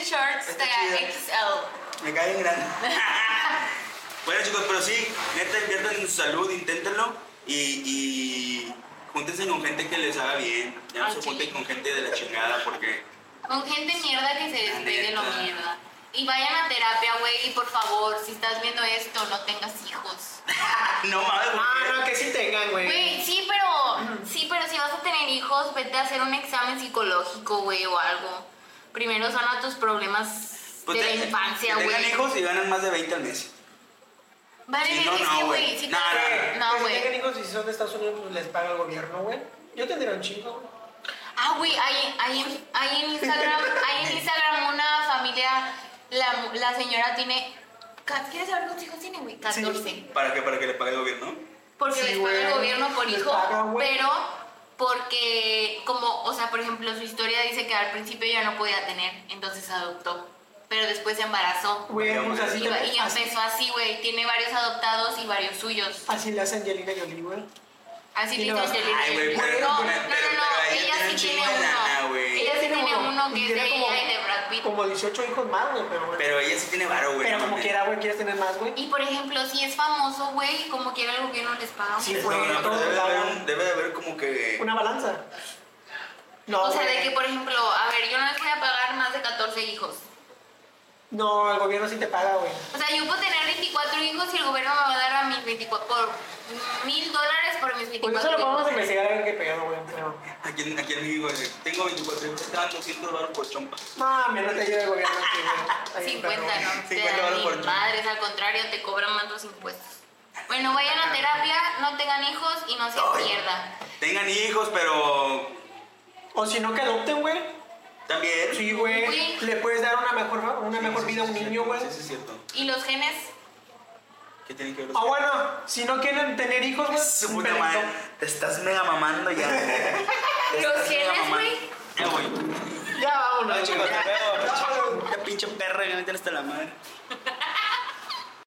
shorts 0.04 0.48
Está 0.48 0.64
está 0.64 0.80
chido. 0.80 0.96
XL. 0.98 2.04
Me 2.04 2.12
cae 2.14 2.32
en 2.32 2.40
grande. 2.42 2.66
bueno, 4.26 4.42
chicos, 4.44 4.64
pero 4.66 4.80
sí, 4.82 5.08
neta, 5.36 5.58
inviertan 5.60 5.94
en 5.96 6.00
su 6.02 6.08
salud, 6.08 6.50
inténtenlo 6.50 7.14
y, 7.46 7.54
y 7.54 8.74
júntense 9.12 9.46
con 9.46 9.62
gente 9.64 9.88
que 9.88 9.98
les 9.98 10.16
haga 10.16 10.36
bien. 10.36 10.74
Ya 10.94 11.00
no 11.08 11.14
se 11.14 11.20
junten 11.22 11.50
con 11.50 11.64
gente 11.66 11.94
de 11.94 12.02
la 12.08 12.14
chingada 12.14 12.62
porque. 12.64 13.02
Con 13.46 13.62
gente 13.70 13.94
mierda 14.02 14.38
que 14.38 14.50
se 14.50 14.62
despegue 14.70 15.10
lo 15.12 15.22
neta. 15.22 15.36
mierda. 15.42 15.76
Y 16.14 16.24
vayan 16.26 16.54
a 16.54 16.68
terapia, 16.68 17.12
güey, 17.18 17.48
y 17.48 17.50
por 17.50 17.66
favor, 17.68 18.16
si 18.24 18.32
estás 18.32 18.62
viendo 18.62 18.82
esto, 18.84 19.24
no 19.26 19.40
tengas 19.40 19.72
hijos. 19.86 20.40
no 21.04 21.20
mames, 21.22 21.48
Ah, 21.58 21.92
no, 21.98 22.04
que 22.04 22.14
sí 22.14 22.30
tengan, 22.32 22.70
güey. 22.70 22.86
Güey, 22.86 23.24
sí, 23.24 23.43
vete 25.74 25.96
a 25.96 26.02
hacer 26.02 26.20
un 26.22 26.34
examen 26.34 26.78
psicológico, 26.80 27.58
güey, 27.62 27.84
o 27.86 27.98
algo. 27.98 28.46
Primero 28.92 29.30
sana 29.30 29.60
tus 29.60 29.74
problemas 29.74 30.82
Pues 30.84 30.98
de 30.98 31.04
te- 31.04 31.16
la 31.18 31.24
infancia, 31.26 31.74
güey. 31.74 31.88
Tengan 31.88 32.04
hijos 32.10 32.36
y 32.36 32.40
ganan 32.42 32.68
más 32.70 32.82
de 32.82 32.90
20 32.90 33.14
al 33.14 33.20
mes. 33.22 33.50
Vale, 34.66 34.86
Sí, 34.86 35.02
no, 35.04 35.12
es 35.14 35.20
no, 35.20 35.38
que, 35.38 35.44
güey. 35.44 35.78
sí, 35.78 35.88
No, 35.88 35.98
No, 36.58 36.86
si 36.88 36.92
tengan 36.94 37.14
hijos 37.14 37.34
y 37.38 37.44
si 37.44 37.52
son 37.52 37.66
de 37.66 37.72
Estados 37.72 37.94
Unidos, 37.96 38.20
pues 38.22 38.34
les 38.34 38.46
paga 38.48 38.70
el 38.72 38.78
gobierno, 38.78 39.18
güey. 39.22 39.38
Yo 39.76 39.86
tendría 39.86 40.12
un 40.12 40.20
chingo. 40.22 40.62
Ah, 41.36 41.54
güey, 41.58 41.72
hay, 41.76 42.14
hay, 42.18 42.40
en- 42.40 42.68
hay 42.72 43.02
en 43.04 43.10
Instagram, 43.10 43.60
hay 43.88 44.06
en 44.06 44.16
Instagram 44.18 44.72
una 44.74 45.02
familia, 45.08 45.72
la, 46.10 46.46
la 46.54 46.74
señora 46.76 47.14
tiene, 47.16 47.54
¿quieres 48.30 48.48
saber 48.48 48.66
cuántos 48.66 48.84
hijos 48.84 49.00
tiene, 49.00 49.18
güey? 49.18 49.36
14. 49.40 49.90
¿Para 50.14 50.32
qué? 50.32 50.42
¿Para 50.42 50.58
que 50.58 50.66
le 50.68 50.74
pague 50.74 50.92
el 50.92 50.98
gobierno? 50.98 51.34
Porque 51.76 52.00
Sí, 52.00 52.06
les 52.14 52.18
paga 52.18 52.48
el 52.48 52.54
gobierno 52.54 52.88
por 52.94 53.08
hijo, 53.10 53.32
paga, 53.32 53.62
güey. 53.62 53.88
pero 53.96 54.08
porque, 54.76 55.80
como, 55.84 56.22
o 56.24 56.32
sea, 56.32 56.50
por 56.50 56.60
ejemplo, 56.60 56.92
su 56.94 57.02
historia 57.02 57.42
dice 57.42 57.66
que 57.66 57.74
al 57.74 57.90
principio 57.92 58.30
ya 58.30 58.44
no 58.44 58.56
podía 58.56 58.84
tener, 58.86 59.12
entonces 59.30 59.68
adoptó, 59.70 60.28
pero 60.68 60.86
después 60.86 61.16
se 61.16 61.22
embarazó. 61.22 61.86
Güey, 61.90 62.18
pues 62.26 62.40
así, 62.40 62.58
Y, 62.58 62.66
y 62.94 62.98
así, 62.98 63.18
empezó 63.22 63.40
así, 63.40 63.68
güey, 63.70 64.00
tiene 64.02 64.26
varios 64.26 64.52
adoptados 64.52 65.18
y 65.22 65.26
varios 65.26 65.56
suyos. 65.56 66.02
así 66.08 66.32
le 66.32 66.40
hace 66.40 66.56
Angelina 66.56 66.92
Jolie, 66.98 67.22
güey. 67.22 67.38
Así 68.14 68.36
le 68.38 68.52
no, 68.52 68.58
hizo 68.58 68.66
Angelina 68.72 68.98
ay, 69.02 69.14
güey, 69.14 69.34
Jolie. 69.34 69.40
pero- 69.52 69.60
No, 69.68 69.74
no, 69.78 69.84
pero- 69.84 69.92
no, 69.98 70.38
no, 70.38 70.42
pero 70.70 70.80
ella 70.80 70.94
sí 71.10 71.16
tiene 71.26 71.42
uno. 71.42 72.16
Ella 72.16 72.52
sí 72.60 72.66
tiene 72.68 72.96
uno 72.96 73.34
que 73.34 73.46
es 73.46 73.54
de 73.54 73.70
como- 73.70 73.86
ella 73.92 74.02
y 74.04 74.06
de 74.06 74.18
Como 74.62 74.84
18 74.84 75.24
hijos 75.24 75.46
más, 75.50 75.72
güey, 75.72 75.84
pero 75.88 76.00
bueno. 76.02 76.14
Pero 76.18 76.38
ella 76.38 76.58
sí 76.58 76.66
tiene 76.70 76.86
varo, 76.86 77.14
güey. 77.14 77.26
Pero 77.26 77.38
no 77.38 77.44
como 77.50 77.56
quiera, 77.62 77.84
güey, 77.84 77.98
quieres 77.98 78.18
tener 78.18 78.34
más, 78.36 78.56
güey. 78.58 78.72
Y 78.76 78.86
por 78.88 79.00
ejemplo, 79.00 79.44
si 79.46 79.64
es 79.64 79.74
famoso, 79.74 80.26
güey, 80.32 80.68
como 80.68 80.92
quiera 80.92 81.14
el 81.16 81.26
gobierno 81.26 81.54
les 81.58 81.70
paga. 81.70 82.00
Sí, 82.00 82.14
un 82.16 82.22
No, 82.22 82.28
güey. 82.28 82.38
no, 82.38 82.44
pero 82.46 82.60
todo 82.62 82.78
debe 82.78 82.94
de 82.94 83.00
haber, 83.00 83.18
un- 83.20 83.46
debe 83.46 83.64
de 83.64 83.70
haber 83.72 83.92
como 83.92 84.16
que... 84.16 84.58
Una 84.60 84.74
balanza. 84.74 85.16
No, 86.46 86.62
O 86.62 86.70
sea, 86.70 86.82
de 86.82 86.92
güey. 86.92 87.02
que, 87.04 87.10
por 87.12 87.24
ejemplo, 87.24 87.56
a 87.56 87.88
ver, 87.90 88.10
yo 88.10 88.18
no 88.18 88.26
les 88.26 88.38
voy 88.38 88.48
a 88.48 88.60
pagar 88.60 88.94
más 88.96 89.12
de 89.12 89.22
14 89.22 89.62
hijos. 89.62 89.94
No, 91.10 91.52
el 91.52 91.58
gobierno 91.60 91.88
sí 91.88 91.96
te 91.96 92.06
paga, 92.08 92.36
güey. 92.36 92.50
O 92.74 92.78
sea, 92.78 92.96
yo 92.96 93.06
puedo 93.06 93.20
tener 93.20 93.44
24 93.44 94.02
hijos 94.02 94.28
y 94.34 94.36
el 94.38 94.44
gobierno 94.44 94.70
me 94.74 94.80
va 94.80 94.94
a 94.94 94.98
dar 94.98 95.12
a 95.12 95.24
mis 95.24 95.44
24, 95.44 95.86
por 95.86 96.08
mil 96.84 97.12
dólares 97.12 97.56
por 97.60 97.68
mis 97.76 97.86
Pues 97.88 98.00
24 98.00 98.18
eso 98.20 98.30
lo 98.32 98.36
podemos 98.44 98.60
hijos. 98.62 98.72
investigar 98.72 99.06
a 99.06 99.08
ver 99.16 99.24
qué 99.24 99.32
pedo, 99.34 99.64
güey. 99.64 99.78
Pero... 99.94 100.14
Aquí, 100.42 100.62
en- 100.62 100.78
aquí 100.78 100.92
en 100.94 101.02
México, 101.02 101.28
tengo 101.62 101.84
24 101.84 102.26
hijos, 102.26 102.42
te 102.42 102.56
dan 102.56 102.70
200 102.70 103.12
dólares 103.12 103.36
por 103.36 103.48
chompa. 103.48 103.76
No, 103.96 104.28
me 104.32 104.42
no 104.42 104.50
te 104.52 104.60
ayuda 104.62 104.82
el 104.82 104.88
gobierno. 104.88 105.16
aquí, 105.18 105.38
güey. 105.94 106.04
Ahí, 106.06 106.12
50, 106.14 106.28
perro. 106.28 106.42
no. 106.74 106.88
Te 106.88 106.94
50 106.96 107.06
dan 107.12 107.16
dólares 107.16 107.42
por 107.44 107.54
chompa. 107.54 107.70
madres, 107.70 108.06
al 108.06 108.18
contrario, 108.18 108.62
te 108.70 108.82
cobran 108.82 109.12
más 109.14 109.30
los 109.30 109.44
impuestos. 109.44 109.86
Bueno, 110.48 110.74
vayan 110.74 110.98
a 110.98 111.12
terapia, 111.12 111.56
no 111.80 111.96
tengan 111.96 112.24
hijos 112.24 112.54
y 112.68 112.74
no 112.76 112.90
se 112.90 112.98
pierdan. 113.24 113.78
Tengan 114.00 114.28
hijos, 114.28 114.68
pero 114.74 115.48
O 116.34 116.44
si 116.46 116.58
no, 116.60 116.74
que 116.74 116.80
adopten, 116.82 117.20
güey. 117.20 117.63
También... 118.06 118.54
Sí, 118.54 118.72
güey. 118.72 119.04
Güey. 119.06 119.36
Le 119.40 119.56
puedes 119.56 119.82
dar 119.82 119.96
una 119.96 120.12
mejor, 120.12 120.38
una 120.62 120.78
Sí, 120.78 120.84
mejor 120.84 121.00
sí, 121.00 121.06
vida 121.06 121.22
a 121.22 121.24
un 121.24 121.34
niño, 121.34 121.64
güey. 121.64 121.80
Sí, 121.80 121.86
sí, 121.90 122.00
es 122.00 122.06
cierto. 122.08 122.38
¿Y 122.54 122.64
los 122.64 122.82
genes? 122.84 123.14
¿Qué 124.46 124.54
tienen 124.54 124.74
que 124.76 124.82
ver 124.82 124.90
los 124.90 125.02
Ah, 125.02 125.06
bueno, 125.06 125.28
si 125.66 125.84
no 125.84 126.00
quieren 126.00 126.36
tener 126.36 126.62
hijos, 126.62 126.86
güey. 126.86 126.98
Su 126.98 127.32
puta 127.32 127.54
madre, 127.54 127.80
te 128.20 128.26
estás 128.26 128.60
mega 128.60 128.84
mamando 128.84 129.30
ya. 129.30 129.48
Los 130.62 130.88
genes, 130.88 131.28
güey. 131.30 131.70
Ya 131.98 132.06
voy. 132.08 132.22
Ya 133.00 133.18
vámonos. 133.18 133.56
No, 133.56 133.62
chicos, 133.64 133.88
güey. 133.88 134.02
te 134.02 134.08
veo. 134.08 135.10
Ya 135.10 135.22
pinche 135.24 135.46
perra, 135.46 135.84
que 135.84 135.94
me 135.94 136.12
hasta 136.12 136.30
la 136.30 136.42
madre. 136.42 136.72